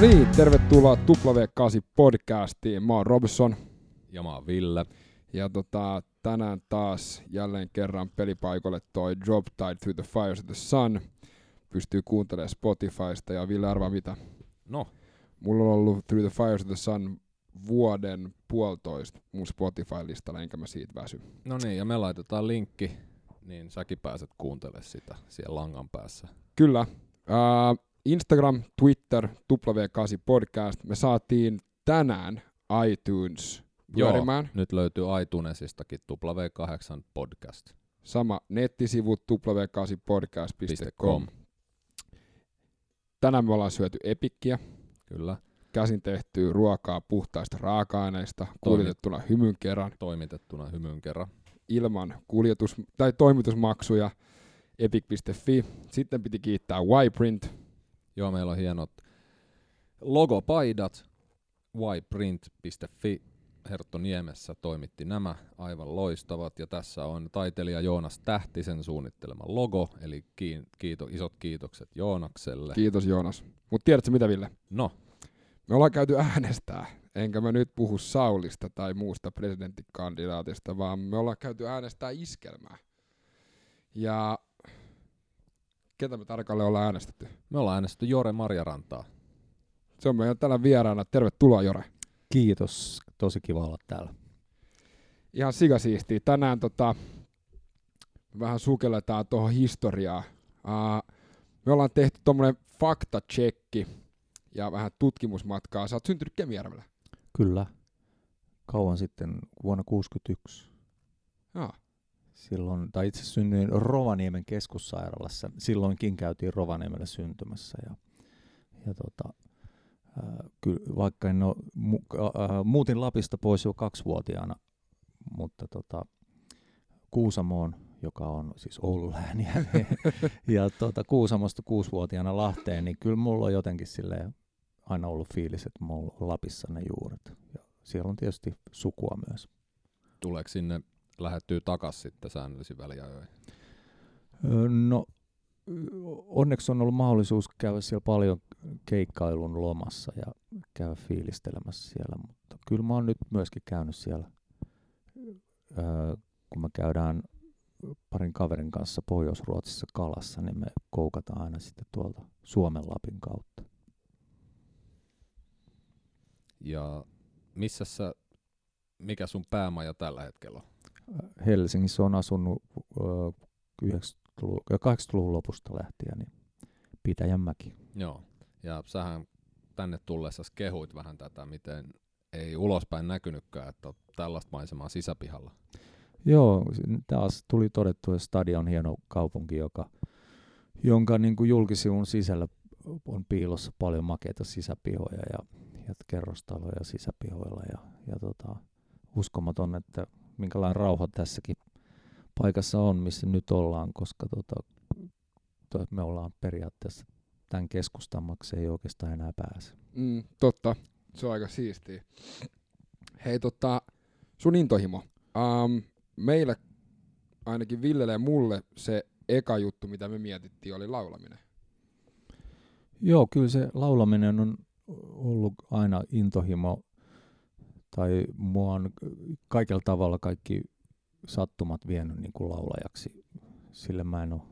No 0.00 0.06
niin, 0.06 0.28
tervetuloa 0.36 0.94
W8 0.94 1.82
podcastiin. 1.96 2.82
Mä 2.82 2.94
oon 2.94 3.06
Robson. 3.06 3.56
Ja 4.12 4.22
mä 4.22 4.34
oon 4.34 4.46
Ville. 4.46 4.84
Ja 5.32 5.48
tota, 5.48 6.02
tänään 6.22 6.62
taas 6.68 7.22
jälleen 7.30 7.70
kerran 7.72 8.10
pelipaikalle 8.10 8.80
toi 8.92 9.20
Drop 9.20 9.46
Tide 9.56 9.74
Through 9.74 9.96
the 9.96 10.02
Fires 10.02 10.40
of 10.40 10.46
the 10.46 10.54
Sun. 10.54 11.00
Pystyy 11.68 12.02
kuuntelemaan 12.04 12.48
Spotifysta 12.48 13.32
ja 13.32 13.48
Ville 13.48 13.68
arvaa 13.68 13.90
mitä? 13.90 14.16
No. 14.68 14.86
Mulla 15.40 15.64
on 15.64 15.70
ollut 15.70 16.06
Through 16.06 16.26
the 16.26 16.44
Fires 16.44 16.62
of 16.62 16.66
the 16.66 16.76
Sun 16.76 17.20
vuoden 17.68 18.34
puolitoista 18.48 19.20
mun 19.32 19.46
Spotify-listalla, 19.46 20.42
enkä 20.42 20.56
mä 20.56 20.66
siitä 20.66 20.94
väsy. 20.94 21.20
No 21.44 21.58
niin, 21.62 21.76
ja 21.76 21.84
me 21.84 21.96
laitetaan 21.96 22.46
linkki, 22.46 22.90
niin 23.42 23.70
säkin 23.70 23.98
pääset 23.98 24.30
kuuntelemaan 24.38 24.84
sitä 24.84 25.16
siellä 25.28 25.54
langan 25.54 25.88
päässä. 25.88 26.28
Kyllä. 26.56 26.86
Uh, 26.90 27.90
Instagram, 28.04 28.62
Twitter, 28.80 28.99
W8 29.52 30.20
Podcast. 30.26 30.84
Me 30.84 30.94
saatiin 30.94 31.58
tänään 31.84 32.42
iTunes 32.90 33.62
pyörimään. 33.94 34.44
Joo, 34.44 34.50
nyt 34.54 34.72
löytyy 34.72 35.04
iTunesistakin 35.22 36.00
W8 36.12 37.02
Podcast. 37.14 37.70
Sama 38.04 38.40
nettisivut 38.48 39.22
w8podcast.com. 39.32 41.26
Tänään 43.20 43.44
me 43.44 43.52
ollaan 43.54 43.70
syöty 43.70 43.98
epikkiä. 44.04 44.58
Kyllä. 45.06 45.36
Käsin 45.72 46.02
tehtyä 46.02 46.52
ruokaa 46.52 47.00
puhtaista 47.00 47.58
raaka-aineista, 47.60 48.46
kuljetettuna 48.60 49.18
hymyn 49.28 49.54
kerran. 49.60 49.92
Toimitettuna 49.98 50.66
hymyn 50.66 51.00
kerran. 51.00 51.28
Ilman 51.68 52.14
kuljetus- 52.28 52.82
tai 52.98 53.12
toimitusmaksuja 53.12 54.10
epic.fi. 54.78 55.64
Sitten 55.90 56.22
piti 56.22 56.38
kiittää 56.38 56.78
Yprint. 57.06 57.59
Joo, 58.20 58.30
meillä 58.30 58.52
on 58.52 58.58
hienot 58.58 58.90
logopaidat. 60.00 61.04
yprint.fi 61.96 63.22
Hertto 63.70 63.98
Niemessä 63.98 64.54
toimitti 64.54 65.04
nämä 65.04 65.34
aivan 65.58 65.96
loistavat, 65.96 66.58
ja 66.58 66.66
tässä 66.66 67.04
on 67.04 67.28
taiteilija 67.32 67.80
Joonas 67.80 68.18
Tähtisen 68.18 68.84
suunnittelema 68.84 69.44
logo, 69.46 69.90
eli 70.00 70.24
kiito, 70.78 71.06
isot 71.10 71.32
kiitokset 71.38 71.88
Joonakselle. 71.94 72.74
Kiitos 72.74 73.06
Joonas. 73.06 73.44
Mutta 73.70 73.84
tiedätkö 73.84 74.10
mitä 74.10 74.28
Ville? 74.28 74.50
No? 74.70 74.90
Me 75.68 75.74
ollaan 75.74 75.92
käyty 75.92 76.16
äänestää, 76.16 76.86
enkä 77.14 77.40
mä 77.40 77.52
nyt 77.52 77.70
puhu 77.76 77.98
Saulista 77.98 78.70
tai 78.74 78.94
muusta 78.94 79.32
presidenttikandidaatista, 79.32 80.78
vaan 80.78 80.98
me 80.98 81.16
ollaan 81.16 81.36
käyty 81.40 81.66
äänestää 81.68 82.10
iskelmää. 82.10 82.76
Ja 83.94 84.38
ketä 86.00 86.16
me 86.16 86.24
tarkalleen 86.24 86.66
ollaan 86.66 86.84
äänestetty? 86.84 87.28
Me 87.50 87.58
ollaan 87.58 87.74
äänestetty 87.74 88.06
Jore 88.06 88.32
Marjarantaa. 88.32 89.04
Se 89.98 90.08
on 90.08 90.16
meidän 90.16 90.38
tällä 90.38 90.62
vieraana. 90.62 91.04
Tervetuloa 91.04 91.62
Jore. 91.62 91.84
Kiitos, 92.32 93.00
tosi 93.18 93.40
kiva 93.40 93.64
olla 93.64 93.76
täällä. 93.86 94.14
Ihan 95.34 95.52
sikasiistiä. 95.52 96.20
Tänään 96.24 96.60
tota, 96.60 96.94
vähän 98.38 98.58
sukelletaan 98.58 99.26
tuohon 99.26 99.52
historiaa. 99.52 100.22
Uh, 100.64 101.14
me 101.66 101.72
ollaan 101.72 101.90
tehty 101.94 102.20
tuommoinen 102.24 102.56
faktatsekki 102.78 103.86
ja 104.54 104.72
vähän 104.72 104.90
tutkimusmatkaa. 104.98 105.88
Sä 105.88 105.96
oot 105.96 106.06
syntynyt 106.06 106.32
Kemijärvellä. 106.36 106.84
Kyllä. 107.36 107.66
Kauan 108.66 108.98
sitten, 108.98 109.28
vuonna 109.62 109.84
1961. 109.84 110.70
Jaa. 111.54 111.89
Silloin, 112.40 112.92
tai 112.92 113.08
itse 113.08 113.24
synnyin 113.24 113.68
Rovaniemen 113.68 114.44
keskussairaalassa. 114.44 115.50
Silloinkin 115.58 116.16
käytiin 116.16 116.54
Rovaniemellä 116.54 117.06
syntymässä. 117.06 117.78
Ja, 117.88 117.94
ja 118.86 118.94
tota, 118.94 119.34
kyllä, 120.60 120.96
vaikka 120.96 121.30
en 121.30 121.42
ole, 121.42 121.54
mu, 121.74 121.98
äh, 122.14 122.64
muutin 122.64 123.00
Lapista 123.00 123.38
pois 123.38 123.64
jo 123.64 123.74
kaksivuotiaana, 123.74 124.54
mutta 125.36 125.68
tota, 125.68 126.06
Kuusamoon, 127.10 127.76
joka 128.02 128.28
on 128.28 128.52
siis 128.56 128.78
Oulun 128.82 129.12
lääniä, 129.12 129.64
ja 130.54 130.70
tota, 130.70 131.04
Kuusamosta 131.04 131.62
kuusivuotiaana 131.64 132.36
Lahteen, 132.36 132.84
niin 132.84 132.96
kyllä 133.00 133.16
mulla 133.16 133.46
on 133.46 133.52
jotenkin 133.52 133.86
silleen 133.86 134.34
aina 134.86 135.08
ollut 135.08 135.34
fiilis, 135.34 135.66
että 135.66 135.84
mulla 135.84 136.14
on 136.20 136.28
Lapissa 136.28 136.72
ne 136.72 136.82
juuret. 136.88 137.32
Ja 137.54 137.64
siellä 137.82 138.08
on 138.08 138.16
tietysti 138.16 138.54
sukua 138.72 139.18
myös. 139.28 139.48
Tuleeko 140.20 140.48
sinne 140.48 140.80
lähettyy 141.20 141.60
takas 141.60 142.02
sitten 142.02 142.30
säännöllisin 142.30 142.78
väliajoin? 142.78 143.28
No 144.88 145.06
onneksi 146.26 146.72
on 146.72 146.82
ollut 146.82 146.94
mahdollisuus 146.94 147.48
käydä 147.58 147.80
siellä 147.80 148.02
paljon 148.04 148.42
keikkailun 148.86 149.60
lomassa 149.60 150.12
ja 150.16 150.32
käydä 150.74 150.94
fiilistelemässä 150.94 151.90
siellä, 151.90 152.16
mutta 152.26 152.56
kyllä 152.68 152.82
mä 152.82 152.94
oon 152.94 153.06
nyt 153.06 153.18
myöskin 153.30 153.62
käynyt 153.64 153.96
siellä, 153.96 154.30
kun 156.50 156.62
me 156.62 156.68
käydään 156.72 157.22
parin 158.10 158.32
kaverin 158.32 158.70
kanssa 158.70 159.02
Pohjois-Ruotsissa 159.08 159.86
kalassa, 159.92 160.42
niin 160.42 160.58
me 160.58 160.66
koukataan 160.90 161.42
aina 161.42 161.58
sitten 161.58 161.86
tuolta 161.92 162.22
Suomen 162.42 162.82
Lapin 162.82 163.20
kautta. 163.20 163.62
Ja 166.60 167.04
missä 167.54 167.84
sä, 167.84 168.14
mikä 168.98 169.26
sun 169.26 169.44
päämaja 169.50 169.94
tällä 169.94 170.22
hetkellä 170.22 170.58
on? 170.58 170.69
Helsingissä 171.46 172.02
on 172.02 172.14
asunut 172.14 172.62
80-luvun 174.74 175.32
lopusta 175.32 175.74
lähtien, 175.74 176.18
niin 176.18 176.32
Pitäjänmäki. 177.02 177.74
Joo, 177.94 178.22
ja 178.62 178.82
sähän 178.86 179.26
tänne 179.76 179.98
tullessa 180.06 180.42
kehuit 180.54 180.94
vähän 180.94 181.18
tätä, 181.18 181.46
miten 181.46 181.84
ei 182.32 182.56
ulospäin 182.56 183.08
näkynytkään, 183.08 183.68
että 183.68 183.88
on 183.88 183.94
tällaista 184.16 184.48
maisemaa 184.52 184.88
sisäpihalla. 184.88 185.50
Joo, 186.24 186.64
taas 187.06 187.44
tuli 187.48 187.70
todettu, 187.70 188.12
että 188.12 188.24
Stadion 188.24 188.60
on 188.60 188.68
hieno 188.68 188.94
kaupunki, 189.08 189.56
joka, 189.56 189.90
jonka 190.82 191.18
niin 191.18 191.36
kuin 191.36 191.48
julkisivun 191.48 192.06
sisällä 192.06 192.48
on 193.06 193.24
piilossa 193.28 193.72
paljon 193.78 194.04
makeita 194.04 194.44
sisäpihoja 194.44 195.22
ja, 195.32 195.38
ja 195.88 195.94
kerrostaloja 196.06 196.84
sisäpihoilla. 196.84 197.62
Ja, 197.72 197.78
ja 198.06 198.18
tota, 198.20 198.56
uskomaton, 199.16 199.74
että 199.74 200.06
minkälainen 200.40 200.76
rauha 200.76 201.08
tässäkin 201.14 201.56
paikassa 202.40 202.80
on, 202.80 202.96
missä 202.96 203.26
nyt 203.26 203.50
ollaan, 203.50 203.92
koska 203.92 204.26
tota, 204.26 204.54
to, 205.70 205.86
me 205.90 206.02
ollaan 206.02 206.32
periaatteessa 206.40 207.04
tämän 207.48 207.68
keskustamaksi 207.68 208.56
ei 208.56 208.68
oikeastaan 208.68 209.12
enää 209.12 209.32
pääse. 209.36 209.74
Mm, 209.94 210.22
totta, 210.40 210.76
se 211.14 211.26
on 211.26 211.32
aika 211.32 211.48
siistiä. 211.48 212.04
Hei, 213.24 213.40
tota, 213.40 213.82
sun 214.38 214.56
intohimo. 214.56 215.04
Um, 215.36 215.82
meille, 216.16 216.56
ainakin 217.46 217.82
Villelle 217.82 218.12
ja 218.12 218.18
mulle, 218.18 218.62
se 218.76 219.06
eka 219.28 219.58
juttu, 219.58 219.86
mitä 219.86 220.08
me 220.08 220.18
mietittiin, 220.18 220.74
oli 220.74 220.86
laulaminen. 220.86 221.38
Joo, 223.00 223.26
kyllä 223.32 223.48
se 223.48 223.68
laulaminen 223.74 224.40
on 224.40 224.56
ollut 225.14 225.54
aina 225.70 226.02
intohimo, 226.12 226.82
tai 227.96 228.24
mua 228.36 228.74
on 228.74 228.90
kaikella 229.48 229.82
tavalla 229.84 230.18
kaikki 230.20 230.62
sattumat 231.26 231.86
vienyt 231.86 232.18
niin 232.18 232.32
kuin 232.32 232.50
laulajaksi. 232.50 233.24
Sille 233.72 234.04
mä 234.04 234.22
en 234.22 234.32
ole, 234.32 234.42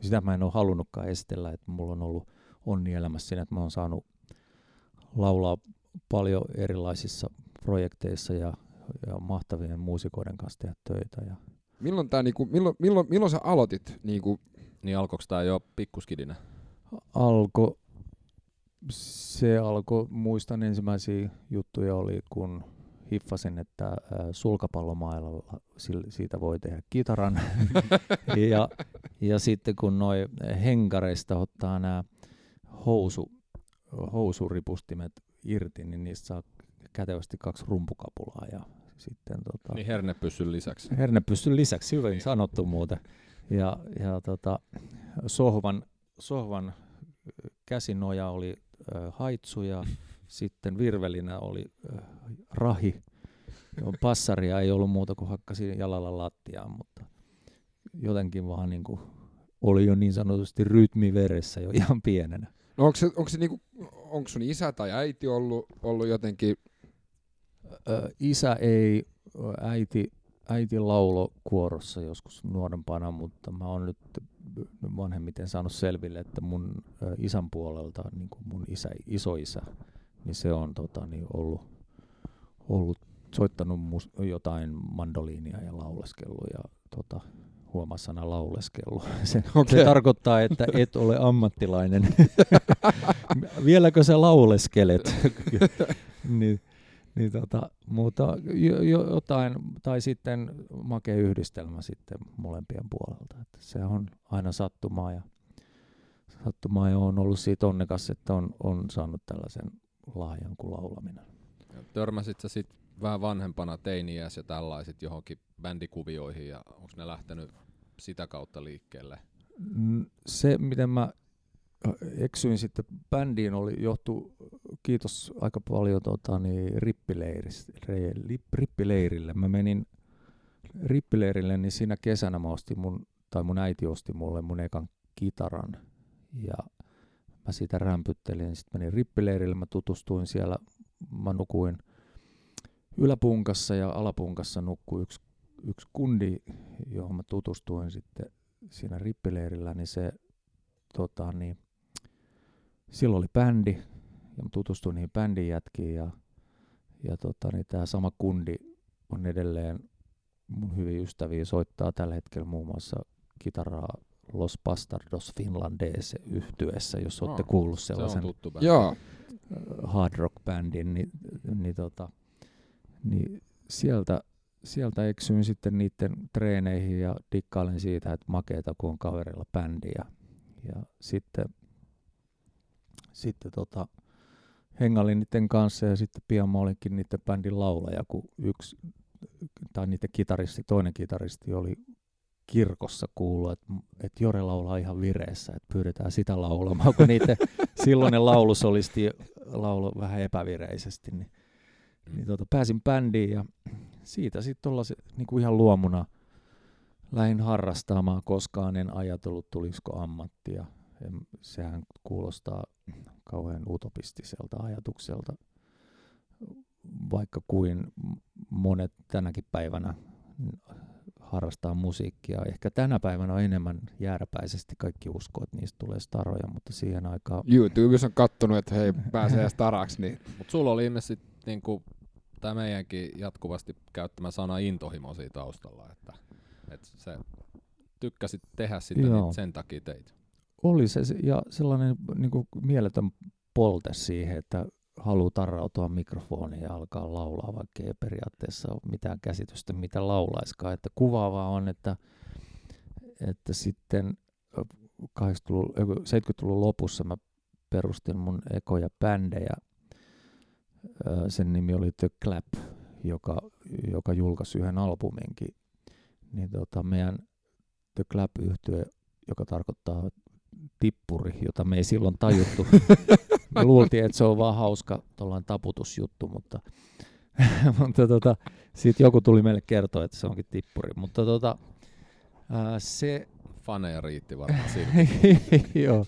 sitä 0.00 0.20
mä 0.20 0.34
en 0.34 0.42
ole 0.42 0.52
halunnutkaan 0.54 1.08
estellä, 1.08 1.52
että 1.52 1.70
mulla 1.70 1.92
on 1.92 2.02
ollut 2.02 2.28
onni 2.66 2.92
elämässä 2.92 3.28
siinä, 3.28 3.42
että 3.42 3.54
mä 3.54 3.60
oon 3.60 3.70
saanut 3.70 4.04
laulaa 5.16 5.56
paljon 6.08 6.44
erilaisissa 6.54 7.30
projekteissa 7.62 8.34
ja, 8.34 8.54
ja 9.06 9.18
mahtavien 9.20 9.80
muusikoiden 9.80 10.36
kanssa 10.36 10.58
tehdä 10.58 10.74
töitä. 10.84 11.22
Ja 11.26 11.36
milloin, 11.80 12.08
tää, 12.08 12.22
niinku, 12.22 12.46
milloin, 12.46 12.76
milloin, 12.78 13.06
milloin 13.10 13.30
sä 13.30 13.38
aloitit? 13.44 13.98
Niinku? 14.02 14.40
Niin 14.82 14.98
alkoiko 14.98 15.24
tämä 15.28 15.42
jo 15.42 15.60
pikkuskidinä? 15.76 16.34
Alko, 17.14 17.78
se 18.90 19.58
alkoi, 19.58 20.06
muistan 20.10 20.62
ensimmäisiä 20.62 21.30
juttuja 21.50 21.94
oli, 21.94 22.20
kun 22.30 22.64
hiffasin, 23.12 23.58
että 23.58 23.96
sulkapallomailalla 24.32 25.60
siitä 26.08 26.40
voi 26.40 26.58
tehdä 26.58 26.82
kitaran. 26.90 27.40
ja, 28.50 28.68
ja 29.20 29.38
sitten 29.38 29.76
kun 29.76 29.98
noi 29.98 30.26
henkareista 30.64 31.38
ottaa 31.38 31.78
nämä 31.78 32.04
housu, 32.86 33.32
housuripustimet 34.12 35.12
irti, 35.44 35.84
niin 35.84 36.04
niistä 36.04 36.26
saa 36.26 36.42
kätevästi 36.92 37.36
kaksi 37.40 37.64
rumpukapulaa. 37.68 38.46
Ja 38.52 38.60
sitten, 38.96 39.38
tota, 39.52 39.74
niin 39.74 39.86
hernepyssyn 39.86 40.52
lisäksi. 40.52 40.88
Hernepyssyn 40.98 41.56
lisäksi, 41.56 41.96
hyvin 41.96 42.10
niin. 42.10 42.20
sanottu 42.20 42.64
muuten. 42.64 43.00
Ja, 43.50 43.78
ja 43.98 44.20
tota, 44.20 44.58
sohvan, 45.26 45.82
sohvan 46.18 46.74
käsinoja 47.66 48.28
oli 48.28 48.56
äh, 48.96 49.12
haitsu 49.12 49.62
ja 49.62 49.84
sitten 50.28 50.78
virvelinä 50.78 51.38
oli 51.38 51.64
äh, 51.92 52.04
rahi. 52.50 53.02
Passaria 54.00 54.60
ei 54.60 54.70
ollut 54.70 54.90
muuta 54.90 55.14
kuin 55.14 55.28
hakkasi 55.28 55.78
jalalla 55.78 56.18
lattiaan, 56.18 56.70
mutta 56.70 57.04
jotenkin 57.94 58.48
vaan 58.48 58.70
niin 58.70 58.84
kuin 58.84 59.00
oli 59.60 59.86
jo 59.86 59.94
niin 59.94 60.12
sanotusti 60.12 60.64
rytmi 60.64 61.14
veressä 61.14 61.60
jo 61.60 61.70
ihan 61.70 62.02
pienenä. 62.02 62.52
No 62.76 62.86
onko 62.86 62.96
se, 62.96 63.06
onko 63.06 63.28
se, 63.28 63.38
niinku, 63.38 63.60
onko 63.94 64.28
sun 64.28 64.42
isä 64.42 64.72
tai 64.72 64.90
äiti 64.90 65.26
ollut, 65.26 65.66
ollut 65.82 66.06
jotenkin, 66.06 66.56
Ö, 67.88 68.10
isä 68.20 68.52
ei, 68.52 69.06
äiti, 69.60 70.12
äiti 70.48 70.78
laulo 70.78 71.32
kuorossa 71.44 72.00
joskus 72.00 72.44
nuorempana, 72.44 73.10
mutta 73.10 73.50
mä 73.50 73.64
oon 73.64 73.86
nyt 73.86 73.98
vanhemmiten 74.96 75.48
saanut 75.48 75.72
selville, 75.72 76.20
että 76.20 76.40
mun 76.40 76.74
isän 77.18 77.50
puolelta, 77.50 78.02
niin 78.16 78.28
kuin 78.28 78.42
mun 78.44 78.64
isä, 78.68 78.90
isoisä, 79.06 79.62
niin 80.28 80.34
se 80.34 80.52
on 80.52 80.74
tota, 80.74 81.06
niin 81.06 81.26
ollut, 81.32 81.60
ollut 82.68 82.98
soittanut 83.34 83.80
mus, 83.80 84.10
jotain 84.18 84.70
mandoliinia 84.94 85.60
ja 85.60 85.78
lauleskellut 85.78 86.46
ja 86.52 86.60
tota, 86.96 87.20
huomaa 87.72 87.98
sana 87.98 88.30
lauleskelu. 88.30 89.02
Se, 89.24 89.42
Okei. 89.54 89.78
se 89.78 89.84
tarkoittaa, 89.84 90.40
että 90.40 90.66
et 90.72 90.96
ole 90.96 91.16
ammattilainen. 91.20 92.08
Vieläkö 93.64 94.04
sä 94.04 94.20
lauleskelet? 94.20 95.14
niin, 96.38 96.60
niin 97.14 97.32
tota, 97.32 97.70
mutta 97.86 98.36
jo, 98.54 98.82
jo, 98.82 99.10
jotain, 99.10 99.54
tai 99.82 100.00
sitten 100.00 100.54
makea 100.82 101.16
yhdistelmä 101.16 101.82
sitten 101.82 102.18
molempien 102.36 102.84
puolelta. 102.90 103.36
Että 103.42 103.58
se 103.60 103.84
on 103.84 104.06
aina 104.30 104.52
sattumaa 104.52 105.12
ja 105.12 105.22
sattumaa 106.44 106.90
ja 106.90 106.98
on 106.98 107.18
ollut 107.18 107.38
siitä 107.38 107.66
onnekas, 107.66 108.10
että 108.10 108.34
on, 108.34 108.50
on 108.62 108.90
saanut 108.90 109.22
tällaisen 109.26 109.70
lahjan 110.14 110.56
kuin 110.56 110.72
laulaminen. 110.72 111.24
Ja 111.72 111.82
Törmäsit 111.92 112.40
sä 112.40 112.48
sit 112.48 112.66
vähän 113.02 113.20
vanhempana 113.20 113.78
teiniäs 113.78 114.36
ja 114.36 114.42
tällaiset 114.42 115.02
johonkin 115.02 115.38
bändikuvioihin 115.62 116.48
ja 116.48 116.62
onko 116.68 116.92
ne 116.96 117.06
lähtenyt 117.06 117.50
sitä 117.98 118.26
kautta 118.26 118.64
liikkeelle? 118.64 119.18
Mm, 119.58 120.06
Se, 120.26 120.58
miten 120.58 120.90
mä 120.90 121.12
ö, 121.86 121.92
eksyin 122.18 122.58
sitten 122.58 122.84
bändiin, 123.10 123.54
oli 123.54 123.82
johtu, 123.82 124.36
kiitos 124.82 125.32
aika 125.40 125.60
paljon 125.68 126.02
tota, 126.02 126.38
niin, 126.38 126.82
re, 126.82 128.12
rippileirille. 128.52 129.32
Mä 129.34 129.48
menin 129.48 129.86
rippileirille, 130.82 131.56
niin 131.56 131.72
siinä 131.72 131.96
kesänä 132.02 132.38
mä 132.38 132.48
ostin 132.48 132.78
mun, 132.78 133.06
tai 133.30 133.42
mun 133.42 133.58
äiti 133.58 133.86
osti 133.86 134.12
mulle 134.12 134.42
mun 134.42 134.60
ekan 134.60 134.88
kitaran. 135.14 135.76
Ja 136.34 136.56
mä 137.48 137.52
siitä 137.52 137.78
rämpyttelin. 137.78 138.56
Sitten 138.56 138.80
menin 138.80 138.92
rippileirille, 138.92 139.54
mä 139.54 139.66
tutustuin 139.70 140.26
siellä, 140.26 140.56
mä 141.10 141.32
nukuin 141.32 141.78
yläpunkassa 142.96 143.74
ja 143.74 143.88
alapunkassa 143.90 144.60
nukkui 144.60 145.02
yksi, 145.02 145.20
yksi 145.62 145.88
kundi, 145.92 146.36
johon 146.86 147.16
mä 147.16 147.22
tutustuin 147.22 147.90
sitten 147.90 148.26
siinä 148.70 148.98
rippileirillä, 148.98 149.74
niin 149.74 149.86
se 149.86 150.12
tota, 150.96 151.32
niin, 151.32 151.58
silloin 152.90 153.18
oli 153.18 153.26
bändi 153.32 153.72
ja 154.36 154.42
mä 154.42 154.48
tutustuin 154.52 154.94
niihin 154.94 155.10
bändin 155.10 155.48
jätkiin 155.48 155.94
ja, 155.94 156.10
ja 157.02 157.16
tota, 157.16 157.48
niin 157.52 157.66
tämä 157.68 157.86
sama 157.86 158.10
kundi 158.18 158.54
on 159.08 159.26
edelleen 159.26 159.78
mun 160.48 160.76
hyviä 160.76 161.02
ystäviä, 161.02 161.44
soittaa 161.44 161.92
tällä 161.92 162.14
hetkellä 162.14 162.44
muun 162.44 162.66
muassa 162.66 163.00
kitaraa 163.38 163.98
Los 164.32 164.58
Bastardos 164.64 165.32
Finlandese 165.36 166.18
yhtyessä, 166.26 166.98
jos 166.98 167.22
olette 167.22 167.42
kuullut 167.42 167.80
Se 167.80 167.86
sellaisen 167.86 168.22
tuttu 168.22 168.50
bändi. 168.50 168.66
joo, 168.66 168.96
hard 169.84 170.14
rock 170.16 170.34
bändin, 170.44 170.94
niin, 170.94 171.10
niin, 171.54 171.74
tota, 171.74 172.08
niin 173.04 173.42
sieltä, 173.70 174.20
sieltä 174.64 175.08
eksyin 175.08 175.44
sitten 175.44 175.78
niiden 175.78 176.12
treeneihin 176.32 177.00
ja 177.00 177.16
dikkailen 177.32 177.80
siitä, 177.80 178.12
että 178.12 178.26
makeeta 178.28 178.74
kun 178.78 178.90
on 178.90 178.98
kaverilla 178.98 179.44
bändi 179.52 179.90
ja, 179.98 180.04
ja 180.74 180.82
sitten, 181.00 181.44
sitten 183.12 183.52
tota, 183.52 183.88
hengailin 184.80 185.20
niiden 185.20 185.48
kanssa 185.48 185.86
ja 185.86 185.96
sitten 185.96 186.22
pian 186.28 186.48
mä 186.48 186.58
olinkin 186.58 186.96
niiden 186.96 187.20
bändin 187.24 187.58
laulaja, 187.60 188.02
kun 188.08 188.22
yksi, 188.38 188.76
tai 189.72 189.86
niiden 189.86 190.10
kitaristi, 190.12 190.62
toinen 190.66 190.94
kitaristi 190.94 191.54
oli 191.54 191.74
kirkossa 192.48 193.06
kuullut, 193.14 193.52
että, 193.52 193.66
että 194.02 194.24
Jore 194.24 194.42
laulaa 194.42 194.76
ihan 194.76 195.00
vireessä, 195.00 195.52
että 195.56 195.72
pyydetään 195.72 196.12
sitä 196.12 196.40
laulamaan, 196.40 196.94
kun 196.94 197.08
niiden 197.08 197.36
silloinen 197.84 198.24
laulusolisti 198.24 199.10
laulu 199.46 199.92
vähän 200.00 200.20
epävireisesti, 200.20 201.10
niin, 201.10 201.30
niin 202.10 202.26
tota, 202.26 202.44
pääsin 202.50 202.82
bändiin 202.82 203.30
ja 203.30 203.44
siitä 204.04 204.40
sitten 204.42 204.72
niin 205.16 205.40
ihan 205.40 205.56
luomuna 205.56 206.04
lähin 207.12 207.40
harrastamaan, 207.40 208.22
koskaan 208.24 208.76
en 208.76 208.96
ajatellut 208.96 209.50
tulisiko 209.50 209.98
ammattia. 209.98 210.66
En, 211.06 211.20
sehän 211.42 211.82
kuulostaa 212.02 212.64
kauhean 213.24 213.62
utopistiselta 213.68 214.56
ajatukselta, 214.62 215.32
vaikka 217.10 217.40
kuin 217.46 217.92
monet 218.50 218.92
tänäkin 219.08 219.44
päivänä 219.52 219.94
harrastaa 221.32 221.74
musiikkia. 221.74 222.42
Ehkä 222.46 222.70
tänä 222.70 223.00
päivänä 223.00 223.34
on 223.34 223.40
enemmän 223.40 223.80
jääräpäisesti 224.00 224.74
kaikki 224.78 225.08
uskoo, 225.08 225.44
että 225.44 225.56
niistä 225.56 225.76
tulee 225.78 226.00
staroja, 226.00 226.48
mutta 226.52 226.72
siihen 226.72 227.06
aikaan 227.06 227.44
YouTubessa 227.52 228.06
on 228.06 228.12
kattonut, 228.14 228.58
että 228.58 228.74
hei, 228.74 228.92
pääsee 229.12 229.48
staraksi, 229.48 230.00
niin 230.00 230.18
Mutta 230.38 230.50
sulla 230.50 230.70
oli 230.70 230.84
ilmeisesti 230.84 231.26
niinku, 231.46 231.82
tämä 232.40 232.54
meidänkin 232.54 233.10
jatkuvasti 233.16 233.76
käyttämä 233.92 234.30
sana 234.30 234.58
intohimo 234.58 235.14
siinä 235.14 235.30
taustalla, 235.32 235.88
että, 235.92 236.12
että 236.70 236.88
se 236.96 237.18
tykkäsit 238.00 238.40
tehdä 238.56 238.80
sitä, 238.80 239.00
Joo. 239.00 239.24
niin 239.24 239.34
sen 239.34 239.52
takia 239.52 239.80
teit. 239.80 240.14
oli 240.62 240.88
se 240.88 241.04
se- 241.04 241.18
ja 241.22 241.42
sellainen 241.50 241.96
niin 242.18 242.30
kuin 242.30 242.48
mieletön 242.62 243.10
polte 243.54 243.90
siihen, 243.92 244.36
että 244.36 244.66
haluaa 245.00 245.30
tarrautua 245.34 245.88
mikrofoniin 245.88 246.62
ja 246.62 246.74
alkaa 246.74 247.12
laulaa, 247.12 247.54
vaikka 247.54 247.82
ei 247.82 247.92
periaatteessa 248.00 248.72
ole 248.72 248.90
mitään 248.90 249.18
käsitystä, 249.22 249.72
mitä 249.72 250.08
laulaiskaan. 250.08 250.74
Että 250.74 250.88
kuvaavaa 250.94 251.48
on, 251.48 251.68
että, 251.68 251.96
että 253.20 253.52
sitten 253.52 254.16
80-luvun, 255.20 255.72
ei 255.76 255.84
kun 255.84 255.96
70-luvun 255.96 256.60
lopussa 256.60 257.04
mä 257.04 257.16
perustin 257.70 258.16
mun 258.16 258.42
ekoja 258.50 258.88
bändejä. 258.98 259.54
Sen 261.28 261.52
nimi 261.52 261.74
oli 261.74 261.90
The 261.96 262.10
Clap, 262.24 262.46
joka, 263.04 263.38
joka 263.92 264.12
julkaisi 264.12 264.58
yhden 264.58 264.78
albuminkin. 264.78 265.54
Niin 266.32 266.50
tota, 266.50 266.82
meidän 266.82 267.18
The 267.94 268.04
Clap 268.12 268.30
yhtye, 268.40 268.84
joka 269.28 269.44
tarkoittaa 269.44 270.08
tippuri, 270.78 271.38
jota 271.44 271.64
me 271.64 271.76
ei 271.76 271.84
silloin 271.84 272.14
tajuttu. 272.18 272.66
Me 273.54 273.64
luultiin, 273.64 274.04
että 274.04 274.18
se 274.18 274.24
on 274.24 274.38
vaan 274.38 274.54
hauska 274.54 275.02
tuollainen 275.16 275.44
taputusjuttu, 275.44 276.28
mutta, 276.28 276.60
mutta 277.78 278.08
tota, 278.08 278.36
sitten 278.74 279.04
joku 279.04 279.20
tuli 279.20 279.42
meille 279.42 279.60
kertoa, 279.66 280.04
että 280.04 280.16
se 280.16 280.26
onkin 280.26 280.46
tippuri. 280.50 280.90
Mutta 280.96 281.24
tota, 281.24 281.58
ää, 282.50 282.78
se... 282.78 283.28
Faneja 283.60 284.00
riitti 284.00 284.38
varmaan 284.38 284.68
siinä. 284.68 284.92
Joo. 285.86 286.06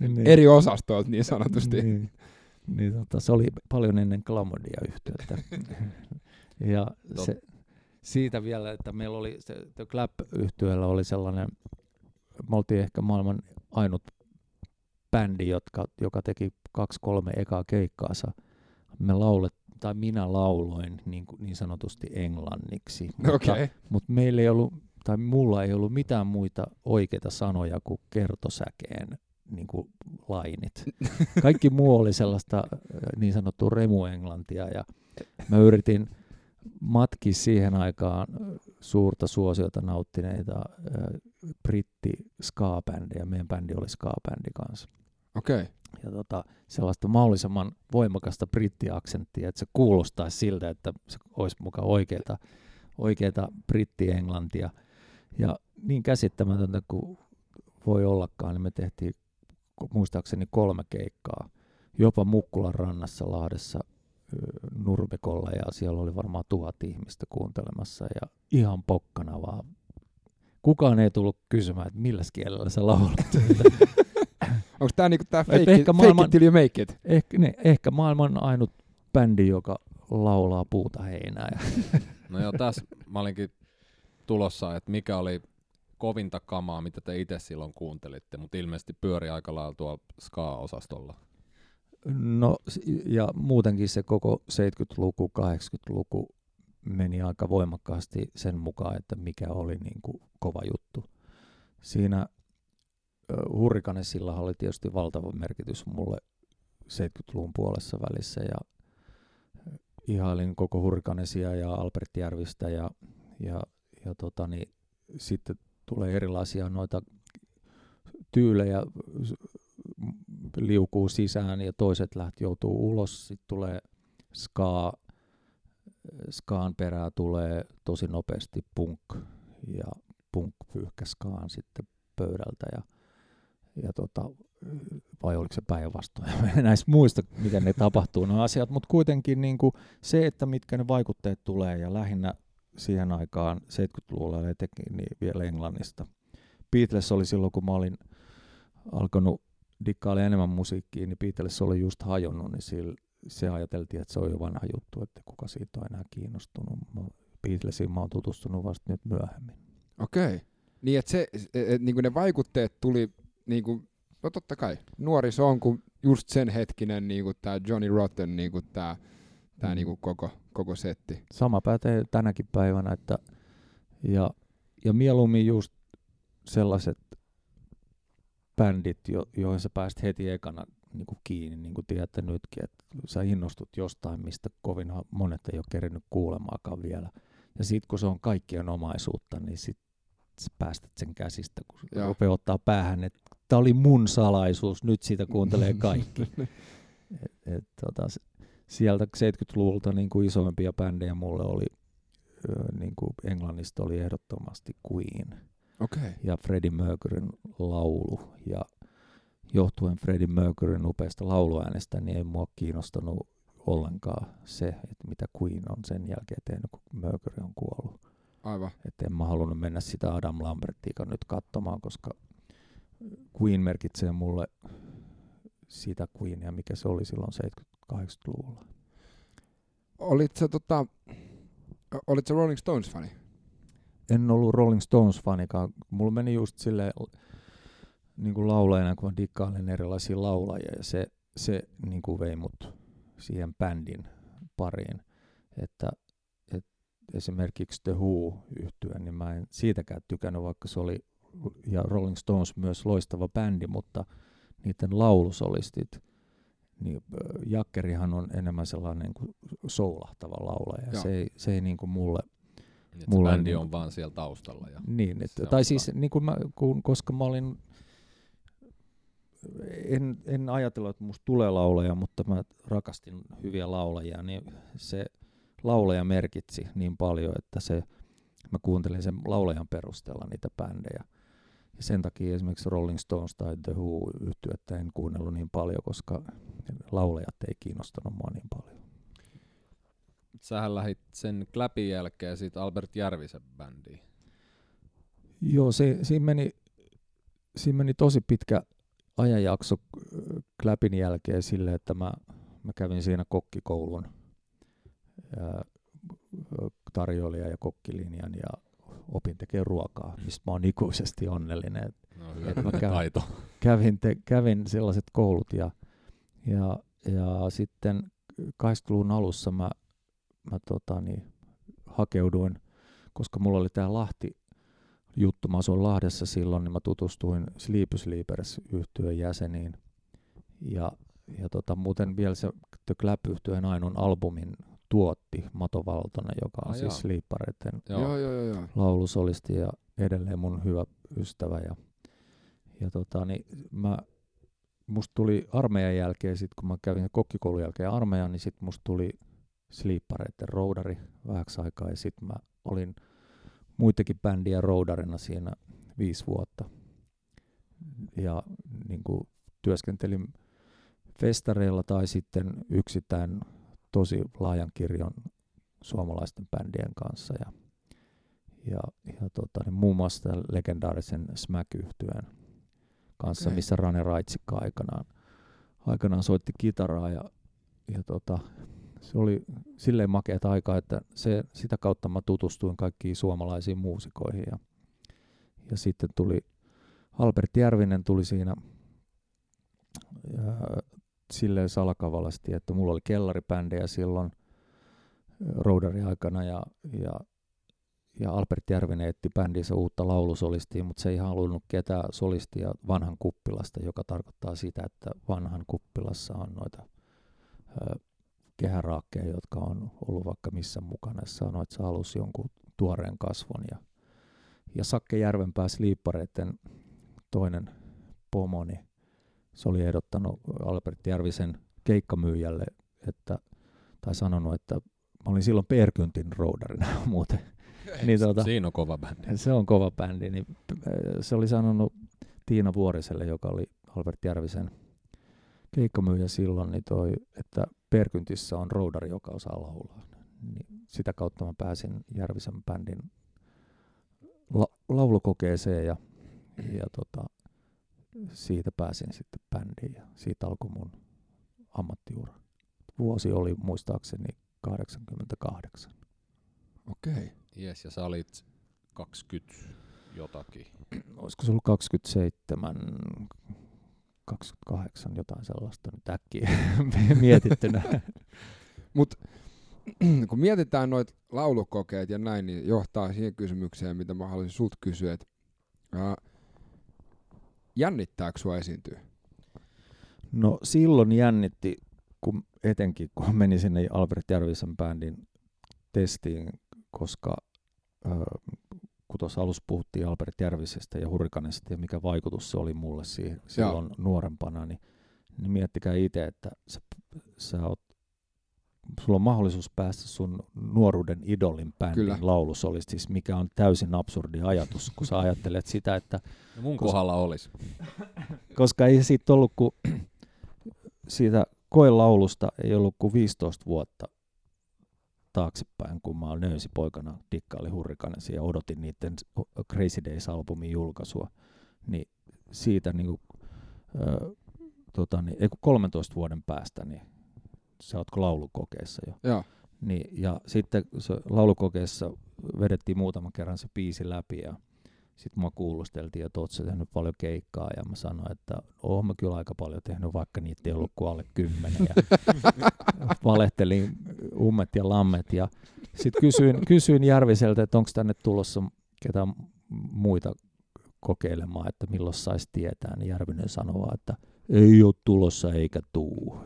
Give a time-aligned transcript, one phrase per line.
[0.00, 1.82] Niin, eri osastoilta niin sanotusti.
[1.82, 2.10] Niin,
[2.66, 5.38] niin tota, se oli paljon ennen Glamodia yhtiötä.
[6.74, 6.86] ja
[7.24, 7.40] se,
[8.02, 11.48] siitä vielä, että meillä oli se, The clap yhtiöllä oli sellainen,
[12.50, 13.38] me oltiin ehkä maailman
[13.70, 14.02] ainut
[15.10, 18.32] bändi, jotka, joka teki kaksi-kolme ekaa keikkaansa.
[18.98, 23.68] Me laulet, tai minä lauloin niin, niin sanotusti englanniksi, mutta, Okei.
[23.88, 29.18] mutta meillä ei ollut, tai mulla ei ollut mitään muita oikeita sanoja kuin kertosäkeen
[29.50, 29.88] niin kuin
[30.28, 30.84] lainit.
[31.42, 32.62] Kaikki muu oli sellaista
[33.16, 34.84] niin sanottua remuenglantia ja
[35.48, 36.08] mä yritin
[36.80, 38.26] matki siihen aikaan
[38.86, 41.20] suurta suosiota nauttineita äh,
[41.62, 42.12] britti
[42.42, 43.24] ska-bändejä.
[43.24, 44.88] Meidän bändi oli ska-bändi kanssa.
[45.34, 45.68] Okei.
[46.02, 52.38] Ja tota, sellaista mahdollisimman voimakasta brittiaksenttia, että se kuulostaisi siltä, että se olisi mukaan oikeata,
[52.98, 54.70] oikeata brittienglantia.
[55.38, 57.18] Ja niin käsittämätöntä kuin
[57.86, 59.14] voi ollakaan, niin me tehtiin
[59.94, 61.48] muistaakseni kolme keikkaa.
[61.98, 63.78] Jopa Mukkulan rannassa Lahdessa
[64.84, 69.64] Nurmikolla ja siellä oli varmaan tuhat ihmistä kuuntelemassa ja ihan pokkana vaan.
[70.62, 73.16] Kukaan ei tullut kysymään, että millä kielellä sä laulat.
[74.80, 76.98] Onko tää niinku tää fake, it, ehkä fake maailman- it till you make it?
[77.04, 78.72] Ehkä, ne, ehkä maailman ainut
[79.12, 79.78] bändi, joka
[80.10, 81.48] laulaa puuta heinää.
[81.52, 81.60] Ja
[82.28, 83.48] No joo, tässä mä olinkin
[84.26, 85.40] tulossa, että mikä oli
[85.98, 91.14] kovinta kamaa, mitä te itse silloin kuuntelitte, mutta ilmeisesti pyöri aika lailla tuolla ska-osastolla.
[92.14, 92.56] No
[93.06, 96.28] ja muutenkin se koko 70-luku, 80-luku
[96.84, 101.10] meni aika voimakkaasti sen mukaan, että mikä oli niin kuin kova juttu.
[101.82, 102.26] Siinä
[103.52, 106.18] Hurrikanesilla oli tietysti valtava merkitys mulle
[106.84, 108.58] 70-luvun puolessa välissä ja
[110.08, 112.90] ihailin koko Hurrikanesia ja Albert Järvistä ja,
[113.40, 113.62] ja,
[114.04, 114.68] ja tota, niin,
[115.16, 117.02] sitten tulee erilaisia noita
[118.32, 118.82] tyylejä
[120.56, 123.28] liukuu sisään ja toiset läht joutuu ulos.
[123.28, 123.78] Sitten tulee
[124.32, 124.92] ska,
[126.30, 129.00] skaan perää tulee tosi nopeasti punk
[129.66, 129.88] ja
[130.32, 132.82] punk pyyhkä skaan sitten pöydältä ja,
[133.82, 134.30] ja tota,
[135.22, 136.32] vai oliko se päinvastoin?
[136.56, 139.72] En näistä muista, miten ne tapahtuu ne asiat, mutta kuitenkin niin kuin
[140.02, 142.34] se, että mitkä ne vaikutteet tulee ja lähinnä
[142.76, 146.06] siihen aikaan 70-luvulla ja etenkin niin vielä Englannista.
[146.70, 147.98] Beatles oli silloin, kun mä olin
[148.92, 149.42] alkanut
[149.86, 152.94] dikkailla enemmän musiikkia, niin Beatles oli just hajonnut, niin sillä,
[153.28, 156.78] se ajateltiin, että se on jo vanha juttu, että kuka siitä on enää kiinnostunut.
[156.94, 157.00] Mä,
[157.48, 159.54] Beatlesiin mä oon tutustunut vasta nyt myöhemmin.
[160.00, 160.26] Okei.
[160.26, 160.40] Okay.
[160.82, 163.08] Niin, että se, et, et, niinku ne vaikutteet tuli,
[163.46, 163.82] niinku,
[164.22, 168.96] no totta kai, nuoriso on kuin just sen hetkinen niinku tää Johnny Rotten, niinku tää,
[169.58, 169.76] tää Mm.
[169.76, 171.24] niinku koko, koko setti.
[171.32, 173.18] Sama pätee tänäkin päivänä, että
[174.02, 174.30] ja,
[174.84, 175.72] ja mieluummin just
[176.44, 176.98] sellaiset
[178.56, 182.84] bändit, jo, joihin sä pääst heti ekana niin kuin kiinni, niin kuin tiedätte nytkin, että
[183.06, 187.10] sä innostut jostain, mistä kovin monet ei ole kerinyt kuulemaakaan vielä.
[187.58, 189.78] Ja sitten kun se on kaikkien omaisuutta, niin sit
[190.38, 191.80] sä päästät sen käsistä, kun.
[191.94, 192.06] Joo.
[192.06, 196.22] rupeaa ottaa päähän, että tämä oli mun salaisuus, nyt siitä kuuntelee kaikki.
[197.24, 198.06] et, et, tota,
[198.66, 201.66] sieltä 70-luvulta niin kuin isoimpia bändejä mulle oli,
[202.78, 205.40] niin kuin Englannista oli ehdottomasti Queen.
[205.80, 206.12] Okay.
[206.22, 207.28] ja Freddie Mercuryn
[207.58, 208.20] laulu.
[208.46, 208.62] Ja
[209.52, 213.28] johtuen Freddie Mercuryn upeasta lauluäänestä, niin ei mua kiinnostanut
[213.66, 218.00] ollenkaan se, että mitä Queen on sen jälkeen tehnyt, kun Mercury on kuollut.
[218.42, 218.70] Aivan.
[218.84, 222.10] Että en mä halunnut mennä sitä Adam Lambertia nyt katsomaan, koska
[223.42, 224.48] Queen merkitsee mulle
[225.68, 227.32] sitä Queenia, mikä se oli silloin
[227.92, 228.64] 70-80-luvulla.
[229.98, 230.86] Olit sä, tota,
[232.06, 233.25] olit Rolling Stones-fani?
[234.10, 235.72] En ollut Rolling Stones-fanikaan.
[235.90, 236.92] Mulla meni just silleen
[238.16, 242.74] niin kuin laulajana, kun mä dikkailen erilaisia laulajia, ja se, se niin kuin vei mut
[243.18, 244.06] siihen bändin
[244.56, 245.02] pariin.
[245.62, 245.88] Että,
[246.52, 246.64] et
[247.14, 250.98] esimerkiksi The Who yhtyen, niin mä en siitäkään tykännyt, vaikka se oli,
[251.66, 254.04] ja Rolling Stones myös loistava bändi, mutta
[254.64, 255.88] niiden laulusolistit,
[256.80, 257.02] niin
[257.46, 259.34] Jakkerihan on enemmän sellainen niin kuin
[259.66, 260.90] soulahtava laulaja.
[260.92, 261.02] Joo.
[261.02, 262.20] Se ei, se ei niin kuin mulle
[262.98, 264.68] Niin, Mulla se on bändi niin- on vaan siellä taustalla.
[264.68, 267.58] Ja niin, on tai siis niin kuin mä, kun, koska mä olin,
[269.84, 274.42] en, en ajatellut, että musta tulee laulaja, mutta mä rakastin hyviä laulajia, niin
[274.76, 275.04] se
[275.62, 277.82] laulaja merkitsi niin paljon, että se,
[278.50, 281.04] mä kuuntelin sen laulajan perusteella niitä bändejä.
[281.76, 286.22] Ja sen takia esimerkiksi Rolling Stones tai The Who yhtyettä en kuunnellut niin paljon, koska
[286.92, 288.75] laulajat ei kiinnostanut mua niin paljon.
[290.42, 294.00] Sähän lähit sen Kläpin jälkeen sit Albert Järvisen bändiin.
[295.40, 296.50] Joo, se, siinä, meni,
[297.56, 298.62] siinä meni tosi pitkä
[299.16, 302.12] ajanjakso äh, Kläpin jälkeen sille, että mä,
[302.62, 304.06] mä kävin siinä kokkikoulun
[305.40, 305.62] ää,
[306.92, 308.62] tarjoilija- ja kokkilinjan ja
[309.12, 311.84] opin tekemään ruokaa, mistä mä oon ikuisesti onnellinen.
[311.88, 313.22] Et No, hyvä Et mä taito.
[313.60, 315.70] kävin, te, kävin sellaiset koulut ja,
[316.46, 316.78] ja,
[317.12, 318.02] ja sitten
[318.42, 319.70] 80-luvun alussa mä,
[320.50, 321.32] mä tota, niin,
[321.86, 322.54] hakeuduin,
[323.12, 324.36] koska mulla oli tämä Lahti
[325.16, 329.72] juttu, mä asuin Lahdessa silloin, niin mä tutustuin Sleepy Sleepers yhtyön jäseniin.
[330.60, 330.92] Ja,
[331.38, 332.50] ja tota, muuten vielä se
[332.86, 334.56] The Clap yhtyeen ainoan albumin
[334.88, 336.98] tuotti Mato Valtonen, joka on Ai siis.
[336.98, 338.00] Sleepareiden Joo.
[338.00, 338.44] Joo, joo, joo.
[338.44, 338.62] joo.
[338.76, 340.84] laulusolisti ja edelleen mun hyvä
[341.16, 341.58] ystävä.
[341.58, 341.76] Ja,
[342.80, 343.98] ja tota, niin mä,
[344.86, 349.10] musta tuli armeijan jälkeen, sit kun mä kävin kokkikoulun jälkeen armeijan, niin sit musta tuli
[349.70, 352.94] sliippareiden roudari vähäksi aikaa ja sit mä olin
[353.76, 355.52] muitakin bändien roudarina siinä
[355.98, 356.64] viisi vuotta.
[358.16, 358.42] Ja
[358.88, 359.28] niin kuin
[359.62, 360.34] työskentelin
[361.20, 363.40] festareilla tai sitten yksittäin
[363.92, 365.12] tosi laajan kirjon
[365.82, 367.52] suomalaisten bändien kanssa ja
[368.70, 368.80] ja,
[369.20, 372.26] ja tota, niin muun muassa legendaarisen smack yhtyeen
[373.16, 373.56] kanssa, Okei.
[373.56, 375.04] missä Rane Raitsikka aikanaan,
[375.86, 377.24] aikanaan soitti kitaraa ja,
[377.88, 378.38] ja tota,
[379.00, 379.44] se oli
[379.76, 384.44] silleen makeat aikaa, että se, sitä kautta mä tutustuin kaikkiin suomalaisiin muusikoihin.
[384.50, 384.58] Ja,
[385.70, 386.40] ja sitten tuli
[387.12, 388.54] Albert Järvinen tuli siinä
[390.36, 390.82] ja
[391.32, 394.30] silleen salakavalasti, että mulla oli kellaribändejä silloin
[395.56, 396.62] roudari aikana ja,
[396.92, 397.20] ja,
[398.20, 403.80] ja Albert Järvinen etti bändissä uutta laulusolistia, mutta se ei halunnut ketään solistia vanhan kuppilasta,
[403.84, 406.82] joka tarkoittaa sitä, että vanhan kuppilassa on noita
[407.82, 407.96] ö,
[408.56, 411.20] kehäraakkeja, jotka on ollut vaikka missä mukana.
[411.26, 413.64] Se sanoi, että se halusi jonkun tuoreen kasvon.
[413.70, 413.78] Ja,
[414.74, 416.58] ja Sakke Järvenpää Sliippareiden
[417.30, 417.70] toinen
[418.30, 418.80] pomo, niin
[419.54, 422.64] se oli ehdottanut Albert Järvisen keikkamyyjälle,
[423.08, 423.38] että,
[424.00, 427.40] tai sanonut, että mä olin silloin Perkyntin roudarina muuten.
[428.06, 429.36] niin, tuota, Siinä on kova bändi.
[429.36, 430.46] se on kova bändi, niin
[431.20, 431.92] se oli sanonut
[432.46, 434.70] Tiina Vuoriselle, joka oli Albert Järvisen
[435.74, 440.06] keikkamyyjä silloin, niin toi, että Perkyntissä on roudari, joka osaa laulaa.
[440.42, 443.10] Niin sitä kautta mä pääsin Järvisen bändin
[444.54, 445.96] la- laulukokeeseen ja,
[446.72, 447.24] ja tota,
[448.32, 450.92] siitä pääsin sitten bändiin ja siitä alkoi mun
[451.78, 452.34] ammattiura.
[452.98, 454.24] Vuosi oli muistaakseni
[454.60, 455.92] 88.
[456.90, 457.32] Okei.
[457.56, 458.44] Jes, ja sä olit
[458.94, 459.54] 20
[460.14, 460.66] jotakin.
[461.16, 462.76] Olisiko se ollut 27,
[464.26, 466.50] 28, jotain sellaista nyt äkkiä
[467.20, 467.82] mietittynä.
[470.28, 475.12] kun mietitään noita laulukokeet ja näin, niin johtaa siihen kysymykseen, mitä mä haluaisin sut kysyä,
[475.12, 475.26] että
[475.92, 476.16] ää,
[477.76, 479.00] jännittääkö sua esiintyä?
[480.32, 481.76] No silloin jännitti,
[482.20, 485.28] kun etenkin kun meni sinne Albert Järvisen bändin
[485.92, 486.48] testiin,
[486.90, 487.36] koska
[488.06, 488.08] ö,
[489.16, 493.40] kun tuossa alussa puhuttiin Albert Järvisestä ja Hurrikanesta ja mikä vaikutus se oli mulle siihen
[493.46, 494.80] silloin nuorempana, niin,
[495.38, 496.80] niin miettikää itse, että sä,
[497.38, 497.80] sä oot,
[499.00, 502.18] sulla on mahdollisuus päästä sun nuoruuden idolin bändin Kyllä.
[502.20, 506.20] laulusolista, siis mikä on täysin absurdi ajatus, kun sä ajattelet sitä, että
[506.56, 507.50] No mun Koska- kohdalla olisi.
[508.54, 509.70] koska ei siitä ollut kuin
[511.08, 514.08] siitä koelaulusta ei ollut kuin 15 vuotta
[515.36, 519.14] taaksepäin, kun mä nöysi poikana dikkaili hurrikanesi ja odotin niiden
[519.72, 521.30] Crazy Days-albumin julkaisua,
[521.86, 522.08] niin
[522.52, 523.20] siitä niin kuin,
[524.00, 524.34] ö,
[524.92, 527.00] tota, niin, ei kun 13 vuoden päästä, niin
[527.80, 529.14] sä ootko laulukokeessa jo.
[529.22, 529.44] Joo.
[529.80, 532.10] Niin, ja sitten se laulukokeessa
[532.60, 534.54] vedettiin muutaman kerran se biisi läpi ja
[535.16, 539.14] sitten mua kuulusteltiin, että oot sä tehnyt paljon keikkaa ja mä sanoin, että oon mä
[539.18, 541.88] kyllä aika paljon tehnyt, vaikka niitä ei ollut kuin alle kymmenen.
[541.88, 541.94] Ja
[543.24, 543.92] valehtelin
[544.40, 545.48] ummet ja lammet ja
[545.94, 548.62] sitten kysyin, kysyin Järviseltä, että onko tänne tulossa
[549.02, 549.34] ketään
[549.92, 550.32] muita
[551.00, 554.14] kokeilemaan, että milloin saisi tietää, niin Järvinen sanoi että
[554.48, 556.38] ei ole tulossa eikä tuu.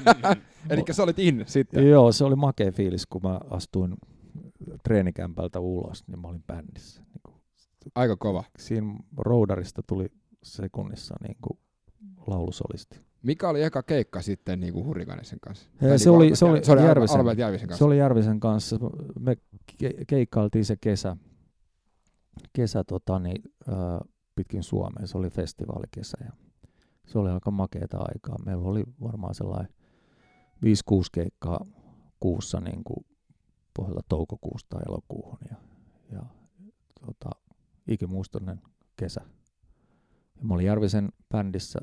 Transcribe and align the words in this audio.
Eli 0.70 0.84
sä 0.90 1.02
olit 1.02 1.18
in 1.18 1.44
sitten. 1.46 1.88
Joo, 1.88 2.12
se 2.12 2.24
oli 2.24 2.36
makea 2.36 2.72
fiilis, 2.72 3.06
kun 3.06 3.22
mä 3.22 3.40
astuin 3.50 3.94
treenikämpältä 4.82 5.60
ulos, 5.60 6.04
niin 6.08 6.20
mä 6.20 6.28
olin 6.28 6.44
bändissä. 6.46 7.02
Niin 7.84 7.92
Aika 7.94 8.16
kova. 8.16 8.44
siinä 8.58 8.94
roudarista 9.16 9.82
tuli 9.86 10.06
sekunnissa 10.42 11.14
niin 11.22 11.36
kuin 11.42 11.58
laulusolisti. 12.26 13.00
Mikä 13.22 13.48
oli 13.48 13.62
eka 13.62 13.82
keikka 13.82 14.22
sitten 14.22 14.60
niin 14.60 14.72
kuin 14.72 14.86
Hurrikanesen 14.86 15.40
kanssa? 15.40 15.70
Hei, 15.82 15.88
Tai 15.88 15.98
se 15.98 16.10
oli- 16.10 16.36
se 16.36 16.44
oli 16.44 16.64
se 16.64 16.72
oli 16.72 16.80
Järvisen- 16.80 17.20
Albert 17.20 17.38
Järvisen 17.38 17.68
kanssa. 17.68 17.78
Se 17.78 17.84
oli 17.84 17.98
Järvisen 17.98 18.40
kanssa. 18.40 18.76
Me 19.20 19.36
ke- 19.72 20.04
keikkailtiin 20.06 20.64
se 20.64 20.76
kesä, 20.80 21.16
kesä 22.52 22.84
tota, 22.84 23.18
niin, 23.18 23.42
pitkin 24.34 24.62
Suomea. 24.62 25.06
Se 25.06 25.18
oli 25.18 25.30
festivaalikesä 25.30 26.18
ja 26.24 26.32
se 27.06 27.18
oli 27.18 27.30
aika 27.30 27.50
makeata 27.50 27.98
aikaa. 27.98 28.36
Meillä 28.46 28.64
oli 28.68 28.84
varmaan 29.02 29.34
sellainen 29.34 29.68
5-6 30.64 31.08
keikkaa 31.12 31.66
kuussa 32.20 32.60
niin 32.60 32.84
kuin 32.84 33.06
pohjalta 33.76 34.02
toukokuusta 34.08 34.80
elokuuhun 34.88 35.38
ja, 35.50 35.56
ja 36.12 36.22
tota, 37.00 37.30
ikimuistoinen 37.92 38.60
kesä. 38.96 39.20
Ja 40.36 40.44
mä 40.44 40.54
olin 40.54 40.66
Järvisen 40.66 41.12
bändissä, 41.28 41.80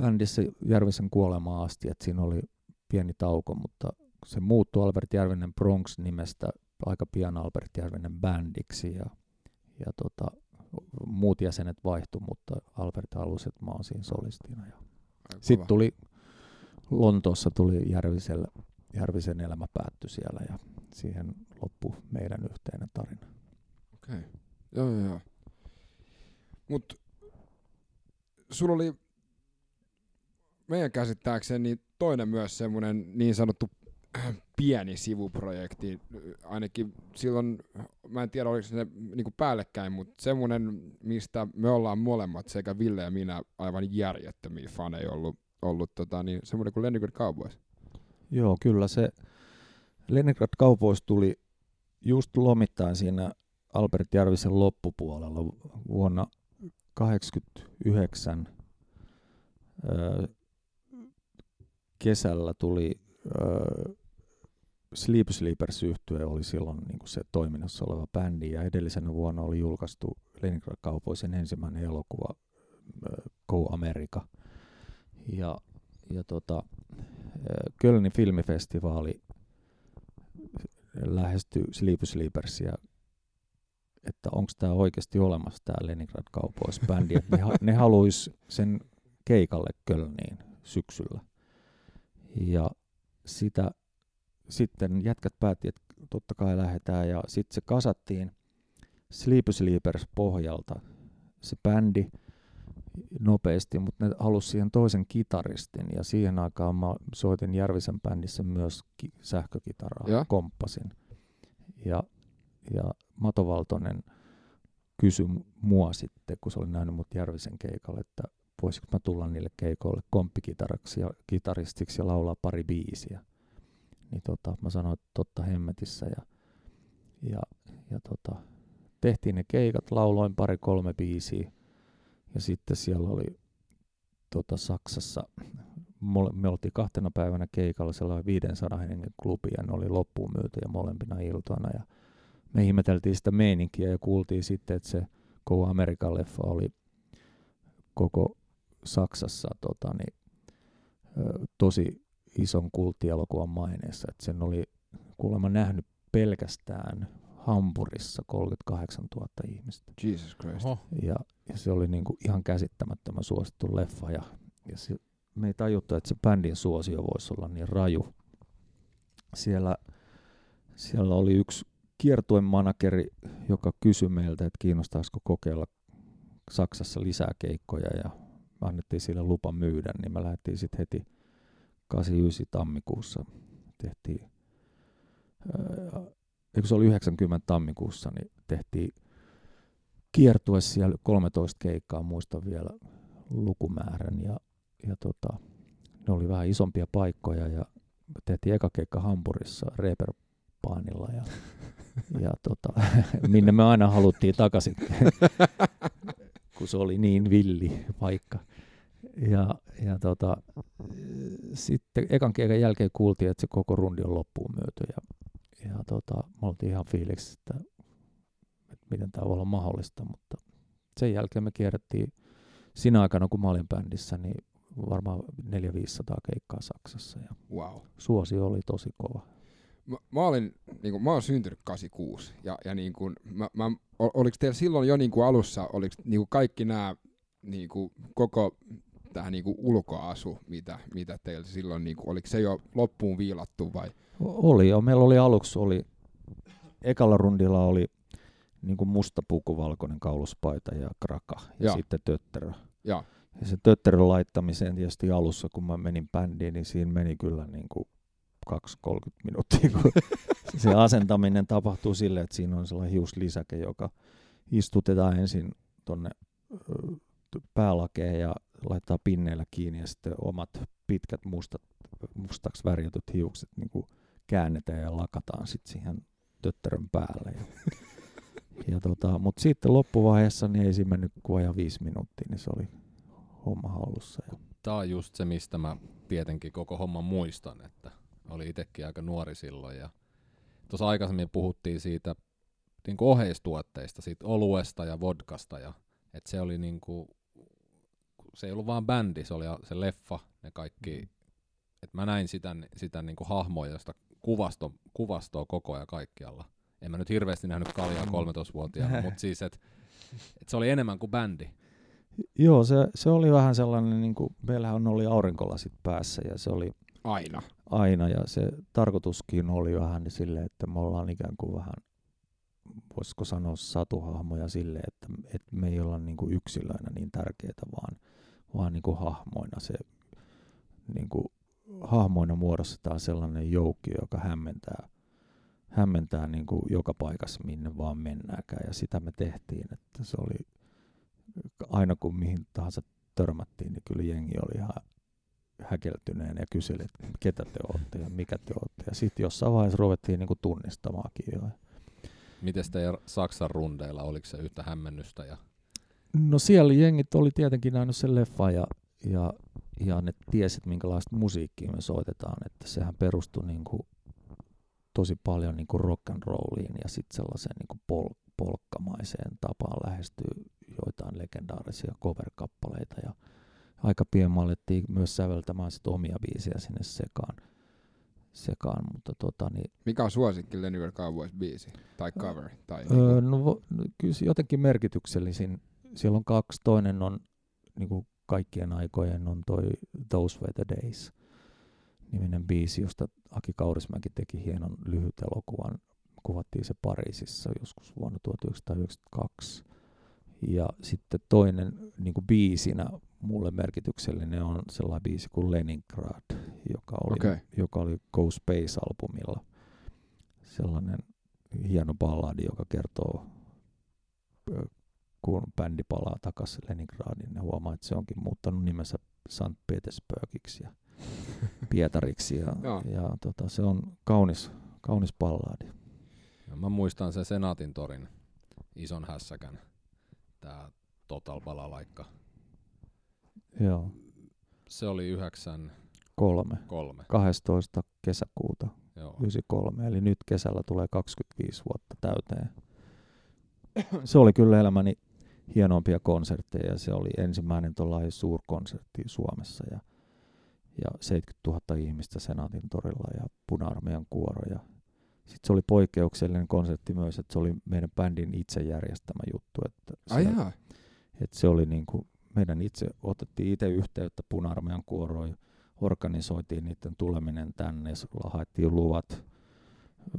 bändissä 0.00 0.42
Järvisen 0.66 1.10
kuolemaan 1.10 1.64
asti, 1.64 1.88
että 1.88 2.04
siinä 2.04 2.22
oli 2.22 2.40
pieni 2.88 3.12
tauko, 3.18 3.54
mutta 3.54 3.88
se 4.26 4.40
muuttui 4.40 4.82
Albert 4.82 5.14
Järvinen 5.14 5.54
Bronx-nimestä 5.54 6.48
aika 6.86 7.06
pian 7.06 7.36
Albert 7.36 7.70
Järvinen 7.76 8.20
bändiksi 8.20 8.94
ja, 8.94 9.06
ja 9.86 9.92
tota, 10.02 10.26
muut 11.06 11.40
jäsenet 11.40 11.76
vaihtui, 11.84 12.20
mutta 12.28 12.54
Albert 12.74 13.14
halusi, 13.14 13.48
että 13.48 13.64
mä 13.64 13.70
oon 13.70 13.84
siinä 13.84 14.02
solistina. 14.02 14.66
Ja 14.66 14.72
sitten 15.40 15.66
tuli 15.66 15.94
Lontoossa 16.90 17.50
tuli 17.50 17.90
Järvisellä, 17.90 18.48
Järvisen 18.94 19.40
elämä 19.40 19.66
päättyi 19.74 20.10
siellä 20.10 20.40
ja 20.48 20.58
siihen 20.94 21.34
loppui 21.62 22.02
meidän 22.10 22.40
yhteinen 22.52 22.90
tarina. 22.94 23.26
Okei. 23.94 24.14
Joo, 24.14 24.39
joo, 24.72 24.90
joo. 24.90 25.20
Mut 26.68 27.00
sulla 28.50 28.74
oli 28.74 28.94
meidän 30.68 30.92
käsittääkseni 30.92 31.76
toinen 31.98 32.28
myös 32.28 32.58
semmoinen 32.58 33.06
niin 33.14 33.34
sanottu 33.34 33.70
pieni 34.56 34.96
sivuprojekti, 34.96 36.00
ainakin 36.44 36.94
silloin, 37.14 37.58
mä 38.08 38.22
en 38.22 38.30
tiedä 38.30 38.50
oliko 38.50 38.66
se 38.68 38.86
niinku 39.14 39.30
päällekkäin, 39.36 39.92
mutta 39.92 40.14
semmoinen, 40.16 40.92
mistä 41.02 41.46
me 41.56 41.70
ollaan 41.70 41.98
molemmat, 41.98 42.48
sekä 42.48 42.78
Ville 42.78 43.02
ja 43.02 43.10
minä, 43.10 43.42
aivan 43.58 43.94
järjettömiä 43.94 44.68
faneja 44.68 45.10
ollut, 45.10 45.38
ollut 45.62 45.90
tota, 45.94 46.22
niin 46.22 46.40
semmoinen 46.44 46.72
kuin 46.72 46.82
Leningrad 46.82 47.12
Cowboys. 47.12 47.58
Joo, 48.30 48.56
kyllä 48.62 48.88
se 48.88 49.08
Leningrad 50.08 50.50
Cowboys 50.58 51.02
tuli 51.02 51.34
just 52.04 52.36
lomittain 52.36 52.96
siinä 52.96 53.30
Albert 53.74 54.14
Järvisen 54.14 54.58
loppupuolella 54.58 55.40
vuonna 55.88 56.26
1989 56.94 58.48
öö, 59.84 60.26
kesällä 61.98 62.54
tuli 62.54 63.00
Sleep 64.94 65.28
Sleepers 65.30 65.82
yhtye 65.82 66.24
oli 66.24 66.44
silloin 66.44 66.78
niin 66.78 66.98
kuin 66.98 67.08
se 67.08 67.20
toiminnassa 67.32 67.84
oleva 67.84 68.06
bändi 68.12 68.50
ja 68.50 68.62
edellisenä 68.62 69.12
vuonna 69.12 69.42
oli 69.42 69.58
julkaistu 69.58 70.16
Leningrad 70.42 70.76
Cowboysin 70.84 71.34
ensimmäinen 71.34 71.84
elokuva 71.84 72.34
Go 73.48 73.68
America. 73.72 74.26
Ja, 75.32 75.58
ja 76.10 76.24
tota, 76.24 76.62
Kölnin 77.80 78.12
filmifestivaali 78.12 79.22
lähestyi 80.94 81.64
Sleepy 81.72 82.06
Sleepersia, 82.06 82.72
että 84.04 84.28
onko 84.32 84.52
tämä 84.58 84.72
oikeasti 84.72 85.18
olemassa 85.18 85.62
tämä 85.64 85.86
Leningrad 85.86 86.24
Cowboys 86.32 86.80
bändi, 86.86 87.14
että 87.14 87.36
ne, 87.36 87.42
ne 87.60 87.72
haluaisi 87.72 88.34
sen 88.48 88.80
keikalle 89.24 89.70
Kölniin 89.84 90.38
syksyllä. 90.62 91.20
Ja 92.36 92.70
sitä 93.26 93.70
sitten 94.48 95.04
jätkät 95.04 95.34
päätti, 95.40 95.68
että 95.68 95.80
totta 96.10 96.34
kai 96.34 96.56
lähdetään 96.56 97.08
ja 97.08 97.22
sitten 97.26 97.54
se 97.54 97.60
kasattiin 97.64 98.32
Sleepy 99.10 99.52
Sleepers 99.52 100.06
pohjalta 100.14 100.80
se 101.40 101.56
bändi 101.62 102.06
nopeasti, 103.20 103.78
mutta 103.78 104.08
ne 104.08 104.14
halusi 104.18 104.48
siihen 104.48 104.70
toisen 104.70 105.06
kitaristin 105.08 105.86
ja 105.96 106.04
siihen 106.04 106.38
aikaan 106.38 106.74
mä 106.76 106.94
soitin 107.14 107.54
Järvisen 107.54 108.00
bändissä 108.00 108.42
myös 108.42 108.80
ki- 108.96 109.12
sähkökitaraa, 109.22 110.08
ja. 110.08 110.24
komppasin. 110.24 110.90
Ja, 111.84 112.02
ja 112.74 112.82
Mato 113.16 113.46
Valtonen 113.46 114.02
kysyi 115.00 115.26
mua 115.62 115.92
sitten, 115.92 116.36
kun 116.40 116.52
se 116.52 116.60
oli 116.60 116.70
nähnyt 116.70 116.94
mut 116.94 117.14
Järvisen 117.14 117.58
keikalle, 117.58 118.00
että 118.00 118.22
voisiko 118.62 118.86
mä 118.92 118.98
tulla 118.98 119.28
niille 119.28 119.50
keikoille 119.56 120.02
komppikitaraksi 120.10 121.00
ja 121.00 121.10
kitaristiksi 121.26 122.00
ja 122.00 122.06
laulaa 122.06 122.36
pari 122.42 122.64
biisiä. 122.64 123.20
Niin 124.10 124.22
tota, 124.26 124.56
mä 124.62 124.70
sanoin, 124.70 124.92
että 124.92 125.06
totta 125.14 125.42
hemmetissä 125.42 126.06
ja, 126.06 126.22
ja, 127.22 127.40
ja 127.90 128.00
tota, 128.08 128.40
tehtiin 129.00 129.34
ne 129.34 129.44
keikat, 129.48 129.90
lauloin 129.90 130.34
pari-kolme 130.34 130.94
biisiä 130.94 131.52
ja 132.34 132.40
sitten 132.40 132.76
siellä 132.76 133.08
oli 133.08 133.38
tota, 134.30 134.56
Saksassa, 134.56 135.22
me 136.32 136.48
oltiin 136.48 136.72
kahtena 136.72 137.10
päivänä 137.14 137.46
keikalla 137.52 137.92
sellainen 137.92 138.26
500 138.26 138.78
hengen 138.78 139.10
klubi 139.22 139.48
ja 139.56 139.62
ne 139.62 139.72
oli 139.72 139.88
loppuun 139.88 140.32
myytyjä 140.34 140.68
molempina 140.68 141.20
iltoina 141.20 141.70
ja 141.70 141.82
me 142.52 142.64
ihmeteltiin 142.64 143.16
sitä 143.16 143.30
meininkiä 143.30 143.88
ja 143.88 143.98
kuultiin 143.98 144.44
sitten, 144.44 144.76
että 144.76 144.88
se 144.88 145.02
Go 145.46 145.66
American 145.66 146.14
leffa 146.14 146.42
oli 146.42 146.68
koko 147.94 148.36
Saksassa 148.84 149.48
tota, 149.60 149.94
niin, 149.94 150.14
tosi 151.58 152.04
ison 152.38 152.68
kulttielokuvan 152.72 153.48
maineessa, 153.48 154.08
että 154.10 154.24
sen 154.24 154.42
oli 154.42 154.64
kuulemma 155.16 155.48
nähnyt 155.48 155.86
pelkästään 156.12 157.08
Hampurissa 157.36 158.22
38 158.26 159.06
000 159.16 159.28
ihmistä. 159.48 159.92
Jesus 160.02 160.36
Christ. 160.40 160.66
Ja, 161.02 161.16
ja 161.48 161.56
se 161.56 161.72
oli 161.72 161.88
niinku 161.88 162.16
ihan 162.24 162.44
käsittämättömän 162.44 163.24
suosittu 163.24 163.76
leffa. 163.76 164.10
Ja, 164.10 164.22
ja 164.68 164.76
se, 164.76 164.96
me 165.34 165.46
ei 165.46 165.54
tajuttu, 165.54 165.94
että 165.94 166.08
se 166.08 166.14
bändin 166.22 166.56
suosio 166.56 167.02
voisi 167.02 167.34
olla 167.38 167.48
niin 167.48 167.68
raju. 167.68 168.14
Siellä, 169.34 169.76
siellä 170.76 171.14
oli 171.14 171.34
yksi 171.34 171.64
kiertuen 172.00 172.44
manageri, 172.44 173.06
joka 173.48 173.72
kysyi 173.80 174.08
meiltä, 174.08 174.46
että 174.46 174.56
kiinnostaisiko 174.58 175.18
kokeilla 175.24 175.66
Saksassa 176.50 177.00
lisää 177.00 177.32
keikkoja 177.38 177.96
ja 178.04 178.10
annettiin 178.60 179.00
sille 179.00 179.22
lupa 179.22 179.52
myydä, 179.52 179.92
niin 180.02 180.12
me 180.12 180.22
lähdettiin 180.22 180.58
sitten 180.58 180.78
heti 180.78 181.06
89 181.88 182.46
tammikuussa 182.50 183.24
tehtiin 183.82 184.30
eikö 186.54 186.68
se 186.68 186.74
oli 186.74 186.86
90 186.86 187.46
tammikuussa, 187.46 188.10
niin 188.18 188.30
tehtiin 188.46 188.94
kiertue 190.12 190.60
siellä 190.60 190.96
13 191.02 191.58
keikkaa, 191.58 192.02
muistan 192.02 192.44
vielä 192.44 192.70
lukumäärän. 193.30 194.20
Ja, 194.22 194.36
ja 194.88 194.96
tota, 194.96 195.28
ne 196.08 196.14
oli 196.14 196.28
vähän 196.28 196.48
isompia 196.48 196.86
paikkoja 196.92 197.48
ja 197.48 197.64
tehtiin 198.24 198.54
eka 198.54 198.70
keikka 198.72 199.00
Hampurissa 199.00 199.72
Reeperpaanilla 199.78 201.08
ja, 201.16 201.22
ja 202.20 202.30
tota, 202.42 202.80
minne 203.28 203.52
me 203.52 203.62
aina 203.62 203.90
haluttiin 203.90 204.34
takaisin, 204.34 204.76
kun 206.58 206.68
se 206.68 206.76
oli 206.76 206.98
niin 206.98 207.30
villi 207.30 207.84
paikka. 207.98 208.38
Ja, 209.16 209.54
ja 209.82 209.98
tota, 209.98 210.36
sitten 211.54 212.06
ekan 212.10 212.32
keikan 212.32 212.60
jälkeen 212.60 212.90
kuultiin, 212.92 213.30
että 213.30 213.40
se 213.40 213.46
koko 213.50 213.76
rundi 213.76 214.02
on 214.02 214.14
loppuun 214.14 214.54
myyty 214.54 214.92
ja 214.96 215.20
ja 215.64 215.84
tota, 215.86 216.14
me 216.42 216.48
oltiin 216.48 216.72
ihan 216.72 216.84
fiiliksi, 216.84 217.38
että, 217.38 217.64
että 218.72 218.86
miten 218.90 219.12
tämä 219.12 219.26
voi 219.26 219.32
olla 219.32 219.44
mahdollista, 219.44 220.04
mutta 220.04 220.36
sen 221.00 221.12
jälkeen 221.12 221.42
me 221.42 221.50
kierrettiin 221.54 222.12
siinä 222.74 223.02
aikana, 223.02 223.28
kun 223.28 223.40
mä 223.40 223.50
olin 223.50 223.68
bändissä, 223.68 224.16
niin 224.16 224.44
varmaan 224.90 225.20
400-500 225.20 225.22
keikkaa 226.32 226.60
Saksassa 226.60 227.18
ja 227.18 227.34
wow. 227.56 227.80
suosi 227.98 228.38
oli 228.38 228.60
tosi 228.66 228.90
kova. 228.96 229.26
Mä, 229.90 229.96
mä, 230.10 230.26
olin, 230.26 230.54
niin 230.82 230.92
kuin, 230.92 231.02
mä 231.02 231.10
olen 231.10 231.22
syntynyt 231.22 231.58
86 231.64 232.34
ja, 232.44 232.58
ja 232.64 232.74
niin 232.74 232.92
kuin, 232.92 233.14
mä, 233.24 233.48
mä, 233.52 233.70
oliko 233.98 234.36
teillä 234.40 234.54
silloin 234.54 234.88
jo 234.88 234.96
niin 234.96 235.10
kuin 235.10 235.26
alussa, 235.26 235.68
oliko 235.72 235.94
niin 236.04 236.20
kuin 236.20 236.28
kaikki 236.30 236.64
nämä 236.64 236.96
niin 237.42 237.68
kuin, 237.68 237.92
koko 238.14 238.56
tämä 239.12 239.30
niin 239.30 239.44
kuin 239.44 239.54
ulkoasu, 239.58 240.38
mitä, 240.46 240.78
mitä 240.94 241.18
teillä 241.24 241.46
silloin, 241.46 241.84
niin 241.84 241.96
kuin, 241.96 242.08
oliko 242.08 242.28
se 242.28 242.40
jo 242.40 242.60
loppuun 242.74 243.18
viilattu 243.18 243.72
vai? 243.72 243.88
Oli 244.20 244.68
jo. 244.68 244.80
Meillä 244.80 245.04
oli 245.04 245.18
aluksi, 245.18 245.58
oli, 245.58 245.84
ekalla 246.82 247.16
rundilla 247.16 247.64
oli 247.64 247.86
niin 248.62 248.76
kuin 248.76 248.88
musta 248.88 249.22
puku, 249.28 249.56
valkoinen 249.56 250.00
kauluspaita 250.00 250.74
ja 250.74 250.90
kraka 251.00 251.36
ja, 251.38 251.66
ja. 251.66 251.72
sitten 251.72 252.00
tötterö. 252.04 252.50
Ja. 252.84 253.04
ja 253.40 253.46
se 253.46 253.56
tötterön 253.62 254.08
laittamiseen 254.08 254.74
tietysti 254.74 255.10
alussa, 255.10 255.48
kun 255.52 255.64
mä 255.64 255.76
menin 255.76 256.08
bändiin, 256.08 256.54
niin 256.54 256.64
siinä 256.64 256.92
meni 256.92 257.16
kyllä 257.16 257.46
niin 257.46 257.66
kuin 257.68 257.86
2-30 257.86 257.99
minuuttia, 259.24 259.70
kun 259.70 259.92
se 260.62 260.74
asentaminen 260.74 261.46
tapahtuu 261.46 261.94
silleen, 261.94 262.24
että 262.24 262.36
siinä 262.36 262.56
on 262.56 262.66
sellainen 262.66 262.92
hiuslisäke, 262.92 263.56
joka 263.56 263.90
istutetaan 264.50 265.18
ensin 265.18 265.50
tuonne 265.84 266.10
päälakeen 267.54 268.20
ja 268.20 268.34
laittaa 268.70 268.98
pinneillä 269.04 269.44
kiinni 269.50 269.80
ja 269.80 269.86
sitten 269.86 270.14
omat 270.24 270.50
pitkät 270.86 271.24
mustat, 271.24 271.62
mustaksi 272.14 272.64
värjätyt 272.64 273.04
hiukset 273.14 273.48
niin 273.56 273.70
kuin 273.70 273.86
käännetään 274.26 274.82
ja 274.82 274.96
lakataan 274.96 275.46
sitten 275.46 275.72
siihen 275.72 276.06
tötterön 276.42 276.88
päälle. 276.92 277.30
Ja, 277.30 277.44
ja 278.68 278.80
tota, 278.80 279.18
Mutta 279.18 279.42
sitten 279.42 279.72
loppuvaiheessa 279.72 280.48
niin 280.48 280.66
ei 280.66 280.72
siinä 280.72 280.88
mennyt 280.88 281.12
kuin 281.22 281.42
ajan 281.42 281.56
viisi 281.56 281.82
minuuttia, 281.82 282.26
niin 282.30 282.38
se 282.38 282.50
oli 282.56 282.68
homma 283.46 283.68
hallussa. 283.68 284.22
Ja. 284.32 284.38
Tämä 284.62 284.76
on 284.76 284.90
just 284.90 285.14
se, 285.14 285.24
mistä 285.24 285.58
mä 285.58 285.76
tietenkin 286.08 286.52
koko 286.52 286.76
homman 286.76 287.04
muistan, 287.04 287.60
että 287.64 287.90
oli 288.30 288.48
itsekin 288.48 288.86
aika 288.86 289.02
nuori 289.02 289.34
silloin. 289.34 289.76
Ja 289.76 289.90
tuossa 290.68 290.88
aikaisemmin 290.88 291.30
puhuttiin 291.30 291.80
siitä 291.80 292.14
niin 292.86 292.96
kuin 292.96 293.08
oheistuotteista, 293.08 294.02
siitä 294.02 294.26
oluesta 294.26 294.84
ja 294.84 295.00
vodkasta, 295.00 295.58
ja 295.58 295.72
että 296.14 296.30
se 296.30 296.40
oli 296.40 296.58
niin 296.58 296.80
kuin, 296.80 297.08
se 298.34 298.46
ei 298.46 298.52
ollut 298.52 298.66
vaan 298.66 298.86
bändi, 298.86 299.24
se 299.24 299.34
oli 299.34 299.44
se 299.62 299.80
leffa, 299.80 300.18
ne 300.42 300.50
kaikki, 300.50 301.00
mm. 301.00 301.08
että 301.82 301.96
mä 301.96 302.06
näin 302.06 302.28
sitä, 302.28 302.56
sitä 302.76 303.02
niin 303.02 303.16
kuin 303.16 303.28
hahmoa, 303.28 303.66
josta 303.66 303.94
kuvasto, 304.22 304.72
kuvastoa 304.94 305.46
koko 305.46 305.74
ajan 305.74 305.86
kaikkialla. 305.86 306.44
En 306.82 306.90
mä 306.90 306.98
nyt 306.98 307.08
hirveästi 307.08 307.48
nähnyt 307.48 307.72
kaljaa 307.72 308.04
13-vuotiaana, 308.04 308.96
mm. 308.96 309.02
mutta 309.04 309.20
siis, 309.20 309.42
että 309.42 309.58
et 310.42 310.48
se 310.48 310.56
oli 310.56 310.70
enemmän 310.70 310.98
kuin 310.98 311.10
bändi. 311.10 311.50
Joo, 312.38 312.64
se, 312.64 312.74
se 312.94 313.10
oli 313.10 313.32
vähän 313.32 313.54
sellainen, 313.54 314.00
niin 314.00 314.14
kuin, 314.14 314.36
meillähän 314.42 314.86
oli 314.86 315.06
aurinkolasit 315.06 315.72
päässä 315.82 316.22
ja 316.28 316.38
se 316.38 316.50
oli 316.50 316.70
aina. 317.04 317.42
aina 317.70 318.08
ja 318.08 318.26
se 318.26 318.48
tarkoituskin 318.72 319.50
oli 319.50 319.80
vähän 319.80 320.04
silleen, 320.08 320.46
että 320.46 320.66
me 320.66 320.80
ollaan 320.80 321.10
ikään 321.10 321.36
kuin 321.36 321.54
vähän, 321.54 321.74
voisiko 322.96 323.24
sanoa 323.24 323.56
satuhahmoja 323.56 324.48
silleen, 324.48 324.84
että, 324.88 325.06
että 325.34 325.56
me 325.56 325.68
ei 325.68 325.80
olla 325.80 325.98
niin 325.98 326.16
kuin 326.16 326.32
yksilöinä 326.32 326.90
niin 326.94 327.10
tärkeitä, 327.10 327.62
vaan, 327.72 327.96
vaan 328.56 328.72
niin 328.72 328.82
kuin 328.82 328.98
hahmoina 328.98 329.60
se 329.60 329.74
niin 330.94 331.08
kuin 331.08 331.24
hahmoina 331.80 332.34
muodostetaan 332.34 333.00
sellainen 333.00 333.50
joukki, 333.50 333.90
joka 334.00 334.18
hämmentää, 334.18 334.88
hämmentää 335.68 336.26
niin 336.26 336.46
kuin 336.46 336.62
joka 336.70 336.94
paikassa, 336.94 337.44
minne 337.44 337.76
vaan 337.76 337.98
mennäänkään. 337.98 338.62
Ja 338.66 338.74
sitä 338.74 339.00
me 339.00 339.12
tehtiin, 339.12 339.68
että 339.72 340.04
se 340.04 340.16
oli 340.20 340.46
aina 341.70 341.96
kun 342.00 342.18
mihin 342.18 342.46
tahansa 342.52 342.82
törmättiin, 343.14 343.72
niin 343.72 343.82
kyllä 343.84 344.02
jengi 344.02 344.34
oli 344.38 344.58
ihan 344.58 344.82
häkeltyneen 345.62 346.36
ja 346.36 346.46
kyseli, 346.52 346.82
että 346.82 347.18
ketä 347.20 347.44
te 347.44 347.60
olette 347.72 347.98
ja 347.98 348.10
mikä 348.10 348.38
te 348.38 348.54
olette. 348.62 348.84
Ja 348.86 348.94
sitten 348.94 349.22
jossain 349.22 349.52
vaiheessa 349.52 349.76
ruvettiin 349.76 350.18
niin 350.18 350.28
kuin 350.28 350.38
tunnistamaakin 350.42 351.26
jo. 351.32 351.48
Miten 352.42 352.64
teidän 352.72 352.96
Saksan 353.06 353.50
rundeilla, 353.50 354.02
oliko 354.02 354.26
se 354.26 354.36
yhtä 354.36 354.62
hämmennystä? 354.62 355.24
Ja... 355.24 355.36
No 356.12 356.38
siellä 356.38 356.72
jengit 356.72 357.14
oli 357.14 357.30
tietenkin 357.34 357.72
nähnyt 357.72 357.96
sen 357.96 358.14
leffa 358.14 358.50
ja, 358.50 358.66
ja 359.04 359.32
ja 359.86 360.00
ne 360.00 360.12
tiesit, 360.30 360.66
minkälaista 360.66 361.16
musiikkia 361.16 361.72
me 361.72 361.80
soitetaan, 361.80 362.36
että 362.46 362.68
sehän 362.68 362.94
perustui 362.94 363.46
niin 363.46 363.64
kuin 363.64 363.82
tosi 364.94 365.16
paljon 365.24 365.56
niin 365.56 365.66
kuin 365.66 365.80
rock 365.80 366.10
and 366.10 366.22
rolliin 366.26 366.74
ja 366.82 366.88
sitten 366.88 367.16
sellaiseen 367.16 367.56
niin 367.58 367.68
kuin 367.68 367.80
pol- 367.86 368.14
polkkamaiseen 368.36 369.38
tapaan 369.40 369.90
lähestyy 369.90 370.44
joitain 370.68 371.18
legendaarisia 371.18 371.94
cover-kappaleita 372.02 372.94
ja 373.02 373.14
aika 373.82 374.04
pian 374.10 374.32
me 374.32 374.40
alettiin 374.40 374.84
myös 374.88 375.16
säveltämään 375.16 375.70
sit 375.70 375.86
omia 375.86 376.16
biisejä 376.20 376.58
sinne 376.58 376.82
sekaan. 376.82 377.36
sekaan 378.32 378.84
mutta 378.92 379.12
tota, 379.18 379.50
niin, 379.52 379.72
Mikä 379.86 380.04
on 380.04 380.10
suosikki 380.10 380.62
Lenny 380.62 380.90
Cowboys 380.92 381.32
biisi? 381.32 381.72
Tai 381.96 382.12
cover? 382.12 382.50
Tai 382.66 382.84
öö, 382.90 383.20
niinku, 383.20 383.62
no, 383.70 383.84
kyllä 383.98 384.14
se 384.14 384.24
jotenkin 384.24 384.60
merkityksellisin. 384.60 385.60
Siellä 385.94 386.16
on 386.16 386.24
kaksi. 386.24 386.60
Toinen 386.64 387.02
on 387.02 387.20
niin 387.78 387.88
kuin 387.88 388.06
kaikkien 388.26 388.72
aikojen 388.72 389.28
on 389.28 389.42
toi 389.46 389.70
Those 390.08 390.40
Were 390.40 390.52
the 390.52 390.64
Days 390.76 391.12
niminen 392.12 392.46
biisi, 392.46 392.82
josta 392.82 393.08
Aki 393.30 393.52
Kaurismäki 393.56 394.08
teki 394.14 394.44
hienon 394.44 394.76
lyhyt 394.84 395.14
elokuvan. 395.22 395.78
Kuvattiin 396.22 396.64
se 396.64 396.74
Pariisissa 396.82 397.50
joskus 397.60 397.96
vuonna 397.96 398.18
1992. 398.22 399.64
Ja 400.48 400.68
sitten 400.82 401.20
toinen 401.28 401.92
niin 401.98 402.14
kuin 402.14 402.26
biisinä 402.26 402.86
merkityksellinen 403.50 404.42
on 404.42 404.62
sellainen 404.70 405.02
biisi 405.02 405.28
kuin 405.32 405.50
Leningrad, 405.50 406.22
joka 406.72 406.96
oli, 407.04 407.16
Okei. 407.30 407.36
joka 407.56 407.80
oli 407.80 407.98
Go 408.12 408.30
Space-albumilla. 408.30 409.44
Sellainen 410.42 410.98
hieno 411.68 411.94
balladi, 411.94 412.44
joka 412.44 412.64
kertoo, 412.68 413.26
kun 415.22 415.42
bändi 415.56 415.82
palaa 415.88 416.16
takaisin 416.22 416.60
Leningradiin 416.68 417.34
ja 417.34 417.42
huomaa, 417.42 417.74
että 417.74 417.86
se 417.86 417.94
onkin 417.94 418.22
muuttanut 418.22 418.64
nimensä 418.64 418.98
St. 419.28 419.66
Petersburgiksi 419.66 420.62
ja 420.64 420.72
Pietariksi. 421.70 422.36
Ja, 422.36 422.56
Joo. 422.62 422.82
ja 422.84 423.16
tota, 423.20 423.48
se 423.48 423.62
on 423.62 423.82
kaunis, 424.04 424.50
kaunis 424.80 425.12
balladi. 425.18 425.66
Ja 426.48 426.56
mä 426.56 426.68
muistan 426.68 427.12
sen 427.12 427.24
Senaatin 427.24 427.74
torin 427.74 428.08
ison 428.76 429.04
hässäkän, 429.04 429.58
tää 430.40 430.70
Total 431.08 431.40
Balalaikka. 431.40 432.04
Joo, 433.60 433.90
Se 434.68 434.86
oli 434.86 435.08
93. 435.08 436.58
kolme. 436.66 437.04
12. 437.08 437.82
kesäkuuta 438.02 438.68
Joo. 438.96 439.16
93, 439.20 439.86
eli 439.86 440.00
nyt 440.00 440.18
kesällä 440.26 440.60
tulee 440.66 440.86
25 440.90 441.62
vuotta 441.64 441.96
täyteen. 442.00 442.50
Se 444.04 444.18
oli 444.18 444.32
kyllä 444.32 444.60
elämäni 444.60 444.98
hienompia 445.54 446.00
konsertteja 446.00 446.72
ja 446.72 446.78
se 446.78 446.92
oli 446.94 447.10
ensimmäinen 447.18 447.74
tuollainen 447.74 448.12
suurkonsertti 448.12 449.02
Suomessa 449.06 449.64
ja, 449.70 449.80
ja 450.84 450.90
70 451.00 451.50
000 451.74 451.88
ihmistä 451.88 452.20
Senaatin 452.20 452.68
torilla 452.70 453.08
ja 453.14 453.26
puna-armeijan 453.46 454.06
kuoro 454.10 454.42
ja 454.50 454.58
sitten 455.18 455.46
se 455.46 455.52
oli 455.52 455.62
poikkeuksellinen 455.66 456.48
konsertti 456.48 456.94
myös, 456.94 457.18
että 457.18 457.32
se 457.32 457.38
oli 457.38 457.54
meidän 457.64 457.90
bändin 457.96 458.34
itse 458.34 458.60
järjestämä 458.62 459.22
juttu, 459.32 459.60
että 459.66 460.14
se, 460.14 460.20
että 461.20 461.38
se 461.38 461.48
oli 461.48 461.66
niin 461.66 461.86
kuin, 461.86 462.06
meidän 462.34 462.62
itse, 462.62 462.86
otettiin 463.02 463.52
itse 463.52 463.68
yhteyttä 463.68 464.22
puna-armeijan 464.28 464.82
kuoroon, 464.86 465.36
organisoitiin 465.80 466.64
niiden 466.64 466.96
tuleminen 466.98 467.52
tänne, 467.56 467.92
haettiin 468.24 468.74
luvat 468.74 469.24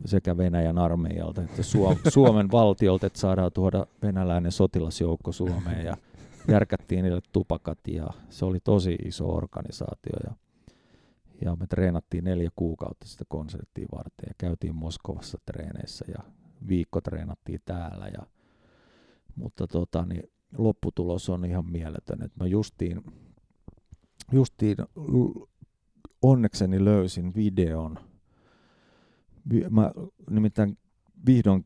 sekä 0.05 0.37
Venäjän 0.37 0.77
armeijalta 0.77 1.41
että 1.41 1.63
Suom- 1.63 1.99
Suomen 2.13 2.51
valtiolta, 2.51 3.07
että 3.07 3.19
saadaan 3.19 3.51
tuoda 3.53 3.87
venäläinen 4.01 4.51
sotilasjoukko 4.51 5.31
Suomeen 5.31 5.85
ja 5.85 5.97
järkättiin 6.47 7.03
niille 7.03 7.21
tupakat 7.31 7.79
ja 7.87 8.07
se 8.29 8.45
oli 8.45 8.59
tosi 8.59 8.95
iso 9.05 9.35
organisaatio 9.35 10.19
ja, 10.23 10.35
ja 11.45 11.55
me 11.55 11.67
treenattiin 11.67 12.23
neljä 12.23 12.49
kuukautta 12.55 13.07
sitä 13.07 13.23
konserttia 13.27 13.87
varten 13.91 14.27
ja 14.27 14.33
käytiin 14.37 14.75
Moskovassa 14.75 15.37
treeneissä 15.45 16.05
ja 16.07 16.23
viikko 16.67 17.01
treenattiin 17.01 17.59
täällä 17.65 18.07
ja 18.07 18.25
mutta 19.35 19.67
tota, 19.67 20.05
niin 20.05 20.23
lopputulos 20.57 21.29
on 21.29 21.45
ihan 21.45 21.71
mieletön. 21.71 22.23
Et 22.23 22.31
mä 22.35 22.45
justiin, 22.47 23.01
justiin 24.31 24.77
onnekseni 26.21 26.85
löysin 26.85 27.35
videon. 27.35 27.97
Vi- 29.49 29.65
Mä 29.69 29.91
nimittäin 30.29 30.77
vihdoin 31.25 31.65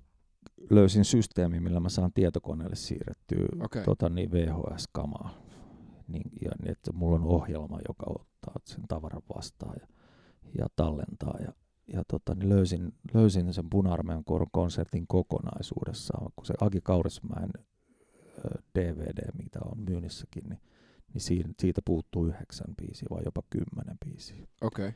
löysin 0.70 1.06
systeemi, 1.06 1.60
millä 1.60 1.80
mä 1.80 1.90
saan 1.90 2.14
tietokoneelle 2.14 2.76
siirrettyä 2.76 3.46
Okei. 3.64 3.84
tota, 3.84 4.10
niin 4.10 4.32
VHS-kamaa. 4.32 5.46
Niin, 6.08 6.32
ja 6.42 6.52
niin, 6.62 6.72
että 6.72 6.92
mulla 6.94 7.16
on 7.16 7.24
ohjelma, 7.24 7.80
joka 7.88 8.06
ottaa 8.10 8.56
sen 8.66 8.88
tavaran 8.88 9.22
vastaan 9.36 9.76
ja, 9.82 9.88
ja 10.58 10.68
tallentaa. 10.76 11.38
Ja, 11.42 11.54
ja 11.94 12.04
tota, 12.08 12.36
niin 12.36 12.50
löysin, 12.50 12.94
löysin 13.14 13.54
sen 13.54 13.70
koron 14.26 14.48
konsertin 14.52 15.08
kokonaisuudessaan, 15.08 16.32
kun 16.36 16.46
se 16.46 16.54
Aki 16.62 16.82
Kaurismäen 16.82 17.50
DVD, 18.80 19.32
mitä 19.44 19.60
on 19.66 19.80
myynnissäkin, 19.90 20.44
niin, 20.50 20.60
niin 21.14 21.22
siitä, 21.22 21.50
siitä 21.60 21.82
puuttuu 21.86 22.26
yhdeksän 22.28 22.76
biisiä 22.82 23.08
vai 23.10 23.22
jopa 23.26 23.42
kymmenen 23.50 23.98
biisiä. 24.06 24.48
Okei. 24.62 24.92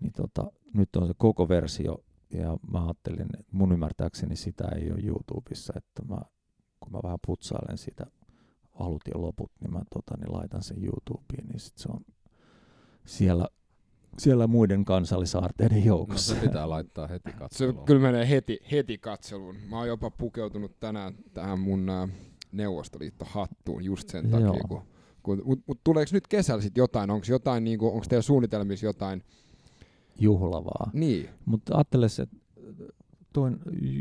Niin 0.00 0.12
tota, 0.12 0.52
nyt 0.74 0.96
on 0.96 1.06
se 1.06 1.14
koko 1.18 1.48
versio, 1.48 2.04
ja 2.32 2.56
mä 2.72 2.84
ajattelin, 2.84 3.20
että 3.40 3.52
mun 3.52 3.72
ymmärtääkseni 3.72 4.36
sitä 4.36 4.68
ei 4.76 4.90
ole 4.92 5.00
YouTubessa, 5.04 5.72
että 5.76 6.02
mä, 6.14 6.18
kun 6.80 6.92
mä 6.92 6.98
vähän 7.02 7.18
putsailen 7.26 7.78
sitä 7.78 8.06
alut 8.74 9.02
ja 9.14 9.20
loput, 9.22 9.52
niin 9.60 9.72
mä 9.72 9.82
tota, 9.94 10.16
niin 10.16 10.32
laitan 10.32 10.62
sen 10.62 10.84
YouTubeen, 10.84 11.46
niin 11.48 11.60
sit 11.60 11.78
se 11.78 11.88
on 11.92 12.00
siellä, 13.04 13.48
siellä 14.18 14.46
muiden 14.46 14.84
kansallisaarteiden 14.84 15.78
No 15.78 15.84
joukossa. 15.86 16.34
se 16.34 16.40
pitää 16.40 16.68
laittaa 16.68 17.06
heti 17.06 17.30
Se 17.30 17.36
katseluun. 17.36 17.84
kyllä 17.86 18.00
menee 18.00 18.28
heti, 18.28 18.58
heti 18.72 18.98
katseluun. 18.98 19.56
Mä 19.68 19.78
oon 19.78 19.88
jopa 19.88 20.10
pukeutunut 20.10 20.80
tänään 20.80 21.14
tähän 21.34 21.58
mun 21.60 21.86
ää, 22.52 22.56
Neuvostoliitto-hattuun 22.56 23.84
just 23.84 24.08
sen 24.08 24.30
Joo. 24.30 24.40
takia. 24.40 24.68
Kun, 24.68 24.82
kun, 25.22 25.42
mut, 25.44 25.58
mut 25.66 25.80
tuleeko 25.84 26.10
nyt 26.12 26.26
kesällä 26.26 26.62
sit 26.62 26.76
jotain? 26.76 27.10
Onko 27.10 27.26
jotain, 27.28 27.64
niinku, 27.64 27.86
onko 27.86 28.04
teidän 28.08 28.22
suunnitelmissa 28.22 28.86
jotain? 28.86 29.22
Juhlavaa. 30.20 30.90
Niin. 30.92 31.28
Mutta 31.44 31.76
ajattele 31.76 32.08
se, 32.08 32.26
toinen 33.32 33.60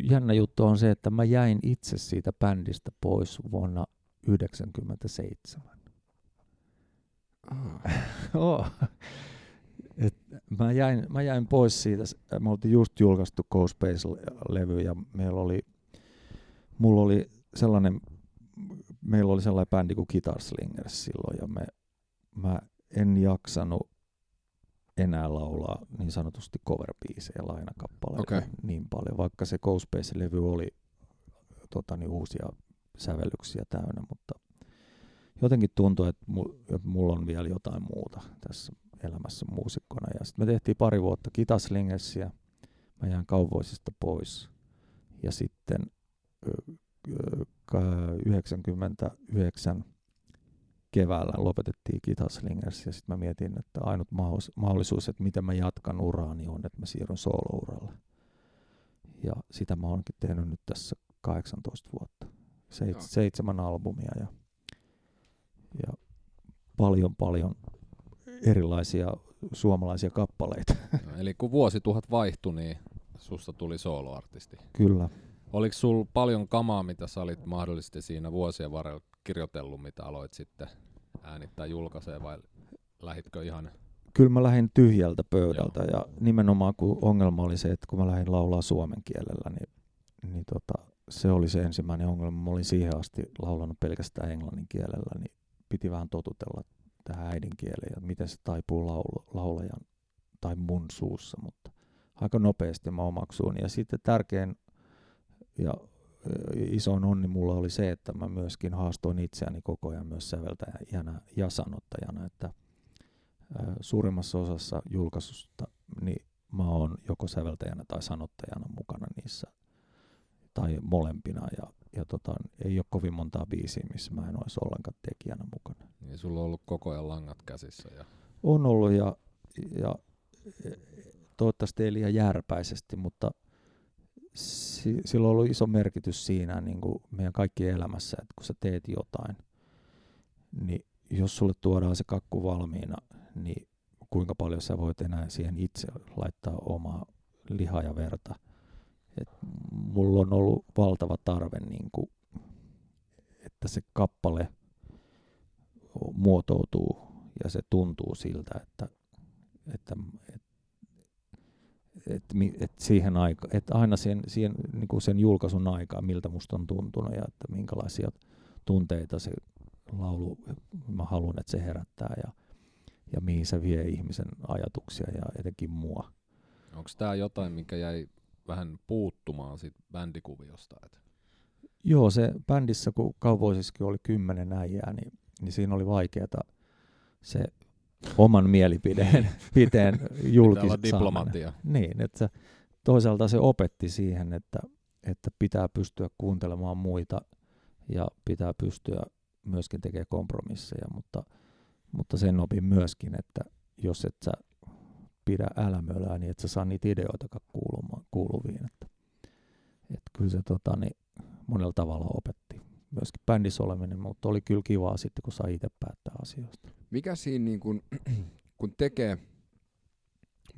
jännä 0.10 0.34
juttu 0.34 0.64
on 0.64 0.78
se, 0.78 0.92
että 0.92 1.10
mä 1.10 1.24
jäin 1.24 1.60
itse 1.64 1.98
siitä 1.98 2.34
bändistä 2.34 2.92
pois 3.02 3.40
vuonna 3.52 3.86
1997. 4.26 5.80
Ah. 7.52 7.82
Oo. 8.42 8.66
Et 9.98 10.16
mä, 10.60 10.72
jäin, 10.72 11.06
mä 11.10 11.22
jäin 11.22 11.48
pois 11.48 11.84
siitä. 11.84 12.04
Me 12.40 12.50
oltiin 12.50 12.72
just 12.72 13.00
julkaistu 13.00 13.48
Go 13.52 13.68
Space-levy 13.68 14.80
ja 14.80 14.96
meillä 15.14 15.42
oli, 15.42 15.60
mulla 16.78 17.02
oli 17.02 17.30
sellainen, 17.56 18.02
meillä 19.02 19.34
oli 19.34 19.42
sellainen 19.42 19.70
bändi 19.70 19.96
kuin 19.96 20.08
Guitar 20.12 20.42
Slingers 20.42 21.04
silloin 21.04 21.38
ja 21.42 21.48
me, 21.48 21.68
mä 22.36 22.60
en 22.92 23.18
jaksanut 23.18 23.90
enää 24.98 25.34
laulaa 25.34 25.86
niin 25.98 26.12
sanotusti 26.12 26.60
cover-biisejä, 26.70 27.48
lainakappaleita 27.48 28.38
Okei. 28.38 28.50
niin 28.64 28.90
paljon, 28.90 29.18
vaikka 29.18 29.46
se 29.46 29.58
Go 29.58 29.80
Space-levy 29.80 30.52
oli 30.54 30.68
tota, 31.70 31.98
niin 31.98 32.10
uusia 32.10 32.50
sävellyksiä 32.98 33.64
täynnä, 33.70 34.02
mutta 34.10 34.34
jotenkin 35.42 35.70
tuntui, 35.76 36.10
että 36.10 36.26
mu- 36.32 36.56
että 36.60 36.88
mulla 36.88 37.14
on 37.14 37.28
vielä 37.28 37.48
jotain 37.48 37.84
muuta 37.84 38.22
tässä 38.48 38.74
elämässä 39.04 39.46
muusikkona. 39.52 40.08
Ja 40.20 40.26
sitten 40.26 40.46
me 40.46 40.52
tehtiin 40.52 40.78
pari 40.78 41.02
vuotta 41.02 41.30
Kitaslingersia, 41.34 42.32
mä 43.02 43.10
jäin 43.10 43.26
kauvoisista 43.26 43.92
pois. 44.00 44.50
Ja 45.24 45.32
sitten 45.32 45.80
99 48.26 49.86
keväällä 50.92 51.34
lopetettiin 51.38 52.00
Kitaslingers 52.02 52.86
ja 52.86 52.92
sitten 52.92 53.14
mä 53.16 53.20
mietin, 53.20 53.60
että 53.60 53.80
ainut 53.84 54.08
mahdollisuus, 54.56 55.10
että 55.10 55.24
miten 55.24 55.46
mä 55.46 55.54
jatkan 55.54 56.02
uraani 56.02 56.48
on, 56.48 56.62
että 56.66 56.80
mä 56.80 56.86
siirryn 56.86 57.18
solouralle. 57.18 57.94
Ja 59.24 59.34
sitä 59.52 59.76
mä 59.76 59.88
oonkin 59.88 60.16
tehnyt 60.20 60.50
nyt 60.50 60.60
tässä 60.66 60.96
18 61.22 61.90
vuotta. 62.00 62.28
Seit- 62.70 62.92
Joo. 62.92 63.02
seitsemän 63.02 63.60
albumia 63.60 64.12
ja, 64.20 64.28
ja 65.88 65.94
paljon 66.78 67.16
paljon 67.16 67.56
erilaisia 68.46 69.14
suomalaisia 69.52 70.10
kappaleita. 70.10 70.76
No, 71.06 71.18
Eli 71.18 71.34
kun 71.34 71.52
vuosituhat 71.52 72.10
vaihtui, 72.12 72.54
niin 72.54 72.78
susta 73.18 73.54
tuli 73.54 73.78
soloartisti. 73.78 74.58
Kyllä. 74.74 75.10
Oliko 75.54 75.74
sul 75.74 76.06
paljon 76.14 76.48
kamaa, 76.48 76.84
mitä 76.84 77.08
sä 77.08 77.22
olit 77.22 77.46
mahdollisesti 77.46 78.02
siinä 78.02 78.32
vuosien 78.32 78.72
varrella 78.72 79.02
kirjoitellut, 79.24 79.82
mitä 79.82 80.04
aloit 80.04 80.34
sitten 80.34 80.68
äänittää 81.24 81.66
julkaisee 81.66 82.24
vai 82.24 82.38
lähitkö 83.02 83.44
ihan 83.44 83.72
Kyllä 84.14 84.30
mä 84.30 84.44
lähdin 84.44 84.72
tyhjältä 84.74 85.24
pöydältä 85.30 85.84
ja 85.84 86.06
nimenomaan 86.20 86.74
kun 86.78 86.98
ongelma 87.02 87.44
oli 87.44 87.58
se, 87.58 87.72
että 87.72 87.86
kun 87.90 88.00
mä 88.00 88.08
lähdin 88.08 88.32
laulaa 88.32 88.62
suomen 88.62 89.02
kielellä, 89.06 89.50
niin, 89.50 89.70
niin 90.34 90.46
tota, 90.54 90.92
se 91.10 91.32
oli 91.32 91.50
se 91.50 91.62
ensimmäinen 91.62 92.08
ongelma. 92.08 92.44
Mä 92.44 92.52
olin 92.52 92.66
siihen 92.66 92.98
asti 92.98 93.24
laulanut 93.42 93.80
pelkästään 93.80 94.32
englannin 94.32 94.66
kielellä, 94.70 95.20
niin 95.20 95.32
piti 95.70 95.92
vähän 95.92 96.10
totutella 96.10 96.64
tähän 97.04 97.28
äidinkieleen 97.28 97.94
ja 97.96 98.02
miten 98.02 98.28
se 98.28 98.36
taipuu 98.44 98.88
laulu, 98.88 99.26
laulajan 99.34 99.82
tai 100.42 100.56
mun 100.56 100.86
suussa, 100.92 101.38
mutta 101.44 101.72
aika 102.16 102.40
nopeasti 102.40 102.92
mä 102.92 103.02
omaksuin. 103.02 103.58
Ja 103.62 103.70
sitten 103.70 104.00
tärkein 104.04 104.56
ja 105.60 105.74
isoin 106.56 107.04
onni 107.04 107.28
mulla 107.28 107.54
oli 107.54 107.70
se, 107.70 107.92
että 107.92 108.14
mä 108.14 108.30
myöskin 108.30 108.74
haastoin 108.74 109.20
itseäni 109.20 109.62
koko 109.62 109.90
ajan 109.90 110.08
myös 110.08 110.30
säveltäjänä 110.30 111.22
ja 111.36 111.50
sanottajana, 111.50 112.26
että 112.26 112.54
suurimmassa 113.82 114.38
osassa 114.38 114.82
julkaisusta 114.90 115.68
niin 116.02 116.26
mä 116.52 116.70
oon 116.70 116.98
joko 117.10 117.28
säveltäjänä 117.28 117.86
tai 117.88 118.02
sanottajana 118.02 118.66
mukana 118.78 119.08
niissä 119.16 119.48
tai 120.54 120.78
molempina 120.82 121.48
ja, 121.58 121.74
ja 121.96 122.06
tota, 122.06 122.36
ei 122.66 122.80
ole 122.80 122.86
kovin 122.90 123.14
montaa 123.14 123.46
biisiä, 123.46 123.84
missä 123.94 124.14
mä 124.14 124.30
en 124.30 124.44
olisi 124.44 124.60
ollenkaan 124.66 124.98
tekijänä 125.10 125.46
mukana. 125.54 125.92
Niin 126.02 126.18
sulla 126.18 126.40
on 126.40 126.46
ollut 126.46 126.62
koko 126.66 126.92
ajan 126.92 127.08
langat 127.08 127.38
käsissä. 127.46 127.90
Ja... 127.94 128.06
On 128.44 128.66
ollut 128.66 128.92
ja, 128.92 129.16
ja 129.80 129.96
toivottavasti 131.38 131.84
ei 131.84 131.94
liian 131.94 132.14
järpäisesti, 132.14 132.96
mutta 132.96 133.32
si, 134.80 135.02
sillä 135.06 135.28
on 135.28 135.32
ollut 135.32 135.50
iso 135.50 135.68
merkitys 135.68 136.26
siinä 136.26 136.62
niin 136.62 136.82
kuin 136.82 137.04
meidän 137.12 137.34
kaikki 137.34 137.68
elämässä, 137.68 138.18
että 138.22 138.34
kun 138.36 138.46
sä 138.46 138.54
teet 138.60 138.84
jotain, 138.88 139.38
niin 140.62 140.86
jos 141.12 141.38
sulle 141.38 141.54
tuodaan 141.62 141.96
se 141.96 142.04
kakku 142.08 142.44
valmiina, 142.44 142.98
niin 143.36 143.68
kuinka 144.10 144.36
paljon 144.36 144.62
sä 144.62 144.78
voit 144.78 145.02
enää 145.02 145.30
siihen 145.30 145.58
itse 145.58 145.88
laittaa 146.18 146.58
omaa 146.62 147.06
lihaa 147.50 147.84
ja 147.84 147.96
verta. 147.96 148.36
Et 149.22 149.30
mulla 149.72 150.22
on 150.22 150.34
ollut 150.34 150.66
valtava 150.78 151.16
tarve, 151.26 151.60
niin 151.60 151.90
kuin, 151.92 152.10
että 153.40 153.68
se 153.68 153.82
kappale 153.94 154.50
muotoutuu 156.14 156.98
ja 157.44 157.50
se 157.50 157.60
tuntuu 157.70 158.16
siltä, 158.16 158.60
että, 158.64 158.88
että, 159.74 159.96
että 160.36 160.49
et, 162.08 162.24
et 162.60 162.72
siihen 162.78 163.18
aika, 163.18 163.48
et 163.52 163.64
aina 163.72 163.98
sen, 163.98 164.22
siihen, 164.28 164.54
niin 164.74 164.88
kuin 164.88 165.02
sen 165.02 165.20
julkaisun 165.20 165.68
aikaa, 165.68 166.02
miltä 166.02 166.30
musta 166.30 166.56
on 166.56 166.68
tuntunut 166.68 167.14
ja 167.14 167.22
että 167.28 167.54
minkälaisia 167.56 168.10
tunteita 168.66 169.20
se 169.20 169.32
laulu, 169.98 170.38
mä 170.88 171.04
haluan, 171.04 171.40
että 171.40 171.52
se 171.52 171.66
herättää 171.66 172.14
ja, 172.26 172.32
ja 173.14 173.22
mihin 173.22 173.46
se 173.46 173.62
vie 173.62 173.88
ihmisen 173.88 174.28
ajatuksia 174.48 175.08
ja 175.16 175.24
etenkin 175.40 175.72
mua. 175.72 176.12
Onko 176.76 176.90
tämä 176.98 177.16
jotain, 177.16 177.54
mikä 177.54 177.76
jäi 177.76 178.08
vähän 178.48 178.80
puuttumaan 178.88 179.58
siitä 179.58 179.80
bändikuviosta? 179.92 180.76
Et? 180.86 181.00
Joo, 181.84 182.10
se 182.10 182.34
bändissä, 182.48 182.92
kun 182.92 183.14
kaupoisissakin 183.20 183.88
oli 183.88 183.98
kymmenen 184.04 184.54
äijää, 184.54 184.94
niin, 184.94 185.14
niin 185.42 185.52
siinä 185.52 185.76
oli 185.76 185.86
vaikeaa 185.86 186.44
se 187.22 187.46
oman 188.18 188.50
mielipideen 188.50 189.30
piteen 189.54 190.00
julkisesti 190.24 190.88
diplomatia. 190.88 191.54
Niin, 191.64 192.02
että 192.02 192.30
toisaalta 192.84 193.28
se 193.28 193.40
opetti 193.40 193.90
siihen, 193.90 194.34
että, 194.34 194.60
että 195.04 195.32
pitää 195.40 195.70
pystyä 195.70 196.10
kuuntelemaan 196.18 196.78
muita 196.78 197.22
ja 197.90 198.08
pitää 198.26 198.54
pystyä 198.54 199.04
myöskin 199.46 199.82
tekemään 199.82 200.06
kompromisseja, 200.10 200.88
mutta, 200.94 201.24
mutta 201.92 202.18
sen 202.18 202.40
opin 202.40 202.64
myöskin, 202.64 203.20
että 203.20 203.42
jos 203.78 204.06
et 204.06 204.16
sä 204.26 204.32
pidä 205.26 205.48
älämölää, 205.56 206.18
niin 206.18 206.32
et 206.32 206.40
sä 206.40 206.48
saa 206.48 206.66
niitä 206.66 206.88
ideoita 206.88 207.40
kuulumaan, 207.48 208.06
kuuluviin. 208.12 208.66
Että, 208.66 208.86
että 209.90 210.12
kyllä 210.18 210.30
se 210.30 210.42
tota, 210.46 210.76
niin 210.76 210.98
monella 211.48 211.74
tavalla 211.76 212.06
opetti 212.14 212.49
myöskin 212.92 213.22
bändissä 213.26 213.64
oleminen, 213.64 214.00
mutta 214.00 214.30
oli 214.30 214.42
kyllä 214.42 214.62
kivaa 214.64 214.98
sitten, 214.98 215.22
kun 215.24 215.34
sai 215.34 215.54
itse 215.54 215.68
päättää 215.80 216.16
asioista. 216.22 216.70
Mikä 216.90 217.16
siinä, 217.16 217.46
niin 217.46 217.60
kun, 217.60 217.82
kun 218.58 218.74
tekee 218.78 219.18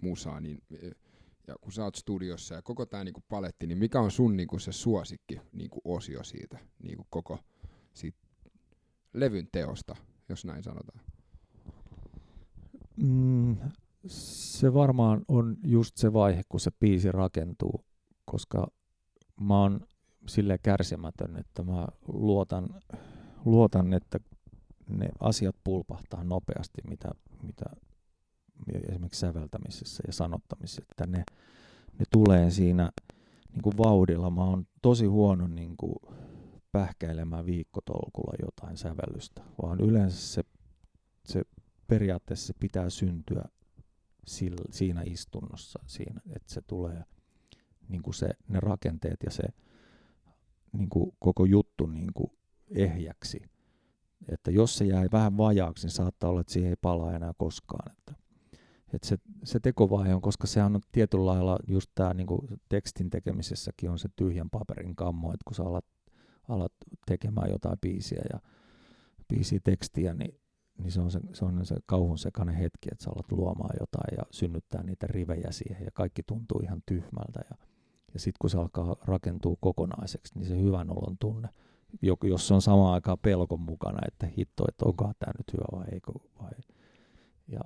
musaa, 0.02 0.40
niin, 0.40 0.64
ja 1.48 1.56
kun 1.62 1.72
sä 1.72 1.84
oot 1.84 1.96
studiossa 1.96 2.56
ja 2.56 2.62
koko 2.62 2.86
tämä 2.86 3.04
niin 3.04 3.14
paletti, 3.30 3.68
niin 3.68 3.78
mikä 3.78 4.00
on 4.00 4.12
sun 4.12 4.38
niin 4.38 4.60
se 4.60 4.72
suosikki 4.72 5.42
niin 5.54 5.70
osio 5.84 6.24
siitä 6.24 6.60
niin 6.84 6.98
koko 7.10 7.40
siitä 7.94 8.20
levyn 9.14 9.48
teosta, 9.52 9.96
jos 10.30 10.46
näin 10.46 10.64
sanotaan? 10.64 11.00
Mm, 12.96 13.58
se 14.08 14.74
varmaan 14.74 15.22
on 15.28 15.58
just 15.64 15.98
se 15.98 16.14
vaihe, 16.14 16.42
kun 16.50 16.60
se 16.60 16.72
biisi 16.80 17.12
rakentuu, 17.12 17.86
koska 18.26 18.68
mä 19.42 19.62
oon 19.62 19.80
sille 20.28 20.58
kärsimätön, 20.58 21.38
että 21.38 21.64
mä 21.64 21.88
luotan, 22.08 22.70
luotan, 23.46 23.94
että 23.94 24.20
ne 24.90 25.10
asiat 25.20 25.56
pulpahtaa 25.64 26.24
nopeasti, 26.24 26.82
mitä, 26.90 27.12
mitä 27.44 27.66
esimerkiksi 28.90 29.20
säveltämisessä 29.20 30.04
ja 30.08 30.14
sanottamisessa, 30.14 30.82
että 30.92 31.06
ne, 31.06 31.24
ne 32.00 32.06
tulee 32.12 32.52
siinä 32.52 32.92
niin 33.52 33.62
kuin 33.62 33.78
vauhdilla. 33.78 34.30
Mä 34.30 34.44
oon 34.44 34.68
tosi 34.82 35.06
huono 35.06 35.48
niin 35.48 35.78
kuin 35.78 35.96
pähkäilemään 36.72 37.46
viikkotolkulla 37.46 38.34
jotain 38.42 38.78
sävellystä, 38.78 39.42
vaan 39.62 39.82
yleensä 39.82 40.34
se, 40.34 40.44
se 41.26 41.42
periaatteessa 41.88 42.48
se 42.48 42.54
pitää 42.60 42.90
syntyä 42.90 43.46
sillä, 44.28 44.66
siinä 44.72 45.04
istunnossa, 45.06 45.80
siinä, 45.88 46.22
että 46.36 46.54
se 46.54 46.62
tulee 46.62 47.04
niin 47.88 48.02
kuin 48.02 48.14
se, 48.14 48.30
ne 48.48 48.60
rakenteet 48.60 49.24
ja 49.24 49.32
se 49.32 49.44
niin 50.74 50.90
koko 51.20 51.46
juttu 51.46 51.86
niin 51.86 52.14
kuin 52.14 52.32
ehjäksi. 52.76 53.42
Että 54.28 54.52
jos 54.52 54.78
se 54.78 54.86
jäi 54.86 55.08
vähän 55.12 55.38
vajaaksi, 55.38 55.86
niin 55.86 55.92
saattaa 55.92 56.30
olla, 56.30 56.42
että 56.42 56.54
siihen 56.54 56.70
ei 56.70 56.76
palaa 56.82 57.16
enää 57.16 57.34
koskaan. 57.38 57.92
Että, 57.92 58.14
että 58.94 59.08
se, 59.08 59.18
se 59.44 59.60
tekovaihe 59.60 60.16
on, 60.16 60.22
koska 60.22 60.48
sehän 60.48 60.76
on 60.76 60.82
tietyllä 60.92 61.26
lailla 61.26 61.60
just 61.68 61.92
tämä 61.96 62.14
niin 62.14 62.28
tekstin 62.70 63.10
tekemisessäkin 63.10 63.90
on 63.90 64.00
se 64.00 64.10
tyhjän 64.16 64.50
paperin 64.50 64.96
kammo, 64.96 65.28
että 65.28 65.44
kun 65.46 65.56
sä 65.56 65.64
alat, 65.64 65.86
alat 66.48 66.74
tekemään 67.06 67.50
jotain 67.50 67.78
biisiä 67.82 68.22
ja 68.34 68.40
biisiä 69.28 69.60
tekstiä, 69.64 70.14
niin, 70.14 70.40
niin 70.78 70.92
se 70.92 71.02
on 71.02 71.12
se, 71.12 71.20
se 71.34 71.46
on 71.46 71.66
se 71.66 71.76
kauhun 71.86 72.18
sekainen 72.18 72.56
hetki, 72.56 72.90
että 72.92 73.04
sä 73.04 73.12
alat 73.12 73.32
luomaan 73.32 73.76
jotain 73.80 74.18
ja 74.18 74.24
synnyttää 74.32 74.84
niitä 74.84 75.08
rivejä 75.08 75.52
siihen 75.52 75.86
ja 75.86 75.92
kaikki 75.94 76.24
tuntuu 76.24 76.60
ihan 76.64 76.82
tyhmältä 76.86 77.40
ja 77.50 77.58
ja 78.14 78.20
sitten 78.20 78.38
kun 78.42 78.50
se 78.50 78.58
alkaa 78.58 78.96
rakentua 79.06 79.56
kokonaiseksi, 79.60 80.40
niin 80.40 80.48
se 80.48 80.62
hyvän 80.62 80.90
olon 80.90 81.18
tunne, 81.20 81.50
jos 82.24 82.48
se 82.48 82.54
on 82.54 82.62
samaan 82.62 82.94
aikaan 82.94 83.18
pelkon 83.22 83.60
mukana, 83.60 84.00
että 84.08 84.28
hitto, 84.38 84.66
että 84.68 84.86
onko 84.86 85.12
tämä 85.20 85.34
nyt 85.38 85.54
hyvä 85.54 85.66
vai 85.72 85.86
eikö 85.92 86.12
vai. 86.42 86.52
Ja, 87.48 87.62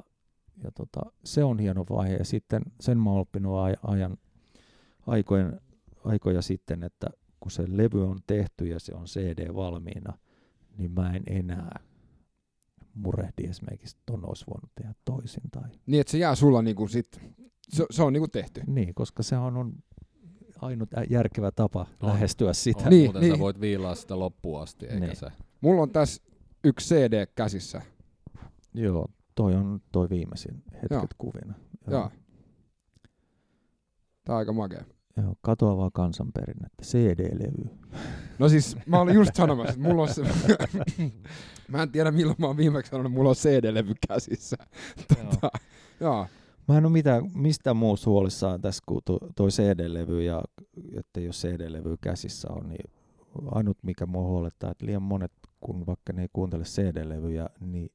ja 0.64 0.72
tota, 0.72 1.02
se 1.24 1.44
on 1.44 1.60
hieno 1.60 1.86
vaihe. 1.90 2.16
Ja 2.16 2.26
sitten 2.26 2.62
sen 2.80 2.98
mä 2.98 3.10
oon 3.10 3.20
oppinut 3.20 3.56
ajan, 3.84 4.18
aikojen, 5.08 5.62
aikoja 6.04 6.42
sitten, 6.42 6.84
että 6.84 7.08
kun 7.40 7.52
se 7.52 7.64
levy 7.68 8.08
on 8.08 8.20
tehty 8.28 8.68
ja 8.68 8.80
se 8.80 8.96
on 8.96 9.06
CD 9.06 9.56
valmiina, 9.56 10.18
niin 10.78 10.92
mä 10.92 11.14
en 11.14 11.24
enää 11.28 11.80
murehdi 12.94 13.44
esimerkiksi, 13.44 13.96
että 13.96 14.04
ton 14.06 14.30
olisi 14.30 14.46
voinut 14.48 14.72
tehdä 14.76 14.94
toisin. 15.06 15.44
Tai... 15.52 15.70
Niin, 15.86 16.02
että 16.02 16.12
se 16.12 16.18
jää 16.18 16.36
sulla 16.36 16.62
niinku 16.62 16.88
sit, 16.88 17.22
se, 17.70 17.86
se 17.90 18.04
on 18.04 18.14
niinku 18.14 18.28
tehty. 18.28 18.62
Niin, 18.68 18.94
koska 18.94 19.24
se 19.24 19.38
on, 19.38 19.58
on 19.58 19.74
ainut 20.62 20.90
järkevä 21.10 21.52
tapa 21.52 21.86
on, 22.02 22.10
lähestyä 22.10 22.54
sitä. 22.54 22.84
On, 22.84 22.90
niin, 22.90 23.06
muuten 23.06 23.22
niin. 23.22 23.34
sä 23.36 23.40
voit 23.40 23.62
viilaa 23.62 23.96
sitä 23.96 24.20
loppuun 24.20 24.62
asti, 24.62 24.86
eikä 24.86 25.06
niin. 25.06 25.16
se. 25.16 25.28
Mulla 25.62 25.82
on 25.82 25.90
tässä 25.90 26.24
yksi 26.64 26.96
CD 26.96 27.26
käsissä. 27.36 27.82
Joo, 28.74 29.08
toi 29.36 29.56
on 29.56 29.82
toi 29.92 30.10
viimeisin 30.10 30.64
hetket 30.74 30.92
Joo. 30.92 31.08
kuvina. 31.18 31.54
Joo. 31.88 32.00
Joo. 32.00 32.12
Tää 34.26 34.36
on 34.36 34.40
aika 34.40 34.54
makea. 34.54 34.84
Joo, 35.18 35.36
katoavaa 35.42 35.92
kansanperinnettä, 35.94 36.84
CD-levy. 36.84 37.70
No 38.40 38.50
siis, 38.50 38.78
mä 38.86 39.00
olin 39.00 39.16
just 39.16 39.36
sanomassa, 39.36 39.74
että 39.74 39.88
mulla 39.88 40.02
on 40.02 40.14
se... 40.14 40.24
mä 41.72 41.84
en 41.84 41.92
tiedä 41.92 42.12
milloin 42.12 42.36
mä 42.40 42.48
oon 42.48 42.58
viimeksi 42.58 42.90
sanonut, 42.90 43.10
että 43.10 43.18
mulla 43.18 43.30
on 43.30 43.36
CD-levy 43.36 43.94
käsissä. 44.08 44.58
Tota, 45.08 45.50
joo. 46.00 46.28
Mä 46.68 46.78
en 46.78 46.86
ole 46.86 46.94
mitään, 46.94 47.32
mistään 47.34 47.78
muusta 47.78 48.10
huolissaan 48.10 48.62
tässä 48.62 48.84
kuin 48.86 49.02
toi 49.36 49.50
CD-levy 49.50 50.24
ja 50.24 50.42
että 50.98 51.20
jos 51.20 51.42
CD-levy 51.42 51.98
käsissä 52.02 52.48
on, 52.52 52.70
niin 52.70 52.92
ainut 53.52 53.78
mikä 53.84 54.06
mua 54.06 54.24
huolettaa, 54.24 54.72
että 54.72 54.86
liian 54.86 55.02
monet, 55.02 55.32
kun 55.60 55.86
vaikka 55.86 56.14
ne 56.14 56.22
ei 56.22 56.28
kuuntele 56.34 56.64
CD-levyjä, 56.64 57.50
niin 57.60 57.90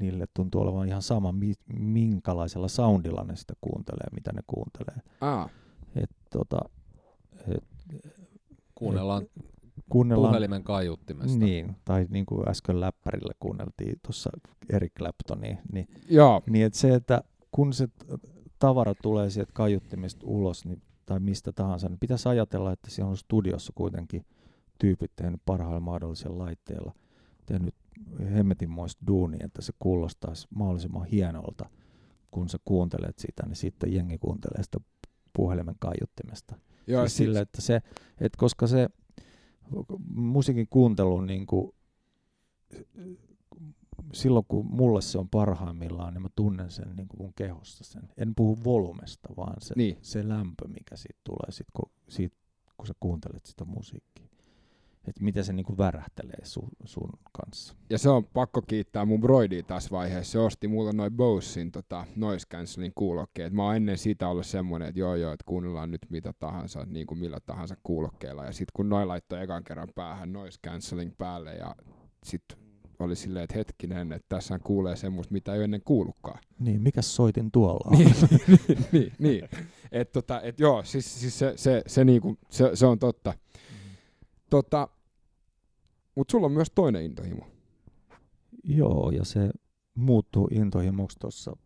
niille 0.00 0.26
tuntuu 0.34 0.60
olevan 0.60 0.88
ihan 0.88 1.02
sama, 1.02 1.34
minkälaisella 1.78 2.68
soundilla 2.68 3.24
ne 3.24 3.36
sitä 3.36 3.54
kuuntelee, 3.60 4.06
mitä 4.12 4.32
ne 4.32 4.40
kuuntelee. 4.46 5.02
Ah. 5.20 5.50
Et, 5.94 6.10
tota, 6.30 6.58
et, 7.48 7.64
kuunnellaan, 8.74 9.22
et, 9.22 9.30
kuunnellaan 9.88 10.32
puhelimen 10.32 10.64
kaiuttimesta. 10.64 11.38
Niin, 11.38 11.76
tai 11.84 12.06
niin 12.10 12.26
kuin 12.26 12.48
äsken 12.48 12.80
läppärillä 12.80 13.32
kuunneltiin 13.40 14.00
tuossa 14.02 14.30
Eric 14.68 14.92
Claptonia, 14.98 15.56
niin, 15.72 15.88
Joo. 16.10 16.42
niin 16.46 16.66
että 16.66 16.78
se, 16.78 16.94
että 16.94 17.22
kun 17.52 17.72
se 17.72 17.88
tavara 18.58 18.94
tulee 19.02 19.30
sieltä 19.30 19.52
kaiuttimesta 19.54 20.26
ulos 20.26 20.64
niin, 20.64 20.82
tai 21.06 21.20
mistä 21.20 21.52
tahansa, 21.52 21.88
niin 21.88 21.98
pitäisi 21.98 22.28
ajatella, 22.28 22.72
että 22.72 22.90
siellä 22.90 23.10
on 23.10 23.16
studiossa 23.16 23.72
kuitenkin 23.74 24.24
tyypit 24.78 25.12
tehnyt 25.16 25.40
parhailla 25.44 25.80
mahdollisilla 25.80 26.38
laitteilla, 26.38 26.94
tehnyt 27.46 27.74
hemmetinmoista 28.34 29.06
duunia, 29.06 29.46
että 29.46 29.62
se 29.62 29.72
kuulostaisi 29.78 30.48
mahdollisimman 30.54 31.06
hienolta, 31.06 31.70
kun 32.30 32.48
sä 32.48 32.58
kuuntelet 32.64 33.18
sitä, 33.18 33.46
niin 33.46 33.56
sitten 33.56 33.94
jengi 33.94 34.18
kuuntelee 34.18 34.62
sitä 34.62 34.78
puhelimen 35.32 35.76
kaiuttimesta. 35.78 36.56
Joo, 36.86 37.02
siis 37.02 37.16
sillä, 37.16 37.40
että 37.40 37.60
se, 37.60 37.80
että 38.20 38.38
koska 38.38 38.66
se, 38.66 38.88
musiikin 40.14 40.66
kuuntelu 40.70 41.20
niin 41.20 41.46
kuin, 41.46 41.74
silloin 44.12 44.44
kun 44.48 44.66
mulle 44.66 45.02
se 45.02 45.18
on 45.18 45.28
parhaimmillaan, 45.28 46.14
niin 46.14 46.22
mä 46.22 46.28
tunnen 46.36 46.70
sen 46.70 46.96
niin 46.96 47.08
kuin 47.08 47.22
mun 47.22 47.32
kehossa 47.36 47.84
sen. 47.84 48.02
En 48.16 48.34
puhu 48.34 48.58
volumesta, 48.64 49.28
vaan 49.36 49.54
se, 49.60 49.74
Niin. 49.76 49.98
se 50.02 50.28
lämpö, 50.28 50.68
mikä 50.68 50.96
siitä 50.96 51.20
tulee, 51.24 51.50
sit, 51.50 51.66
kun, 51.72 51.90
siitä, 52.08 52.36
kun 52.76 52.86
sä 52.86 52.94
kuuntelet 53.00 53.46
sitä 53.46 53.64
musiikkia. 53.64 54.26
Että 55.08 55.24
miten 55.24 55.44
se 55.44 55.52
niin 55.52 55.66
kuin 55.66 55.78
värähtelee 55.78 56.44
sun, 56.44 56.68
sun 56.84 57.08
kanssa. 57.32 57.74
Ja 57.90 57.98
se 57.98 58.10
on 58.10 58.24
pakko 58.24 58.62
kiittää 58.62 59.04
mun 59.04 59.20
broidia 59.20 59.62
tässä 59.62 59.90
vaiheessa. 59.90 60.32
Se 60.32 60.38
osti 60.38 60.68
mulle 60.68 60.92
noin 60.92 61.12
Bosein 61.12 61.72
tota, 61.72 62.04
noise 62.16 62.46
cancelling 62.48 62.92
kuulokkeet. 62.94 63.52
Mä 63.52 63.64
oon 63.64 63.76
ennen 63.76 63.98
sitä 63.98 64.28
ollut 64.28 64.46
semmonen, 64.46 64.88
että 64.88 65.00
joo 65.00 65.14
joo, 65.14 65.32
että 65.32 65.44
kuunnellaan 65.46 65.90
nyt 65.90 66.06
mitä 66.08 66.32
tahansa, 66.38 66.84
niin 66.84 67.06
kuin 67.06 67.18
millä 67.18 67.40
tahansa 67.46 67.76
kuulokkeilla. 67.82 68.44
Ja 68.44 68.52
sitten 68.52 68.72
kun 68.76 68.88
noin 68.88 69.08
laittoi 69.08 69.42
ekan 69.42 69.64
kerran 69.64 69.88
päähän 69.94 70.32
noise 70.32 70.60
cancelling 70.66 71.12
päälle 71.18 71.54
ja 71.54 71.74
sitten 72.24 72.58
oli 73.02 73.16
silleen, 73.16 73.44
että 73.44 73.56
hetkinen, 73.56 74.12
että 74.12 74.26
tässä 74.28 74.58
kuulee 74.58 74.96
semmoista, 74.96 75.32
mitä 75.32 75.52
ei 75.52 75.58
ole 75.58 75.64
ennen 75.64 75.82
kuullutkaan. 75.84 76.38
Niin, 76.58 76.82
mikä 76.82 77.02
soitin 77.02 77.50
tuolla? 77.50 77.90
on? 77.90 77.98
niin, 77.98 78.14
niin, 78.52 78.86
niin, 78.92 79.12
niin. 79.18 79.48
Et, 79.92 80.12
tota, 80.12 80.40
et 80.40 80.60
joo, 80.60 80.84
siis, 80.84 81.20
siis 81.20 81.38
se, 81.38 81.52
se, 81.56 81.82
se, 81.86 82.04
niinku, 82.04 82.38
se, 82.50 82.70
se, 82.74 82.86
on 82.86 82.98
totta. 82.98 83.34
Tota, 84.50 84.88
Mutta 86.14 86.32
sulla 86.32 86.46
on 86.46 86.52
myös 86.52 86.70
toinen 86.74 87.04
intohimo. 87.04 87.46
Joo, 88.64 89.10
ja 89.10 89.24
se 89.24 89.50
muuttuu 89.94 90.48
intohimoksi 90.50 91.18
tuossa. 91.18 91.56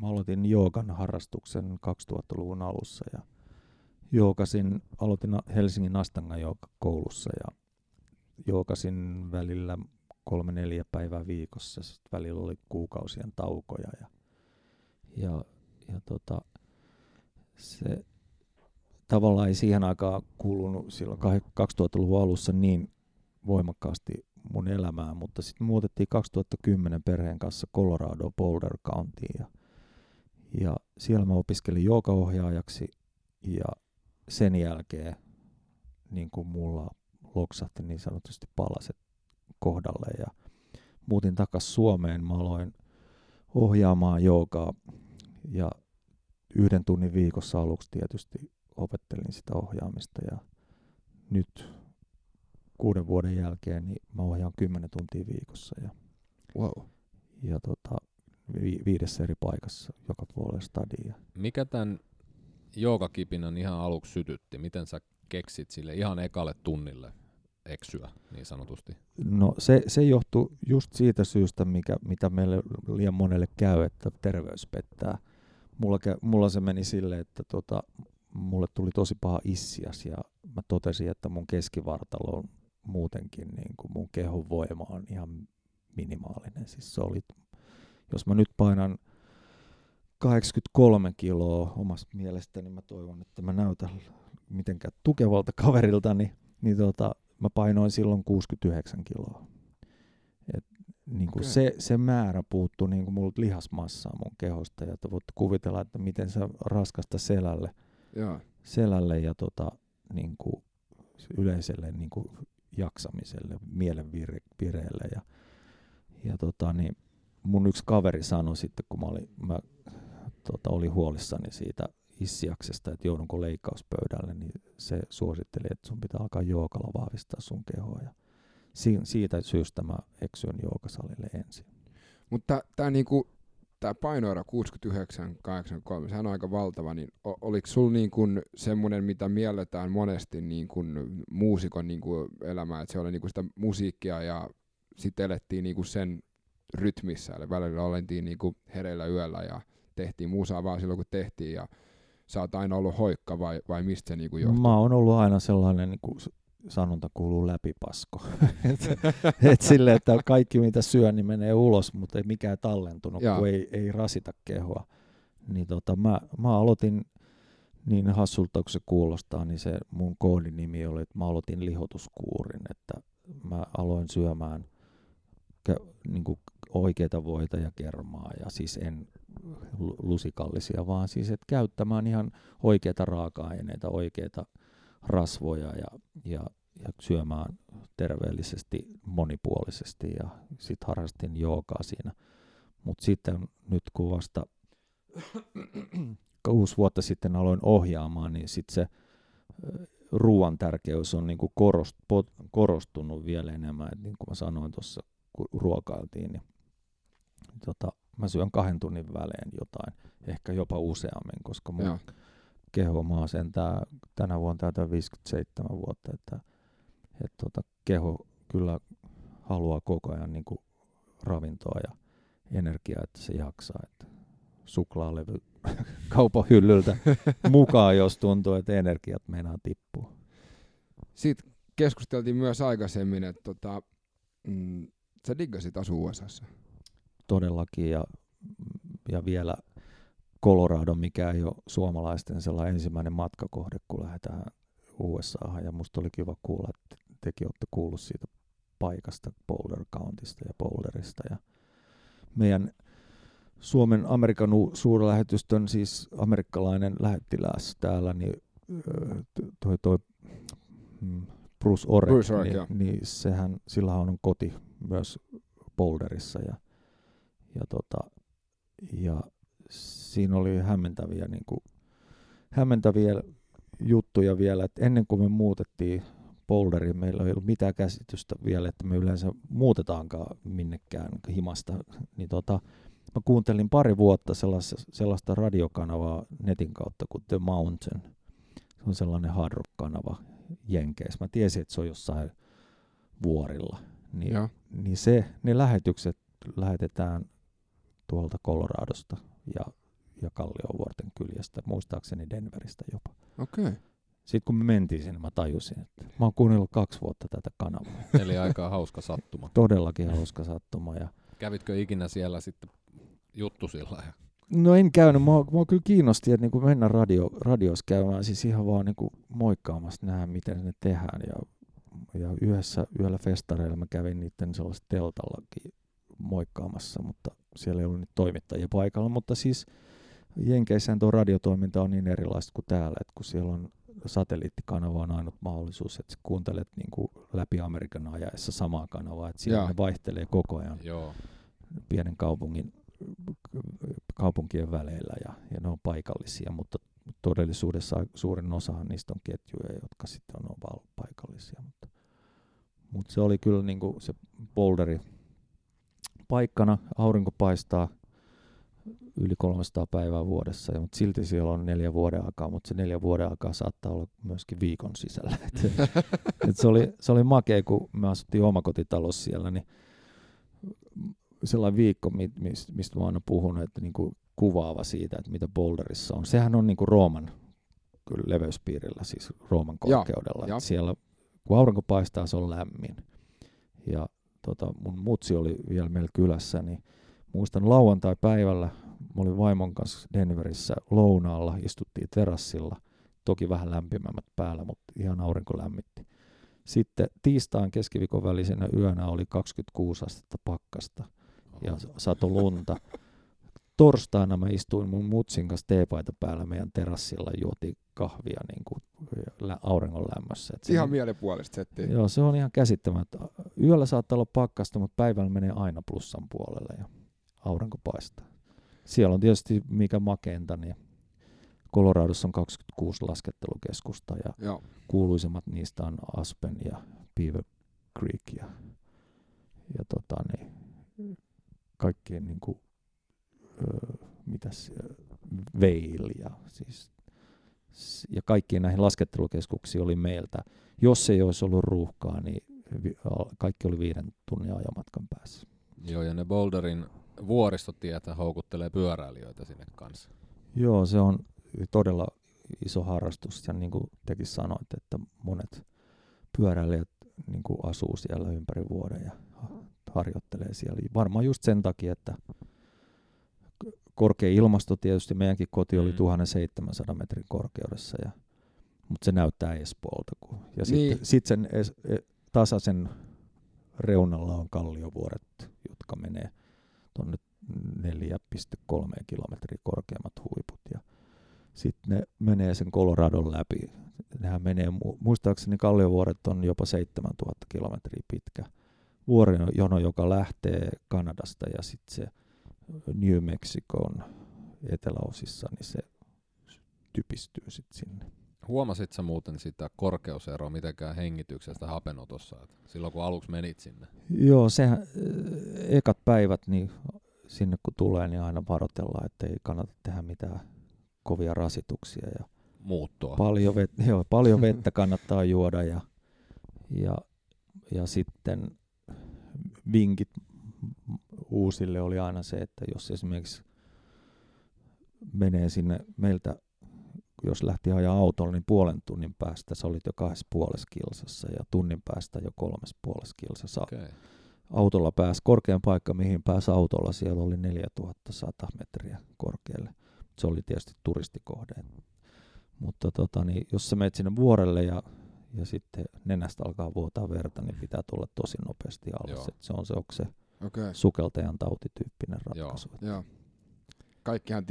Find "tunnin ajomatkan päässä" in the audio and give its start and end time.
444.28-445.46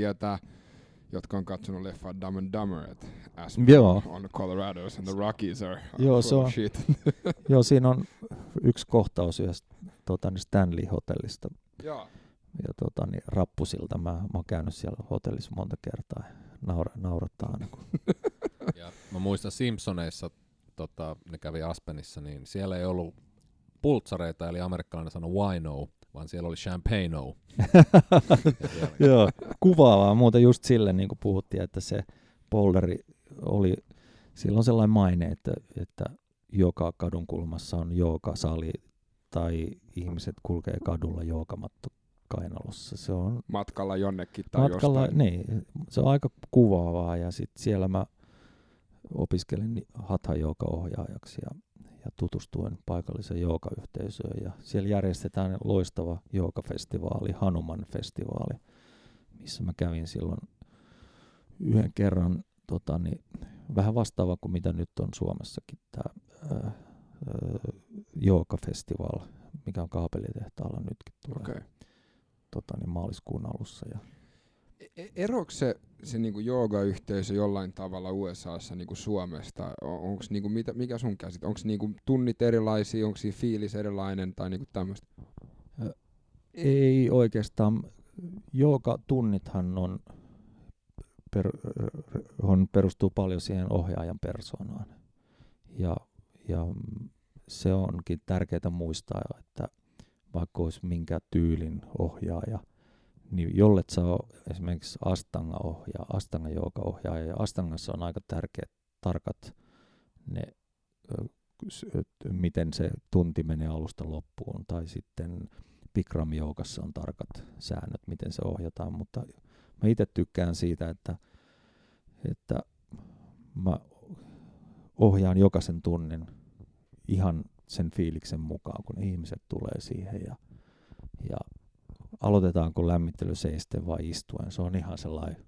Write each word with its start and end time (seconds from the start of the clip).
jotka 1.11 1.37
on 1.37 1.45
katsonut 1.45 1.81
leffaa 1.81 2.21
Dumb 2.21 2.37
and 2.37 2.53
Dumber, 2.53 2.91
että 2.91 3.07
Aspen 3.35 3.67
Joo. 3.67 4.03
on 4.05 4.21
the 4.21 4.29
Colorados 4.29 4.97
and 4.97 5.07
the 5.07 5.15
Rockies 5.17 5.61
are, 5.61 5.73
are 5.73 6.03
Joo, 6.05 6.21
se 6.21 6.35
on- 6.35 6.51
shit. 6.51 6.81
Joo, 7.49 7.63
siinä 7.63 7.89
on 7.89 8.05
yksi 8.63 8.87
kohtaus 8.87 9.39
yhdestä 9.39 9.75
tota, 10.05 10.31
niin 10.31 10.39
Stanley-hotellista 10.39 11.49
Joo. 11.83 12.07
ja 12.67 12.73
tota, 12.83 13.05
niin 13.11 13.23
rappusilta. 13.27 13.97
Mä, 13.97 14.11
mä 14.11 14.27
oon 14.33 14.45
käynyt 14.47 14.75
siellä 14.75 15.03
hotellissa 15.09 15.51
monta 15.55 15.75
kertaa. 15.81 16.23
ja 16.29 16.35
Naura, 16.61 16.91
naurattaa 16.95 17.49
aina. 17.53 17.67
Kun... 17.71 17.83
Ja 18.75 18.91
mä 19.11 19.19
muistan 19.19 19.51
Simpsoneissa, 19.51 20.29
tota, 20.75 21.15
ne 21.31 21.37
kävi 21.37 21.61
Aspenissa, 21.61 22.21
niin 22.21 22.45
siellä 22.45 22.77
ei 22.77 22.85
ollut 22.85 23.15
pultsareita, 23.81 24.49
eli 24.49 24.59
amerikkalainen 24.61 25.11
sanoi 25.11 25.31
wino, 25.31 25.87
vaan 26.13 26.27
siellä 26.27 26.47
oli 26.47 26.55
champagne. 26.55 27.03
Ja 27.03 27.33
siellä- 28.73 28.95
Joo, 28.99 29.29
kuvaavaa 29.59 30.15
muuten 30.15 30.41
just 30.41 30.63
sille, 30.63 30.93
niin 30.93 31.09
kuin 31.09 31.19
puhuttiin, 31.21 31.63
että 31.63 31.79
se 31.79 32.03
boulderi 32.49 32.99
oli, 33.41 33.73
sillä 34.33 34.57
on 34.57 34.63
sellainen 34.63 34.89
maine, 34.89 35.25
että, 35.25 35.51
että 35.81 36.05
joka 36.51 36.93
kadun 36.97 37.27
kulmassa 37.27 37.77
on 37.77 37.91
jookasali 37.95 38.71
tai 39.29 39.67
ihmiset 39.95 40.35
kulkee 40.43 40.77
kadulla 40.85 41.23
jookamatto 41.23 41.89
kainalossa. 42.27 42.97
Se 42.97 43.13
on 43.13 43.39
Matkalla 43.47 43.97
jonnekin 43.97 44.45
tai 44.51 44.69
matkalla, 44.69 44.99
jostain. 44.99 45.17
niin, 45.17 45.65
se 45.89 46.01
on 46.01 46.07
aika 46.07 46.29
kuvaavaa 46.51 47.17
ja 47.17 47.31
sitten 47.31 47.63
siellä 47.63 47.87
mä 47.87 48.05
opiskelin 49.13 49.85
hatha 49.93 50.33
ohjaajaksi 50.71 51.41
ja, 51.41 51.59
ja 52.07 52.11
tutustuin 52.19 52.77
paikalliseen 52.85 53.41
joogayhteisöön 53.41 54.43
ja 54.43 54.51
siellä 54.59 54.89
järjestetään 54.89 55.57
loistava 55.63 56.21
joogafestivaali, 56.33 57.31
Hanuman 57.31 57.85
festivaali, 57.91 58.59
missä 59.39 59.63
mä 59.63 59.71
kävin 59.77 60.07
silloin 60.07 60.39
yhden 61.59 61.91
kerran 61.95 62.43
tota, 62.67 62.99
niin, 62.99 63.23
vähän 63.75 63.95
vastaava 63.95 64.37
kuin 64.41 64.51
mitä 64.51 64.73
nyt 64.73 64.89
on 64.99 65.09
Suomessakin 65.15 65.79
tämä 65.91 66.13
joogafestival, 68.15 69.27
mikä 69.65 69.81
on 69.81 69.89
kaapelitehtaalla 69.89 70.79
nytkin 70.79 71.15
tulee 71.25 71.41
Okei. 71.41 71.69
tota, 72.51 72.77
niin 72.77 72.89
maaliskuun 72.89 73.45
alussa. 73.45 73.85
Ja 73.93 73.99
Eroako 75.15 75.51
se, 75.51 75.75
se 76.03 76.19
niinku 76.19 76.39
joogayhteisö 76.39 77.33
jollain 77.33 77.73
tavalla 77.73 78.11
USAssa 78.11 78.75
niinku 78.75 78.95
Suomesta? 78.95 79.73
Onko 79.81 80.23
niinku, 80.29 80.49
mitä, 80.49 80.73
mikä 80.73 80.97
sun 80.97 81.17
käsit? 81.17 81.43
Onko 81.43 81.59
niinku 81.63 81.91
tunnit 82.05 82.41
erilaisia, 82.41 83.05
onko 83.05 83.17
siinä 83.17 83.37
fiilis 83.37 83.75
erilainen 83.75 84.35
tai 84.35 84.49
niinku 84.49 84.67
tämmöistä? 84.73 85.07
Ei 86.53 87.09
oikeastaan. 87.09 87.83
Joka 88.53 88.99
tunnithan 89.07 89.77
on, 89.77 89.99
per, 91.33 91.49
on, 92.41 92.67
perustuu 92.71 93.09
paljon 93.09 93.41
siihen 93.41 93.73
ohjaajan 93.73 94.19
persoonaan. 94.19 94.85
Ja, 95.69 95.97
ja 96.47 96.65
se 97.47 97.73
onkin 97.73 98.21
tärkeää 98.25 98.69
muistaa, 98.71 99.21
että 99.39 99.67
vaikka 100.33 100.63
olisi 100.63 100.79
minkä 100.85 101.19
tyylin 101.31 101.81
ohjaaja, 101.99 102.59
niin 103.31 103.57
jollet 103.57 103.89
sä 103.89 104.05
ole 104.05 104.27
esimerkiksi 104.51 104.99
Astanga 105.05 105.57
ohjaa, 105.63 106.05
Astanga 106.13 106.49
joka 106.49 106.81
ohjaaja, 106.81 107.25
ja 107.25 107.35
Astangassa 107.39 107.93
on 107.93 108.03
aika 108.03 108.19
tärkeät, 108.27 108.71
tarkat 109.01 109.55
ne, 110.25 110.43
miten 112.31 112.73
se 112.73 112.89
tunti 113.11 113.43
menee 113.43 113.67
alusta 113.67 114.09
loppuun, 114.09 114.65
tai 114.67 114.87
sitten 114.87 115.49
Bikram 115.93 116.33
joukassa 116.33 116.83
on 116.83 116.93
tarkat 116.93 117.29
säännöt, 117.59 118.01
miten 118.07 118.31
se 118.31 118.41
ohjataan, 118.45 118.93
mutta 118.93 119.23
mä 119.83 119.89
itse 119.89 120.05
tykkään 120.13 120.55
siitä, 120.55 120.89
että, 120.89 121.15
että 122.31 122.59
mä 123.55 123.79
ohjaan 124.97 125.37
jokaisen 125.37 125.81
tunnin 125.81 126.25
ihan 127.07 127.45
sen 127.67 127.91
fiiliksen 127.91 128.39
mukaan, 128.39 128.83
kun 128.83 129.03
ihmiset 129.03 129.41
tulee 129.49 129.79
siihen 129.79 130.21
ja, 130.27 130.35
ja 131.29 131.37
aloitetaanko 132.19 132.87
lämmittely 132.87 133.35
seisten 133.35 133.85
vai 133.87 134.09
istuen. 134.09 134.51
Se 134.51 134.61
on 134.61 134.75
ihan 134.75 134.97
sellainen, 134.97 135.45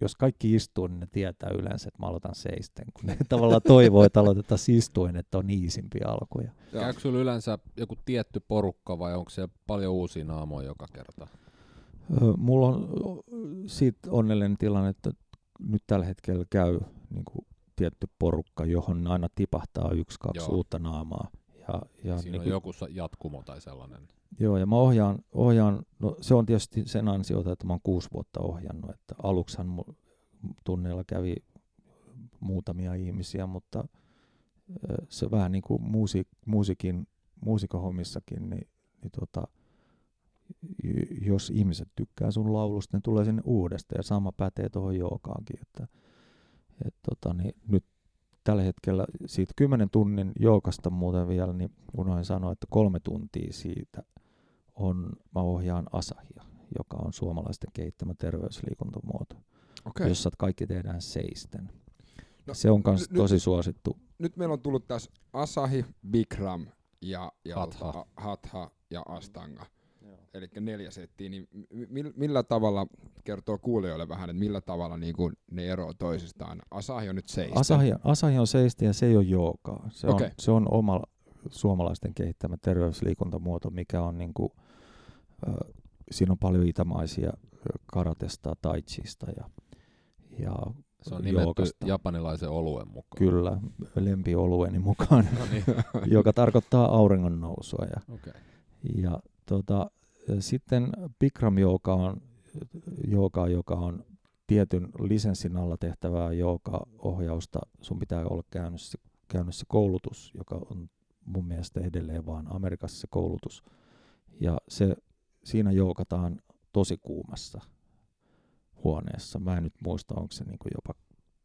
jos 0.00 0.16
kaikki 0.16 0.54
istuu, 0.54 0.86
niin 0.86 1.00
ne 1.00 1.06
tietää 1.12 1.50
yleensä, 1.50 1.88
että 1.88 2.02
mä 2.02 2.06
aloitan 2.06 2.34
seisten, 2.34 2.84
kun 2.94 3.06
ne 3.06 3.16
tavallaan 3.28 3.62
toivoo, 3.66 4.04
että 4.04 4.20
aloitetaan 4.20 4.58
istuen, 4.68 5.16
että 5.16 5.38
on 5.38 5.50
iisimpiä 5.50 6.06
alkuja. 6.06 6.52
Käykö 6.72 7.00
sulla 7.00 7.18
yleensä 7.18 7.58
joku 7.76 7.94
tietty 8.04 8.40
porukka 8.48 8.98
vai 8.98 9.14
onko 9.14 9.30
siellä 9.30 9.54
paljon 9.66 9.92
uusia 9.92 10.24
naamoja 10.24 10.66
joka 10.66 10.86
kerta? 10.92 11.26
Mulla 12.36 12.68
on 12.68 12.88
siitä 13.66 14.10
onnellinen 14.10 14.58
tilanne, 14.58 14.88
että 14.88 15.10
nyt 15.68 15.82
tällä 15.86 16.06
hetkellä 16.06 16.44
käy 16.50 16.80
niin 17.10 17.24
kuin 17.24 17.46
tietty 17.76 18.06
porukka, 18.18 18.64
johon 18.64 19.06
aina 19.06 19.28
tipahtaa 19.34 19.90
yksi, 19.90 20.18
kaksi 20.20 20.50
Joo. 20.50 20.56
uutta 20.56 20.78
naamaa. 20.78 21.30
Ja, 21.68 21.82
ja 22.04 22.18
Siinä 22.18 22.38
niin 22.38 22.54
on 22.54 22.62
kuin, 22.62 22.74
joku 22.74 22.86
jatkumo 22.90 23.42
tai 23.42 23.60
sellainen. 23.60 24.08
Joo, 24.40 24.56
ja 24.56 24.66
mä 24.66 24.76
ohjaan, 24.76 25.18
ohjaan, 25.32 25.86
no 25.98 26.16
se 26.20 26.34
on 26.34 26.46
tietysti 26.46 26.82
sen 26.86 27.08
ansiota, 27.08 27.52
että 27.52 27.66
mä 27.66 27.72
oon 27.72 27.80
kuusi 27.82 28.08
vuotta 28.12 28.40
ohjannut, 28.40 28.90
että 28.90 29.14
aluksahan 29.22 29.84
tunneilla 30.64 31.04
kävi 31.04 31.36
muutamia 32.40 32.94
ihmisiä, 32.94 33.46
mutta 33.46 33.84
se 35.08 35.30
vähän 35.30 35.52
niin 35.52 35.62
kuin 35.62 35.82
muusi, 35.82 36.28
muusikin, 36.46 37.06
muusikohommissakin, 37.44 38.50
niin, 38.50 38.68
niin 39.02 39.10
tota, 39.20 39.48
jos 41.20 41.50
ihmiset 41.50 41.88
tykkää 41.96 42.30
sun 42.30 42.52
laulusta, 42.52 42.96
ne 42.96 43.00
tulee 43.04 43.24
sinne 43.24 43.42
uudestaan 43.44 43.98
ja 43.98 44.02
sama 44.02 44.32
pätee 44.32 44.68
tuohon 44.68 44.96
jookaankin, 44.96 45.60
että 45.62 45.88
et 46.86 46.94
tota, 47.02 47.34
niin 47.34 47.54
nyt 47.68 47.84
tällä 48.44 48.62
hetkellä 48.62 49.04
siitä 49.26 49.52
10 49.56 49.90
tunnin 49.90 50.32
joukasta 50.40 50.90
muuten 50.90 51.28
vielä, 51.28 51.52
niin 51.52 51.70
unohdin 51.96 52.24
sanoa, 52.24 52.52
että 52.52 52.66
kolme 52.70 53.00
tuntia 53.00 53.52
siitä 53.52 54.02
on, 54.74 55.12
mä 55.34 55.40
ohjaan 55.40 55.86
Asahia, 55.92 56.42
joka 56.78 56.96
on 57.04 57.12
suomalaisten 57.12 57.70
kehittämä 57.72 58.14
terveysliikuntamuoto, 58.18 59.36
Okei. 59.84 60.08
jossa 60.08 60.30
kaikki 60.38 60.66
tehdään 60.66 61.02
seisten. 61.02 61.70
No, 62.46 62.54
se 62.54 62.70
on 62.70 62.82
myös 62.86 63.10
nyt- 63.10 63.16
tosi 63.16 63.38
suosittu. 63.38 63.96
Nyt 64.18 64.36
meillä 64.36 64.52
on 64.52 64.60
tullut 64.60 64.86
tässä 64.86 65.10
Asahi, 65.32 65.84
Bikram 66.10 66.66
ja, 67.00 67.32
ja 67.44 67.56
Hatha. 67.56 67.78
tota, 67.86 68.06
Hatha 68.16 68.70
ja 68.90 69.02
Astanga. 69.08 69.66
Eli 70.34 70.48
neljä 70.60 70.90
settiä, 70.90 71.28
niin 71.28 71.48
mi- 71.88 72.12
millä 72.16 72.42
tavalla, 72.42 72.86
kertoo 73.24 73.58
kuulijoille 73.58 74.08
vähän, 74.08 74.30
että 74.30 74.40
millä 74.40 74.60
tavalla 74.60 74.96
niin 74.96 75.14
kuin 75.16 75.32
ne 75.50 75.66
eroavat 75.66 75.98
toisistaan? 75.98 76.62
Asahi 76.70 77.08
on 77.08 77.16
nyt 77.16 77.28
seistä. 77.28 77.60
Asahi, 77.60 77.92
Asahi 78.04 78.38
on 78.38 78.46
seisti 78.46 78.84
ja 78.84 78.92
se 78.92 79.06
ei 79.06 79.16
ole 79.16 79.24
joogaa. 79.24 79.88
Se, 79.90 80.06
Okei. 80.06 80.26
on, 80.26 80.32
se 80.38 80.50
on 80.50 80.66
oma 80.70 81.00
suomalaisten 81.50 82.14
kehittämä 82.14 82.56
terveysliikuntamuoto, 82.62 83.70
mikä 83.70 84.02
on 84.02 84.18
niin 84.18 84.34
kuin, 84.34 84.52
äh, 85.48 85.54
siinä 86.10 86.32
on 86.32 86.38
paljon 86.38 86.66
itämaisia 86.66 87.32
karatesta, 87.86 88.56
tai 88.62 88.82
chista 88.82 89.26
ja, 89.36 89.44
ja 90.38 90.54
Se 91.02 91.14
on 91.14 91.22
nimetty 91.22 91.44
joogasta. 91.44 91.86
japanilaisen 91.86 92.48
oluen 92.48 92.88
mukaan. 92.88 93.18
Kyllä, 93.18 93.60
lempiolueni 93.96 94.78
mukaan, 94.78 95.28
No 95.38 95.44
niin, 95.50 95.64
joka 96.16 96.32
tarkoittaa 96.32 96.84
auringon 96.96 97.40
nousua. 97.40 97.84
Ja, 97.84 98.14
okei. 98.14 98.32
ja 99.02 99.18
tota, 99.46 99.90
sitten 100.38 100.88
Bikram 101.20 101.58
jooga 101.58 101.94
on, 101.94 102.22
jooga, 103.08 103.48
joka 103.48 103.74
on 103.74 104.04
tietyn 104.46 104.88
lisenssin 105.00 105.56
alla 105.56 105.76
tehtävää 105.76 106.32
jooga-ohjausta. 106.32 107.60
Sun 107.80 107.98
pitää 107.98 108.24
olla 108.26 108.42
käynyt 108.50 108.80
se, 108.80 108.98
käynyt 109.28 109.54
se 109.54 109.64
koulutus, 109.68 110.30
joka 110.34 110.60
on 110.70 110.90
mun 111.24 111.44
mielestä 111.46 111.80
edelleen 111.80 112.26
vaan 112.26 112.54
Amerikassa 112.54 113.00
se 113.00 113.06
koulutus. 113.10 113.62
Ja 114.40 114.58
se, 114.68 114.96
siinä 115.44 115.72
joogataan 115.72 116.40
tosi 116.72 116.96
kuumassa 117.02 117.60
huoneessa. 118.84 119.38
Mä 119.38 119.56
en 119.56 119.62
nyt 119.62 119.74
muista, 119.84 120.14
onko 120.14 120.32
se 120.32 120.44
niinku 120.44 120.68
jopa 120.74 121.00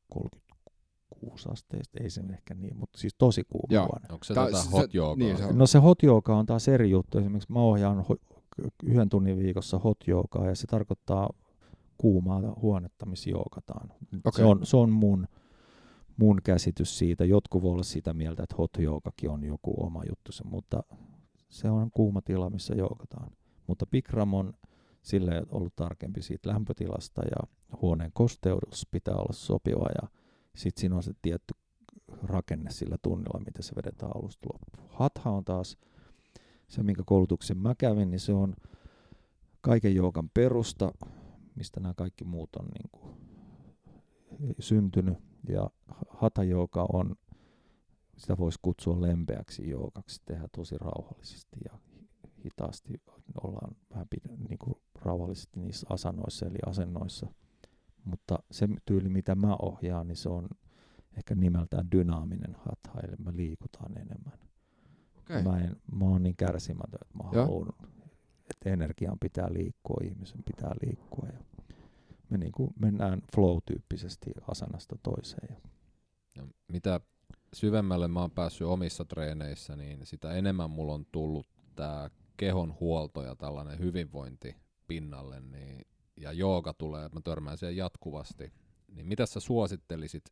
36 0.09 1.49
asteista, 1.49 2.03
ei 2.03 2.09
se 2.09 2.21
ehkä 2.33 2.53
niin, 2.53 2.77
mutta 2.77 2.99
siis 2.99 3.15
tosi 3.17 3.43
kuuma 3.49 3.67
Joo. 3.75 3.85
huone. 3.87 4.05
Onko 4.11 4.23
se 4.23 4.33
Tää- 4.33 4.45
tätä 4.45 4.57
se- 4.63 4.69
hot 4.71 4.93
joogaa? 4.93 5.15
niin, 5.25 5.37
se 5.37 5.45
on- 5.45 5.57
No 5.57 5.67
se 5.67 5.79
hot 5.79 6.03
jooga 6.03 6.35
on 6.35 6.45
taas 6.45 6.67
eri 6.67 6.89
juttu. 6.89 7.17
Esimerkiksi 7.17 7.51
mä 7.51 7.59
ohjaan 7.59 7.99
ho- 8.05 8.36
yhden 8.83 9.09
tunnin 9.09 9.37
viikossa 9.37 9.79
hot 9.79 9.97
joogaa 10.07 10.45
ja 10.45 10.55
se 10.55 10.67
tarkoittaa 10.67 11.29
kuumaa 11.97 12.41
huonetta, 12.61 13.05
missä 13.05 13.29
joogataan. 13.29 13.89
Se, 14.11 14.19
Okei. 14.25 14.45
on, 14.45 14.65
se 14.65 14.77
on 14.77 14.89
mun, 14.91 15.27
mun 16.17 16.41
käsitys 16.43 16.97
siitä. 16.97 17.25
Jotkut 17.25 17.61
voi 17.61 17.71
olla 17.71 17.83
sitä 17.83 18.13
mieltä, 18.13 18.43
että 18.43 18.55
hot 18.57 18.71
joogakin 18.79 19.29
on 19.29 19.43
joku 19.43 19.73
oma 19.85 20.03
juttu, 20.09 20.31
mutta 20.43 20.83
se 21.49 21.69
on 21.69 21.91
kuuma 21.91 22.21
tila, 22.21 22.49
missä 22.49 22.75
joogataan. 22.75 23.31
Mutta 23.67 23.85
Bikram 23.85 24.33
on 24.33 24.53
sille 25.01 25.43
ollut 25.49 25.75
tarkempi 25.75 26.21
siitä 26.21 26.49
lämpötilasta 26.49 27.21
ja 27.21 27.47
huoneen 27.81 28.11
kosteus 28.13 28.87
pitää 28.91 29.15
olla 29.15 29.33
sopiva 29.33 29.87
ja 30.01 30.07
sitten 30.55 30.81
siinä 30.81 30.95
on 30.95 31.03
se 31.03 31.13
tietty 31.21 31.53
rakenne 32.23 32.71
sillä 32.71 32.97
tunnilla, 33.01 33.39
mitä 33.45 33.61
se 33.61 33.75
vedetään 33.75 34.11
alusta 34.15 34.47
loppuun. 34.53 34.89
Hatha 34.99 35.29
on 35.29 35.45
taas 35.45 35.77
se, 36.69 36.83
minkä 36.83 37.03
koulutuksen 37.05 37.57
mä 37.57 37.75
kävin, 37.75 38.11
niin 38.11 38.19
se 38.19 38.33
on 38.33 38.55
kaiken 39.61 39.95
joukan 39.95 40.29
perusta, 40.33 40.91
mistä 41.55 41.79
nämä 41.79 41.93
kaikki 41.93 42.23
muut 42.23 42.55
on 42.55 42.65
niin 42.65 42.89
kuin 42.91 43.15
syntynyt. 44.59 45.17
Ja 45.49 45.69
hatha 46.09 46.43
joka 46.43 46.85
on, 46.93 47.15
sitä 48.17 48.37
voisi 48.37 48.59
kutsua 48.61 49.01
lempeäksi 49.01 49.69
joukaksi, 49.69 50.21
tehdä 50.25 50.47
tosi 50.55 50.77
rauhallisesti 50.77 51.59
ja 51.65 51.79
hitaasti 52.45 53.01
ollaan 53.43 53.75
vähän 53.91 54.07
niin 54.49 54.57
kuin 54.57 54.75
rauhallisesti 54.95 55.59
niissä 55.59 55.87
asanoissa 55.89 56.45
eli 56.45 56.57
asennoissa. 56.65 57.27
Mutta 58.03 58.39
se 58.51 58.67
tyyli, 58.85 59.09
mitä 59.09 59.35
mä 59.35 59.55
ohjaan, 59.61 60.07
niin 60.07 60.15
se 60.15 60.29
on 60.29 60.49
ehkä 61.17 61.35
nimeltään 61.35 61.91
dynaaminen 61.91 62.55
hatha, 62.55 62.99
eli 63.07 63.15
me 63.17 63.35
liikutaan 63.35 63.97
enemmän. 63.97 64.46
Okay. 65.29 65.43
Mä, 65.43 65.57
en, 65.57 65.75
mä 65.91 66.05
oon 66.05 66.23
niin 66.23 66.35
kärsimätön, 66.35 66.99
että 67.01 67.17
mä 67.17 67.29
haluan, 67.29 67.69
että 68.49 68.69
energian 68.69 69.19
pitää 69.19 69.53
liikkua, 69.53 69.97
ihmisen 70.03 70.43
pitää 70.43 70.71
liikkua. 70.85 71.27
Ja 71.33 71.39
me 72.29 72.37
niin 72.37 72.51
kuin 72.51 72.73
mennään 72.79 73.21
flow-tyyppisesti 73.35 74.31
asanasta 74.47 74.95
toiseen. 75.03 75.47
Ja. 75.49 76.41
No, 76.41 76.47
mitä 76.67 77.01
syvemmälle 77.53 78.07
mä 78.07 78.21
oon 78.21 78.31
päässyt 78.31 78.67
omissa 78.67 79.05
treeneissä, 79.05 79.75
niin 79.75 80.05
sitä 80.05 80.31
enemmän 80.31 80.69
mulla 80.69 80.93
on 80.93 81.05
tullut 81.11 81.47
tämä 81.75 82.09
kehon 82.37 82.77
huolto 82.79 83.23
ja 83.23 83.35
tällainen 83.35 83.79
hyvinvointi 83.79 84.55
pinnalle, 84.87 85.39
niin, 85.39 85.87
ja 86.17 86.31
jooga 86.31 86.73
tulee, 86.73 87.05
että 87.05 87.17
mä 87.17 87.21
törmään 87.23 87.57
siihen 87.57 87.77
jatkuvasti. 87.77 88.53
Niin 88.87 89.05
mitä 89.05 89.25
sä 89.25 89.39
suosittelisit 89.39 90.23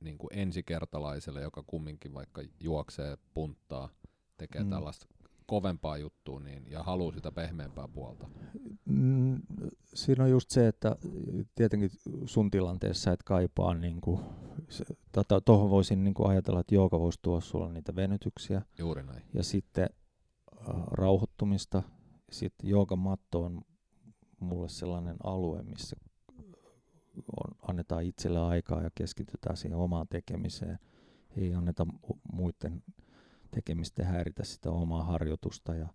niin 0.00 0.18
kuin 0.18 0.30
ensikertalaiselle, 0.32 1.40
joka 1.40 1.62
kumminkin 1.66 2.14
vaikka 2.14 2.42
juoksee, 2.60 3.16
punttaa, 3.34 3.88
tekee 4.36 4.64
mm. 4.64 4.70
tällaista 4.70 5.06
kovempaa 5.46 5.98
juttua 5.98 6.40
niin, 6.40 6.70
ja 6.70 6.82
haluaa 6.82 7.12
sitä 7.12 7.32
pehmeämpää 7.32 7.88
puolta? 7.88 8.28
Mm, 8.84 9.42
siinä 9.94 10.24
on 10.24 10.30
just 10.30 10.50
se, 10.50 10.68
että 10.68 10.96
tietenkin 11.54 11.90
sun 12.24 12.50
tilanteessa 12.50 13.12
et 13.12 13.22
kaipaa, 13.22 13.74
niin 13.74 14.00
kuin, 14.00 14.20
tota, 15.12 15.40
tuohon 15.40 15.70
voisin 15.70 16.04
niin 16.04 16.14
kuin 16.14 16.30
ajatella, 16.30 16.60
että 16.60 16.74
jooga 16.74 17.00
voisi 17.00 17.18
tuoda 17.22 17.40
sulle 17.40 17.72
niitä 17.72 17.96
venytyksiä. 17.96 18.62
Juuri 18.78 19.02
näin. 19.02 19.22
Ja 19.34 19.42
sitten 19.42 19.88
äh, 20.68 20.82
rauhoittumista. 20.90 21.82
Sitten 22.30 22.70
joogamatto 22.70 23.42
on 23.42 23.62
mulle 24.40 24.68
sellainen 24.68 25.16
alue, 25.24 25.62
missä 25.62 25.96
on, 27.16 27.54
annetaan 27.68 28.04
itselle 28.04 28.40
aikaa 28.40 28.82
ja 28.82 28.90
keskitytään 28.94 29.56
siihen 29.56 29.78
omaan 29.78 30.06
tekemiseen. 30.08 30.78
Ei 31.36 31.54
anneta 31.54 31.86
muiden 32.32 32.82
tekemistä 33.56 34.04
häiritä 34.04 34.44
sitä 34.44 34.70
omaa 34.70 35.04
harjoitusta. 35.04 35.74
Ja, 35.74 35.88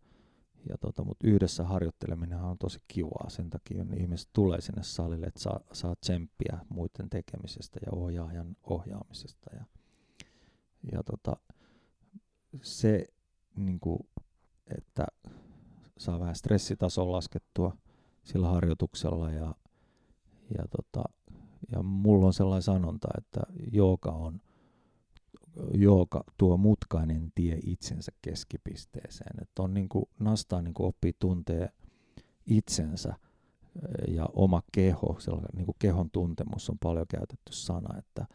ja 0.69 0.77
tota, 0.77 1.03
mutta 1.03 1.27
yhdessä 1.27 1.63
harjoitteleminen 1.63 2.41
on 2.41 2.57
tosi 2.57 2.79
kivaa. 2.87 3.29
Sen 3.29 3.49
takia 3.49 3.83
niin 3.83 4.01
ihmiset 4.01 4.29
tulee 4.33 4.61
sinne 4.61 4.83
salille, 4.83 5.25
että 5.25 5.39
saa, 5.39 5.59
saa 5.73 5.95
tsemppiä 5.95 6.59
muiden 6.69 7.09
tekemisestä 7.09 7.79
ja 7.85 7.91
ohjaajan 7.91 8.55
ohjaamisesta. 8.63 9.55
Ja, 9.55 9.65
ja 10.91 11.03
tota, 11.03 11.35
se, 12.61 13.05
niin 13.55 13.79
kuin, 13.79 13.99
että 14.77 15.05
saa 15.97 16.19
vähän 16.19 16.35
stressitason 16.35 17.11
laskettua 17.11 17.77
sillä 18.23 18.47
harjoituksella 18.47 19.31
ja, 19.31 19.55
ja, 20.57 20.67
tota, 20.67 21.03
ja 21.71 21.83
mulla 21.83 22.27
on 22.27 22.33
sellainen 22.33 22.61
sanonta, 22.61 23.07
että 23.17 23.41
jooga 23.71 24.11
on 24.11 24.41
jooga 25.73 26.23
tuo 26.37 26.57
mutkainen 26.57 27.31
tie 27.35 27.59
itsensä 27.65 28.11
keskipisteeseen. 28.21 29.41
Että 29.41 29.63
on 29.63 29.73
niin 29.73 29.89
kuin, 29.89 30.05
nastaa 30.19 30.61
niin 30.61 30.73
kuin 30.73 30.87
oppii 30.87 31.13
tuntee 31.19 31.69
itsensä 32.45 33.09
eh, 33.09 34.13
ja 34.13 34.29
oma 34.33 34.61
keho, 34.71 35.17
niin 35.55 35.65
kuin 35.65 35.75
kehon 35.79 36.11
tuntemus 36.11 36.69
on 36.69 36.77
paljon 36.79 37.05
käytetty 37.07 37.53
sana, 37.53 37.97
että, 37.97 38.27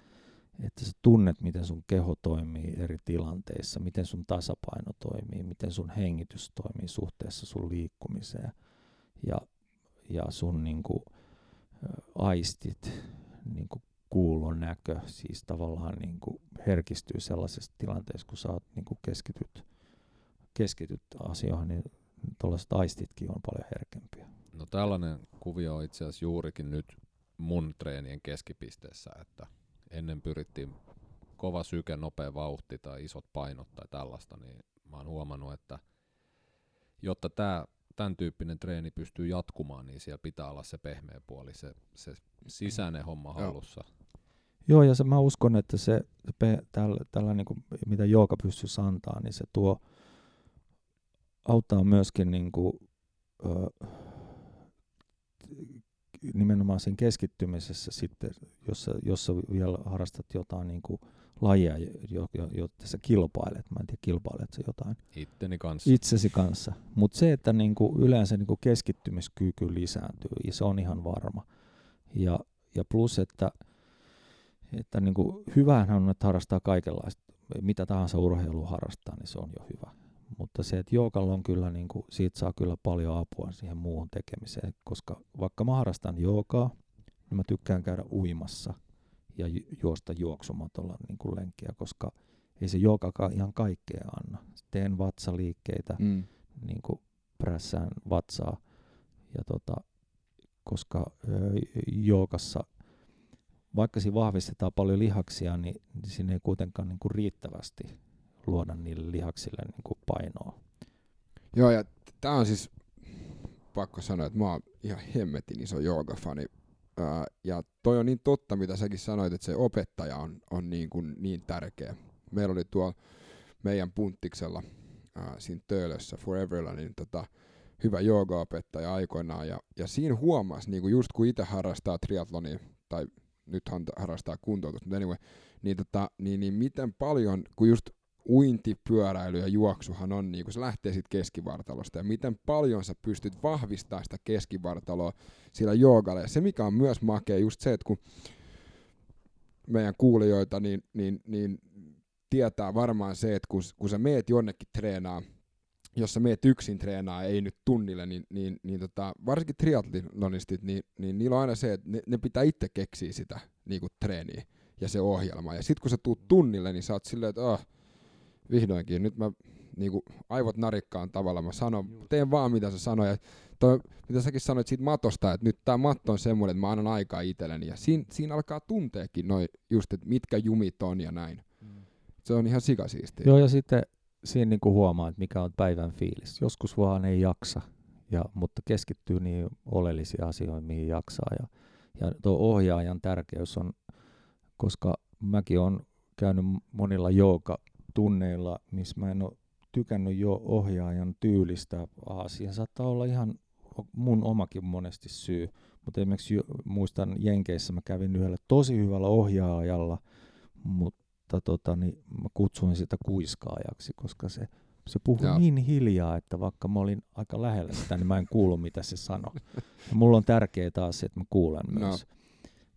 että 0.64 0.85
sä 0.85 0.93
tunnet, 1.03 1.41
miten 1.41 1.64
sun 1.64 1.85
keho 1.87 2.14
toimii 2.23 2.75
eri 2.77 2.99
tilanteissa, 3.05 3.81
miten 3.81 4.07
sun 4.07 4.27
tasapaino 4.27 4.93
toimii, 5.01 5.43
miten 5.43 5.71
sun 5.71 5.91
hengitys 5.91 6.51
toimii 6.55 6.89
suhteessa 6.89 7.47
sun 7.47 7.69
liikkumiseen 7.69 8.53
ja, 9.27 9.37
ja 10.11 10.23
sun 10.29 10.64
niin 10.64 10.83
kuin, 10.83 11.03
aistit 12.14 12.93
niin 13.55 13.69
kuin 13.69 13.83
kuulon 14.11 14.61
näkö, 14.61 15.01
siis 15.07 15.45
tavallaan 15.45 15.95
niin 15.99 16.21
kuin 16.21 16.41
herkistyy 16.67 17.21
sellaisessa 17.21 17.73
tilanteessa, 17.79 18.27
kun 18.27 18.39
sä 18.39 18.49
oot, 18.49 18.65
niin 18.75 18.85
kuin 18.85 18.99
keskityt, 19.03 19.65
keskityt 20.55 21.03
asioihin, 21.19 21.69
niin 21.69 21.83
tuollaiset 22.39 22.73
aistitkin 22.73 23.31
on 23.31 23.41
paljon 23.47 23.69
herkempiä. 23.75 24.27
No 24.53 24.67
tällainen 24.67 25.19
kuvio 25.41 25.77
on 25.77 25.85
itse 25.85 26.05
asiassa 26.05 26.25
juurikin 26.25 26.71
nyt 26.71 26.97
mun 27.39 27.75
treenien 27.79 28.21
keskipisteessä, 28.21 29.11
että 29.21 29.47
ennen 29.91 30.23
pyrittiin 30.23 30.75
kova 31.37 31.63
syke, 31.63 31.97
nopea 31.97 32.35
vauhti 32.35 32.79
tai 32.79 33.05
isot 33.05 33.25
painot 33.33 33.69
tai 33.75 33.87
tällaista, 33.91 34.37
niin 34.37 34.65
mä 34.91 34.97
oon 34.97 35.09
huomannut, 35.09 35.53
että 35.53 35.79
jotta 37.03 37.31
tämä 37.31 37.65
tämän 37.97 38.17
tyyppinen 38.17 38.59
treeni 38.59 38.91
pystyy 38.91 39.27
jatkumaan, 39.27 39.87
niin 39.87 40.01
siellä 40.01 40.19
pitää 40.23 40.51
olla 40.51 40.63
se 40.63 40.79
pehmeä 40.79 41.21
puoli, 41.27 41.55
se, 41.55 41.75
se 41.95 42.15
sisäinen 42.47 43.05
homma 43.05 43.33
hallussa. 43.33 43.85
Joo, 44.69 44.83
ja 44.83 44.95
se, 44.95 45.05
mä 45.05 45.19
uskon, 45.19 45.57
että 45.57 45.77
se, 45.77 46.01
se 46.41 46.59
tällä, 46.73 47.05
tällä 47.13 47.35
niin 47.35 47.45
kuin, 47.45 47.65
mitä 47.87 48.05
jooga 48.05 48.37
pystyy 48.43 48.85
antaa, 48.85 49.21
niin 49.21 49.33
se 49.33 49.45
tuo, 49.53 49.81
auttaa 51.49 51.85
myöskin 51.85 52.31
niin 52.31 52.53
kuin, 52.53 52.73
ö, 53.45 53.87
nimenomaan 56.35 56.81
sen 56.81 56.97
keskittymisessä 56.97 57.93
sitten, 57.93 58.31
jos 58.69 58.91
jos 59.03 59.27
sä 59.27 59.33
vielä 59.35 59.79
harrastat 59.85 60.27
jotain 60.35 60.69
niin 60.69 60.83
kuin, 60.83 61.01
lajia, 61.41 61.74
jotta 62.55 62.87
sä 62.87 62.99
kilpailet. 63.03 63.70
Mä 63.70 63.80
en 63.80 63.87
tiedä, 63.87 63.99
kilpailet 64.03 64.53
sä 64.53 64.62
jotain. 64.66 64.97
Itteni 65.16 65.59
kanssa. 65.59 65.93
Itsesi 65.93 66.30
kanssa. 66.30 66.72
Mutta 66.95 67.18
se, 67.18 67.32
että 67.32 67.53
niinku 67.53 67.97
yleensä 67.99 68.37
niinku 68.37 68.57
keskittymiskyky 68.61 69.74
lisääntyy, 69.74 70.30
ja 70.47 70.53
se 70.53 70.64
on 70.64 70.78
ihan 70.78 71.05
varma. 71.05 71.47
Ja, 72.14 72.41
ja 72.74 72.84
plus, 72.84 73.18
että, 73.18 73.53
että 74.78 75.01
niinku, 75.01 75.45
hyvähän 75.57 76.03
on, 76.03 76.11
että 76.11 76.26
harrastaa 76.26 76.61
kaikenlaista. 76.61 77.22
Mitä 77.62 77.87
tahansa 77.87 78.18
urheilu 78.18 78.64
harrastaa, 78.64 79.16
niin 79.16 79.26
se 79.26 79.39
on 79.39 79.51
jo 79.59 79.66
hyvä. 79.74 79.91
Mutta 80.39 80.62
se, 80.62 80.78
että 80.78 80.95
joukalla 80.95 81.34
on 81.34 81.43
kyllä, 81.43 81.70
niinku, 81.70 82.05
siitä 82.11 82.39
saa 82.39 82.53
kyllä 82.57 82.76
paljon 82.82 83.18
apua 83.18 83.53
siihen 83.53 83.76
muuhun 83.76 84.09
tekemiseen. 84.11 84.74
Koska 84.84 85.20
vaikka 85.41 85.64
mä 85.64 85.76
harrastan 85.76 86.18
joogaa, 86.18 86.70
niin 87.30 87.37
mä 87.37 87.43
tykkään 87.47 87.82
käydä 87.82 88.05
uimassa– 88.12 88.74
ja 89.39 89.47
juosta 89.82 90.12
juoksumatolla 90.12 90.97
niin 91.09 91.18
kuin 91.18 91.37
lenkkiä, 91.37 91.70
koska 91.76 92.12
ei 92.61 92.68
se 92.68 92.78
joka 92.78 93.12
ihan 93.34 93.53
kaikkea 93.53 94.05
anna. 94.24 94.39
Teen 94.70 94.99
vatsaliikkeitä, 94.99 95.97
mm. 95.99 96.24
niin 96.66 96.82
kuin 96.82 97.01
prässään 97.39 97.91
vatsaa, 98.11 98.57
ja 99.39 99.45
tota, 99.45 99.74
koska 100.64 101.11
jookassa, 101.87 102.64
vaikka 103.76 104.01
siinä 104.01 104.14
vahvistetaan 104.14 104.72
paljon 104.76 104.99
lihaksia, 104.99 105.57
niin, 105.57 105.82
niin 105.95 106.11
siinä 106.11 106.32
ei 106.32 106.41
kuitenkaan 106.43 106.89
niin 106.89 106.99
kuin 106.99 107.11
riittävästi 107.11 107.99
luoda 108.47 108.74
niille 108.74 109.12
lihaksille 109.12 109.62
niin 109.64 109.82
kuin 109.84 109.99
painoa. 110.07 110.61
Joo, 111.57 111.70
ja 111.70 111.84
tämä 112.20 112.34
on 112.34 112.47
siis 112.47 112.70
pakko 113.74 114.01
sanoa, 114.01 114.26
että 114.26 114.39
mä 114.39 114.51
oon 114.53 114.61
ihan 114.82 115.01
hemmetin 115.14 115.62
iso 115.62 115.80
joogafani 115.80 116.45
ja 117.45 117.63
toi 117.83 117.99
on 117.99 118.07
niin 118.07 118.21
totta, 118.25 118.57
mitä 118.57 118.77
säkin 118.77 118.99
sanoit, 118.99 119.33
että 119.33 119.45
se 119.45 119.57
opettaja 119.57 120.17
on, 120.17 120.39
on 120.51 120.71
niin, 120.71 120.91
kuin 120.91 121.15
niin 121.19 121.43
tärkeä. 121.47 121.97
Meillä 122.31 122.53
oli 122.53 122.65
tuo 122.71 122.93
meidän 123.63 123.93
punttiksella 123.93 124.63
ää, 125.15 125.35
siinä 125.39 125.61
Töölössä 125.67 126.17
Foreverilla, 126.17 126.73
niin 126.73 126.93
tota, 126.97 127.25
hyvä 127.85 128.01
joogaopettaja 128.01 128.95
aikoinaan, 128.95 129.49
ja, 129.49 129.61
ja 129.79 129.87
siinä 129.87 130.17
huomasi, 130.17 130.71
niin 130.71 130.81
kuin 130.81 130.93
just 130.93 131.09
kun 131.15 131.27
itse 131.27 131.43
harrastaa 131.43 131.99
triatlonia, 131.99 132.59
tai 132.89 133.07
nyt 133.47 133.63
harrastaa 133.97 134.37
kuntoutusta, 134.41 134.87
mutta 134.87 134.97
anyway, 134.97 135.17
niin, 135.63 135.77
tota, 135.77 136.11
niin, 136.19 136.41
niin 136.41 136.55
miten 136.55 136.95
paljon, 136.95 137.43
kun 137.57 137.69
just 137.69 137.91
uinti, 138.29 138.74
pyöräily 138.89 139.39
ja 139.39 139.49
juoksuhan 139.49 140.12
on, 140.12 140.33
niin 140.33 140.45
kun 140.45 140.53
se 140.53 140.61
lähtee 140.61 140.93
siitä 140.93 141.09
keskivartalosta, 141.11 141.99
ja 141.99 142.05
miten 142.05 142.39
paljon 142.47 142.85
sä 142.85 142.95
pystyt 143.03 143.43
vahvistamaan 143.43 144.05
sitä 144.05 144.16
keskivartaloa 144.24 145.12
sillä 145.53 145.74
joogalla. 145.74 146.20
Ja 146.20 146.29
se, 146.29 146.41
mikä 146.41 146.64
on 146.64 146.74
myös 146.74 147.03
makea, 147.03 147.39
just 147.39 147.61
se, 147.61 147.72
että 147.72 147.85
kun 147.85 147.99
meidän 149.66 149.95
kuulijoita, 149.99 150.61
niin, 150.61 150.85
niin, 150.95 151.20
niin 151.27 151.59
tietää 152.31 152.74
varmaan 152.74 153.16
se, 153.16 153.35
että 153.35 153.47
kun, 153.49 153.62
kun 153.79 153.89
sä 153.89 153.99
meet 153.99 154.31
jonnekin 154.31 154.68
treenaa, 154.72 155.22
jos 155.97 156.14
sä 156.14 156.20
meet 156.20 156.45
yksin 156.45 156.79
treenaa, 156.79 157.22
ei 157.22 157.41
nyt 157.41 157.57
tunnille, 157.64 158.07
niin, 158.07 158.24
niin, 158.31 158.57
niin 158.62 158.81
tota, 158.81 159.12
varsinkin 159.27 159.57
triatlonistit, 159.57 160.62
niin, 160.62 160.83
niin 160.99 161.18
niillä 161.18 161.37
on 161.37 161.41
aina 161.41 161.55
se, 161.55 161.72
että 161.72 161.91
ne, 161.91 162.03
ne 162.07 162.18
pitää 162.18 162.43
itse 162.43 162.68
keksiä 162.74 163.12
sitä 163.12 163.41
niin 163.64 163.81
treeniä. 164.01 164.43
ja 164.81 164.89
se 164.89 165.01
ohjelma. 165.01 165.55
Ja 165.55 165.62
sitten 165.62 165.81
kun 165.83 165.91
sä 165.91 165.97
tuut 166.03 166.29
tunnille, 166.29 166.72
niin 166.72 166.83
sä 166.83 166.93
oot 166.93 167.05
silleen, 167.05 167.31
että 167.31 167.43
oh, 167.43 167.66
vihdoinkin, 168.51 169.03
nyt 169.03 169.17
mä 169.17 169.33
niinku, 169.77 170.03
aivot 170.29 170.57
narikkaan 170.57 171.11
tavalla, 171.11 171.43
mä 171.43 171.53
sanon, 171.53 171.89
teen 172.09 172.31
vaan 172.31 172.53
mitä 172.53 172.71
sä 172.71 172.79
sanoit. 172.79 173.23
Toi, 173.59 173.81
mitä 174.09 174.21
säkin 174.21 174.41
sanoit 174.41 174.67
siitä 174.67 174.85
matosta, 174.85 175.33
että 175.33 175.45
nyt 175.45 175.59
tämä 175.65 175.79
matto 175.79 176.13
on 176.13 176.19
semmoinen, 176.19 176.57
että 176.57 176.61
mä 176.61 176.71
annan 176.71 176.87
aikaa 176.87 177.21
itselleni. 177.21 177.67
Ja 177.67 177.77
siinä, 177.77 178.05
siinä 178.11 178.35
alkaa 178.35 178.61
tunteekin 178.61 179.29
noin 179.29 179.49
just, 179.71 179.93
että 179.93 180.09
mitkä 180.09 180.37
jumit 180.37 180.83
on 180.83 181.01
ja 181.01 181.13
näin. 181.13 181.41
Se 182.25 182.35
on 182.35 182.47
ihan 182.47 182.61
sikasiistiä. 182.61 183.27
Joo, 183.27 183.39
ja 183.39 183.49
sitten 183.49 183.83
siinä 184.25 184.49
niin 184.49 184.61
huomaa, 184.65 185.09
että 185.09 185.19
mikä 185.19 185.43
on 185.43 185.53
päivän 185.57 185.91
fiilis. 185.91 186.41
Joskus 186.41 186.79
vaan 186.79 187.05
ei 187.05 187.21
jaksa, 187.21 187.61
ja, 188.11 188.25
mutta 188.35 188.63
keskittyy 188.65 189.21
niin 189.21 189.47
oleellisiin 189.67 190.25
asioihin, 190.25 190.65
mihin 190.65 190.89
jaksaa. 190.89 191.37
Ja, 191.41 191.47
ja 192.01 192.13
tuo 192.23 192.39
ohjaajan 192.39 193.01
tärkeys 193.01 193.59
on, 193.59 193.73
koska 194.57 194.95
mäkin 195.21 195.61
olen 195.61 195.81
käynyt 196.17 196.45
monilla 196.73 197.11
tunneilla, 197.97 198.59
missä 198.71 199.01
mä 199.01 199.11
en 199.11 199.23
ole 199.23 199.33
tykännyt 199.73 200.17
jo 200.17 200.43
ohjaajan 200.45 201.15
tyylistä. 201.21 201.89
Aha, 202.07 202.29
siihen 202.29 202.55
saattaa 202.55 202.87
olla 202.87 203.05
ihan 203.05 203.35
mun 203.93 204.25
omakin 204.25 204.65
monesti 204.65 205.09
syy, 205.09 205.49
mutta 205.85 206.01
esimerkiksi 206.01 206.39
muistan 206.65 207.15
Jenkeissä 207.19 207.73
mä 207.73 207.81
kävin 207.85 208.17
yhdellä 208.17 208.37
tosi 208.49 208.77
hyvällä 208.77 209.07
ohjaajalla, 209.07 209.99
mutta 210.65 211.41
tota, 211.41 211.77
niin 211.77 211.99
mä 212.23 212.29
kutsuin 212.35 212.77
sitä 212.77 212.97
kuiskaajaksi, 213.07 213.93
koska 213.97 214.29
se, 214.29 214.49
se 214.87 214.99
puhui 215.05 215.27
Joo. 215.27 215.39
niin 215.39 215.57
hiljaa, 215.57 216.17
että 216.17 216.41
vaikka 216.41 216.69
mä 216.69 216.81
olin 216.81 217.03
aika 217.15 217.43
lähellä 217.43 217.73
sitä, 217.73 217.97
niin 217.97 218.07
mä 218.07 218.19
en 218.19 218.27
kuulu 218.31 218.57
mitä 218.57 218.83
se 218.83 218.97
sanoi. 218.97 219.35
Ja 219.89 219.95
mulla 219.95 220.17
on 220.17 220.25
tärkeää 220.25 220.71
taas 220.71 221.03
että 221.03 221.21
mä 221.21 221.25
kuulen 221.31 221.65
myös. 221.79 222.07
No. 222.07 222.17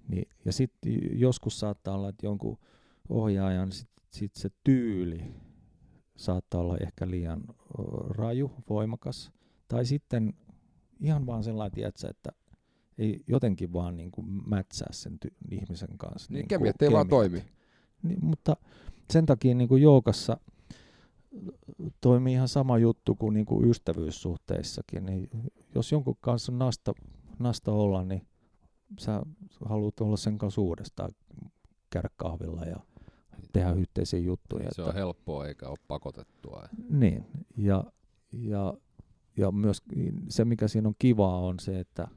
Niin, 0.07 0.29
ja 0.45 0.53
sitten 0.53 1.19
joskus 1.19 1.59
saattaa 1.59 1.95
olla, 1.95 2.09
että 2.09 2.25
jonkun 2.25 2.57
ohjaajan 3.09 3.71
sit, 3.71 3.89
sit 4.09 4.35
se 4.35 4.49
tyyli 4.63 5.33
saattaa 6.15 6.61
olla 6.61 6.77
ehkä 6.77 7.09
liian 7.09 7.43
raju, 8.09 8.51
voimakas. 8.69 9.31
Tai 9.67 9.85
sitten 9.85 10.33
ihan 10.99 11.25
vaan 11.25 11.43
sellainen, 11.43 11.75
tiedätkö, 11.75 12.07
että 12.09 12.29
ei 12.97 13.23
jotenkin 13.27 13.73
vaan 13.73 13.97
niin 13.97 14.11
kuin 14.11 14.27
mätsää 14.49 14.87
sen 14.91 15.13
ty- 15.25 15.35
ihmisen 15.51 15.97
kanssa. 15.97 16.33
Niin, 16.33 16.37
niin 16.37 16.47
kemiat 16.47 16.81
ei 16.81 16.91
vaan 16.91 17.07
toimi. 17.07 17.43
Niin, 18.03 18.25
mutta 18.25 18.57
sen 19.13 19.25
takia 19.25 19.55
niin 19.55 19.67
kuin 19.69 19.81
joukassa 19.81 20.37
toimii 22.01 22.33
ihan 22.33 22.47
sama 22.47 22.77
juttu 22.77 23.15
kuin, 23.15 23.33
niin 23.33 23.45
kuin 23.45 23.69
ystävyyssuhteissakin. 23.69 25.05
Niin 25.05 25.29
jos 25.75 25.91
jonkun 25.91 26.17
kanssa 26.21 26.51
nasta, 26.51 26.93
nasta 27.39 27.71
olla, 27.71 28.05
niin 28.05 28.27
sä 28.99 29.21
haluat 29.65 29.99
olla 30.01 30.17
sen 30.17 30.37
kanssa 30.37 30.61
uudestaan, 30.61 31.11
käydä 31.89 32.09
kahvilla 32.17 32.65
ja 32.65 32.79
tehdä 33.53 33.71
yhteisiä 33.71 34.19
juttuja. 34.19 34.63
Se 34.63 34.81
että, 34.81 34.89
on 34.89 34.95
helppoa 34.95 35.47
eikä 35.47 35.67
ole 35.67 35.77
pakotettua. 35.87 36.63
Niin, 36.89 37.25
ja, 37.57 37.83
ja, 38.31 38.73
ja 39.37 39.51
myös 39.51 39.81
se 40.29 40.45
mikä 40.45 40.67
siinä 40.67 40.87
on 40.87 40.95
kivaa 40.99 41.39
on 41.39 41.59
se, 41.59 41.79
että 41.79 42.07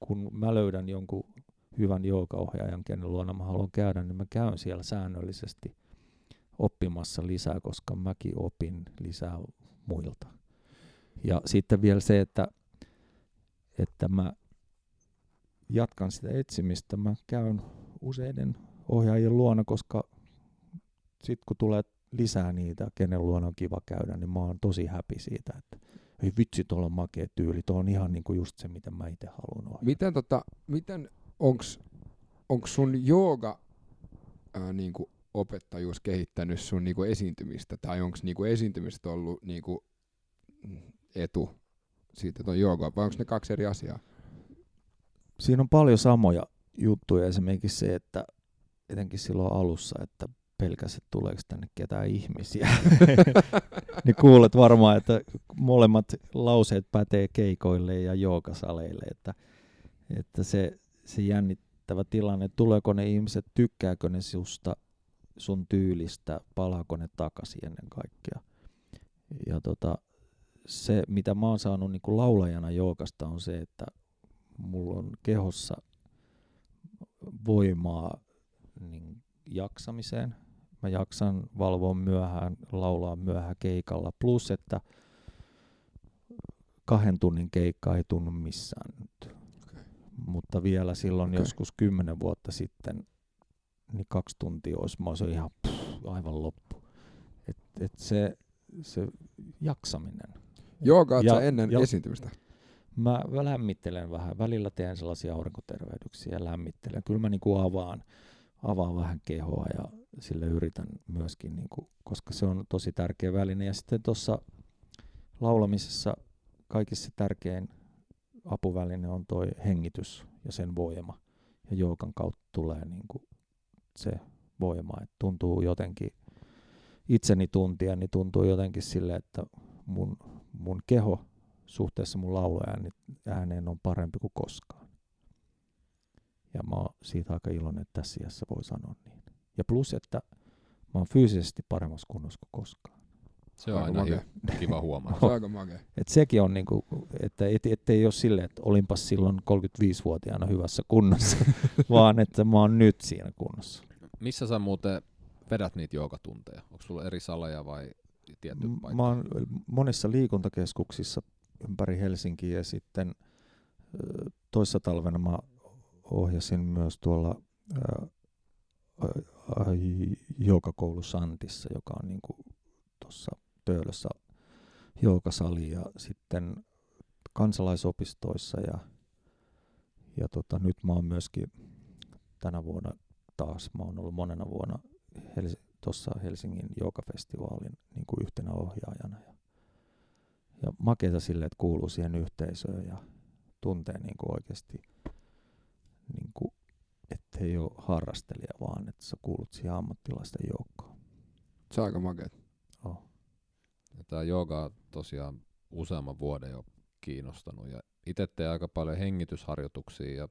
kun 0.00 0.30
mä 0.32 0.54
löydän 0.54 0.88
jonkun 0.88 1.24
hyvän 1.78 2.04
joukaohjaajan, 2.04 2.84
kenen 2.84 3.12
luona 3.12 3.32
mä 3.32 3.44
haluan 3.44 3.70
käydä, 3.72 4.02
niin 4.02 4.16
mä 4.16 4.24
käyn 4.30 4.58
siellä 4.58 4.82
säännöllisesti 4.82 5.76
oppimassa 6.58 7.26
lisää, 7.26 7.60
koska 7.62 7.96
mäkin 7.96 8.32
opin 8.36 8.82
lisää 9.00 9.38
muilta. 9.86 10.26
Ja 11.24 11.42
sitten 11.44 11.82
vielä 11.82 12.00
se, 12.00 12.20
että, 12.20 12.48
että 13.78 14.08
mä 14.08 14.32
jatkan 15.68 16.10
sitä 16.10 16.28
etsimistä. 16.30 16.96
Mä 16.96 17.14
käyn 17.26 17.62
useiden 18.00 18.56
ohjaajien 18.88 19.36
luona, 19.36 19.64
koska 19.66 20.08
sitten 21.24 21.44
kun 21.46 21.56
tulee 21.56 21.82
lisää 22.12 22.52
niitä, 22.52 22.88
kenen 22.94 23.26
luona 23.26 23.46
on 23.46 23.52
kiva 23.56 23.78
käydä, 23.86 24.16
niin 24.16 24.30
mä 24.30 24.40
oon 24.40 24.58
tosi 24.60 24.86
happy 24.86 25.18
siitä, 25.18 25.52
että 25.58 25.86
ei 26.22 26.32
vitsi, 26.38 26.64
tuolla 26.64 26.86
on 26.86 26.92
makea 26.92 27.26
tyyli, 27.34 27.60
tuo 27.66 27.78
on 27.78 27.88
ihan 27.88 28.12
niinku 28.12 28.32
just 28.34 28.58
se, 28.58 28.68
mitä 28.68 28.90
mä 28.90 29.08
itse 29.08 29.26
haluan 29.26 29.66
ohjata. 29.66 29.84
Miten, 29.84 30.14
tota, 30.14 30.44
miten 30.66 31.10
onks, 31.38 31.80
onks 32.48 32.74
sun 32.74 33.06
jooga 33.06 33.60
ää, 34.54 34.72
niinku 34.72 35.10
opettajuus 35.34 36.00
kehittänyt 36.00 36.60
sun 36.60 36.84
niinku 36.84 37.02
esiintymistä, 37.02 37.76
tai 37.76 38.00
onko 38.00 38.18
niinku 38.22 38.44
esiintymistä 38.44 39.10
ollut 39.10 39.42
niinku 39.42 39.84
etu 41.14 41.50
siitä 42.14 42.44
tuon 42.44 42.60
joogaa, 42.60 42.92
vai 42.96 43.04
onko 43.04 43.16
ne 43.18 43.24
kaksi 43.24 43.52
eri 43.52 43.66
asiaa? 43.66 43.98
Siinä 45.40 45.62
on 45.62 45.68
paljon 45.68 45.98
samoja 45.98 46.46
juttuja, 46.78 47.26
esimerkiksi 47.26 47.78
se, 47.78 47.94
että 47.94 48.24
etenkin 48.88 49.18
silloin 49.18 49.52
alussa, 49.52 50.02
että 50.02 50.28
pelkäs, 50.58 50.94
että 50.94 51.08
tuleeko 51.10 51.40
tänne 51.48 51.66
ketään 51.74 52.06
ihmisiä. 52.06 52.68
niin 54.04 54.16
kuulet 54.20 54.56
varmaan, 54.56 54.96
että 54.96 55.20
molemmat 55.56 56.06
lauseet 56.34 56.86
pätee 56.92 57.28
keikoille 57.32 58.00
ja 58.00 58.14
jookasaleille, 58.14 59.04
että, 59.10 59.34
että 60.16 60.42
se, 60.42 60.78
se 61.04 61.22
jännittävä 61.22 62.04
tilanne, 62.10 62.48
tuleeko 62.56 62.92
ne 62.92 63.10
ihmiset, 63.10 63.46
tykkääkö 63.54 64.08
ne 64.08 64.20
susta, 64.20 64.76
sun 65.36 65.66
tyylistä, 65.68 66.40
palaako 66.54 66.96
ne 66.96 67.08
takaisin 67.16 67.64
ennen 67.64 67.90
kaikkea. 67.90 68.40
Ja 69.46 69.60
tota, 69.60 69.98
se, 70.66 71.02
mitä 71.08 71.34
mä 71.34 71.46
oon 71.46 71.58
saanut 71.58 71.92
niin 71.92 72.02
kuin 72.02 72.16
laulajana 72.16 72.70
jookasta, 72.70 73.26
on 73.26 73.40
se, 73.40 73.58
että 73.58 73.86
mulla 74.58 74.98
on 74.98 75.10
kehossa 75.22 75.74
voimaa 77.46 78.20
niin 78.80 79.22
jaksamiseen. 79.46 80.34
Mä 80.84 80.88
jaksan 80.88 81.42
valvoa 81.58 81.94
myöhään, 81.94 82.56
laulaa 82.72 83.16
myöhään 83.16 83.56
keikalla. 83.60 84.12
Plus, 84.18 84.50
että 84.50 84.80
kahden 86.84 87.18
tunnin 87.18 87.50
keikka 87.50 87.96
ei 87.96 88.02
tunnu 88.08 88.30
missään 88.30 88.94
nyt. 89.00 89.34
Okay. 89.62 89.82
Mutta 90.26 90.62
vielä 90.62 90.94
silloin 90.94 91.30
okay. 91.30 91.42
joskus 91.42 91.72
kymmenen 91.76 92.20
vuotta 92.20 92.52
sitten, 92.52 93.06
niin 93.92 94.06
kaksi 94.08 94.36
tuntia 94.38 94.76
olisi, 94.78 95.02
mä 95.02 95.10
olisin 95.10 95.30
ihan 95.30 95.50
pff, 95.62 96.06
aivan 96.06 96.42
loppu. 96.42 96.82
Et, 97.48 97.56
et 97.80 97.92
se, 97.96 98.36
se 98.82 99.06
jaksaminen. 99.60 100.34
Joogaat 100.80 101.24
ja, 101.24 101.40
ennen 101.40 101.70
ja, 101.70 101.80
esiintymistä? 101.80 102.30
Mä 102.96 103.22
lämmittelen 103.30 104.10
vähän. 104.10 104.38
Välillä 104.38 104.70
teen 104.70 104.96
sellaisia 104.96 105.34
aurinkotervehdyksiä 105.34 106.32
ja 106.32 106.44
lämmittelen. 106.44 107.02
Kyllä 107.04 107.20
mä 107.20 107.28
niinku 107.28 107.58
avaan 107.58 108.04
avaa 108.64 108.96
vähän 108.96 109.20
kehoa 109.24 109.66
ja 109.78 109.84
sille 110.20 110.46
yritän 110.46 110.86
myöskin, 111.08 111.56
niin 111.56 111.68
kuin, 111.68 111.88
koska 112.04 112.32
se 112.32 112.46
on 112.46 112.64
tosi 112.68 112.92
tärkeä 112.92 113.32
väline. 113.32 113.64
Ja 113.64 113.74
sitten 113.74 114.02
tuossa 114.02 114.38
laulamisessa 115.40 116.16
kaikissa 116.68 117.10
tärkein 117.16 117.68
apuväline 118.44 119.08
on 119.08 119.26
tuo 119.26 119.46
hengitys 119.64 120.24
ja 120.44 120.52
sen 120.52 120.74
voima. 120.74 121.18
Ja 121.70 121.76
joukan 121.76 122.12
kautta 122.14 122.42
tulee 122.52 122.84
niin 122.84 123.04
kuin 123.08 123.28
se 123.96 124.20
voima, 124.60 124.94
että 125.02 125.14
tuntuu 125.18 125.60
jotenkin, 125.60 126.10
itseni 127.08 127.48
tuntia, 127.48 127.96
niin 127.96 128.10
tuntuu 128.10 128.44
jotenkin 128.44 128.82
sille, 128.82 129.16
että 129.16 129.46
mun, 129.86 130.16
mun 130.52 130.82
keho 130.86 131.24
suhteessa 131.66 132.18
mun 132.18 132.34
lauluääneen 132.34 133.68
on 133.68 133.78
parempi 133.82 134.18
kuin 134.18 134.30
koskaan. 134.34 134.83
Ja 136.54 136.62
mä 136.62 136.76
oon 136.76 136.94
siitä 137.02 137.32
aika 137.32 137.50
iloinen, 137.50 137.82
että 137.82 138.00
tässä 138.00 138.20
iässä 138.24 138.46
voi 138.56 138.64
sanoa 138.64 138.94
niin. 139.04 139.22
Ja 139.58 139.64
plus, 139.64 139.94
että 139.94 140.20
mä 140.94 141.00
oon 141.00 141.06
fyysisesti 141.06 141.62
paremmassa 141.68 142.06
kunnossa 142.10 142.38
kuin 142.40 142.60
koskaan. 142.60 143.00
Se 143.56 143.72
on 143.72 143.82
aina 143.82 144.00
makea. 144.00 144.22
kiva 144.58 144.80
huomata. 144.80 145.16
Se 145.20 145.26
on 145.26 145.32
aika 145.32 145.48
makea. 145.48 145.78
Et 145.96 146.08
sekin 146.08 146.42
on 146.42 146.54
niinku, 146.54 146.84
että 147.20 147.48
et, 147.48 147.66
et 147.66 147.90
ei 147.90 148.04
ole 148.04 148.12
silleen, 148.12 148.44
että 148.44 148.62
olinpas 148.64 149.08
silloin 149.08 149.38
35-vuotiaana 149.38 150.46
hyvässä 150.46 150.82
kunnossa, 150.88 151.36
vaan 151.90 152.20
että 152.20 152.44
mä 152.44 152.60
oon 152.60 152.78
nyt 152.78 153.00
siinä 153.00 153.30
kunnossa. 153.36 153.84
Missä 154.20 154.46
sä 154.46 154.58
muuten 154.58 155.02
vedät 155.50 155.76
niitä 155.76 155.96
joogatunteja? 155.96 156.62
Onko 156.70 156.82
sulla 156.82 157.04
eri 157.04 157.20
saleja 157.20 157.64
vai 157.64 157.90
tietty 158.40 158.68
paikka? 158.82 158.96
Mä 158.96 159.02
oon 159.02 159.24
monissa 159.66 160.10
liikuntakeskuksissa 160.10 161.22
ympäri 161.68 161.98
Helsinkiä 161.98 162.56
ja 162.56 162.64
sitten 162.64 163.14
toissa 164.50 164.80
talvena 164.80 165.18
mä 165.18 165.38
ohjasin 166.04 166.60
myös 166.60 166.98
tuolla 166.98 167.42
joukakoulu 170.38 171.02
Santissa, 171.02 171.68
joka 171.74 171.94
on 172.02 172.08
niin 172.08 172.20
tuossa 173.00 173.36
Töölössä 173.64 174.08
joukasali 175.02 175.70
ja 175.70 175.86
sitten 175.96 176.64
kansalaisopistoissa 177.32 178.60
ja, 178.60 178.78
ja 180.16 180.28
tota, 180.28 180.58
nyt 180.58 180.76
mä 180.82 180.92
oon 180.92 181.04
myöskin 181.04 181.52
tänä 182.40 182.64
vuonna 182.64 182.92
taas, 183.36 183.70
mä 183.78 183.84
oon 183.84 183.98
ollut 183.98 184.14
monena 184.14 184.44
vuonna 184.50 184.78
Hels- 185.18 185.60
tuossa 185.80 186.10
Helsingin 186.22 186.68
joukafestivaalin 186.80 187.78
niin 187.94 188.04
yhtenä 188.20 188.52
ohjaajana 188.52 189.20
ja, 189.26 189.34
ja 190.62 190.72
makeita 190.78 191.20
sille, 191.20 191.44
että 191.44 191.56
kuuluu 191.58 191.88
siihen 191.88 192.14
yhteisöön 192.14 192.86
ja 192.86 192.96
tuntee 193.60 193.98
niin 193.98 194.16
oikeasti 194.28 194.82
niin 196.12 196.30
kuin, 196.34 196.54
ettei 197.10 197.56
ole 197.56 197.70
harrastelija, 197.78 198.48
vaan 198.60 198.88
että 198.88 199.04
sä 199.04 199.16
kuulut 199.22 199.52
siihen 199.52 199.72
ammattilaisten 199.72 200.46
joukkoon. 200.58 200.98
Se 201.72 201.80
on 201.80 201.86
aika 201.86 202.00
makea. 202.00 202.26
Oh. 202.84 203.02
Tämä 204.06 204.22
jooga 204.22 204.64
on 204.64 204.70
tosiaan 204.90 205.42
useamman 205.70 206.18
vuoden 206.18 206.50
jo 206.50 206.64
kiinnostanut 207.00 207.68
ja 207.68 207.80
itse 208.06 208.26
teen 208.26 208.50
aika 208.50 208.68
paljon 208.68 208.96
hengitysharjoituksia 208.96 210.16
ja 210.16 210.28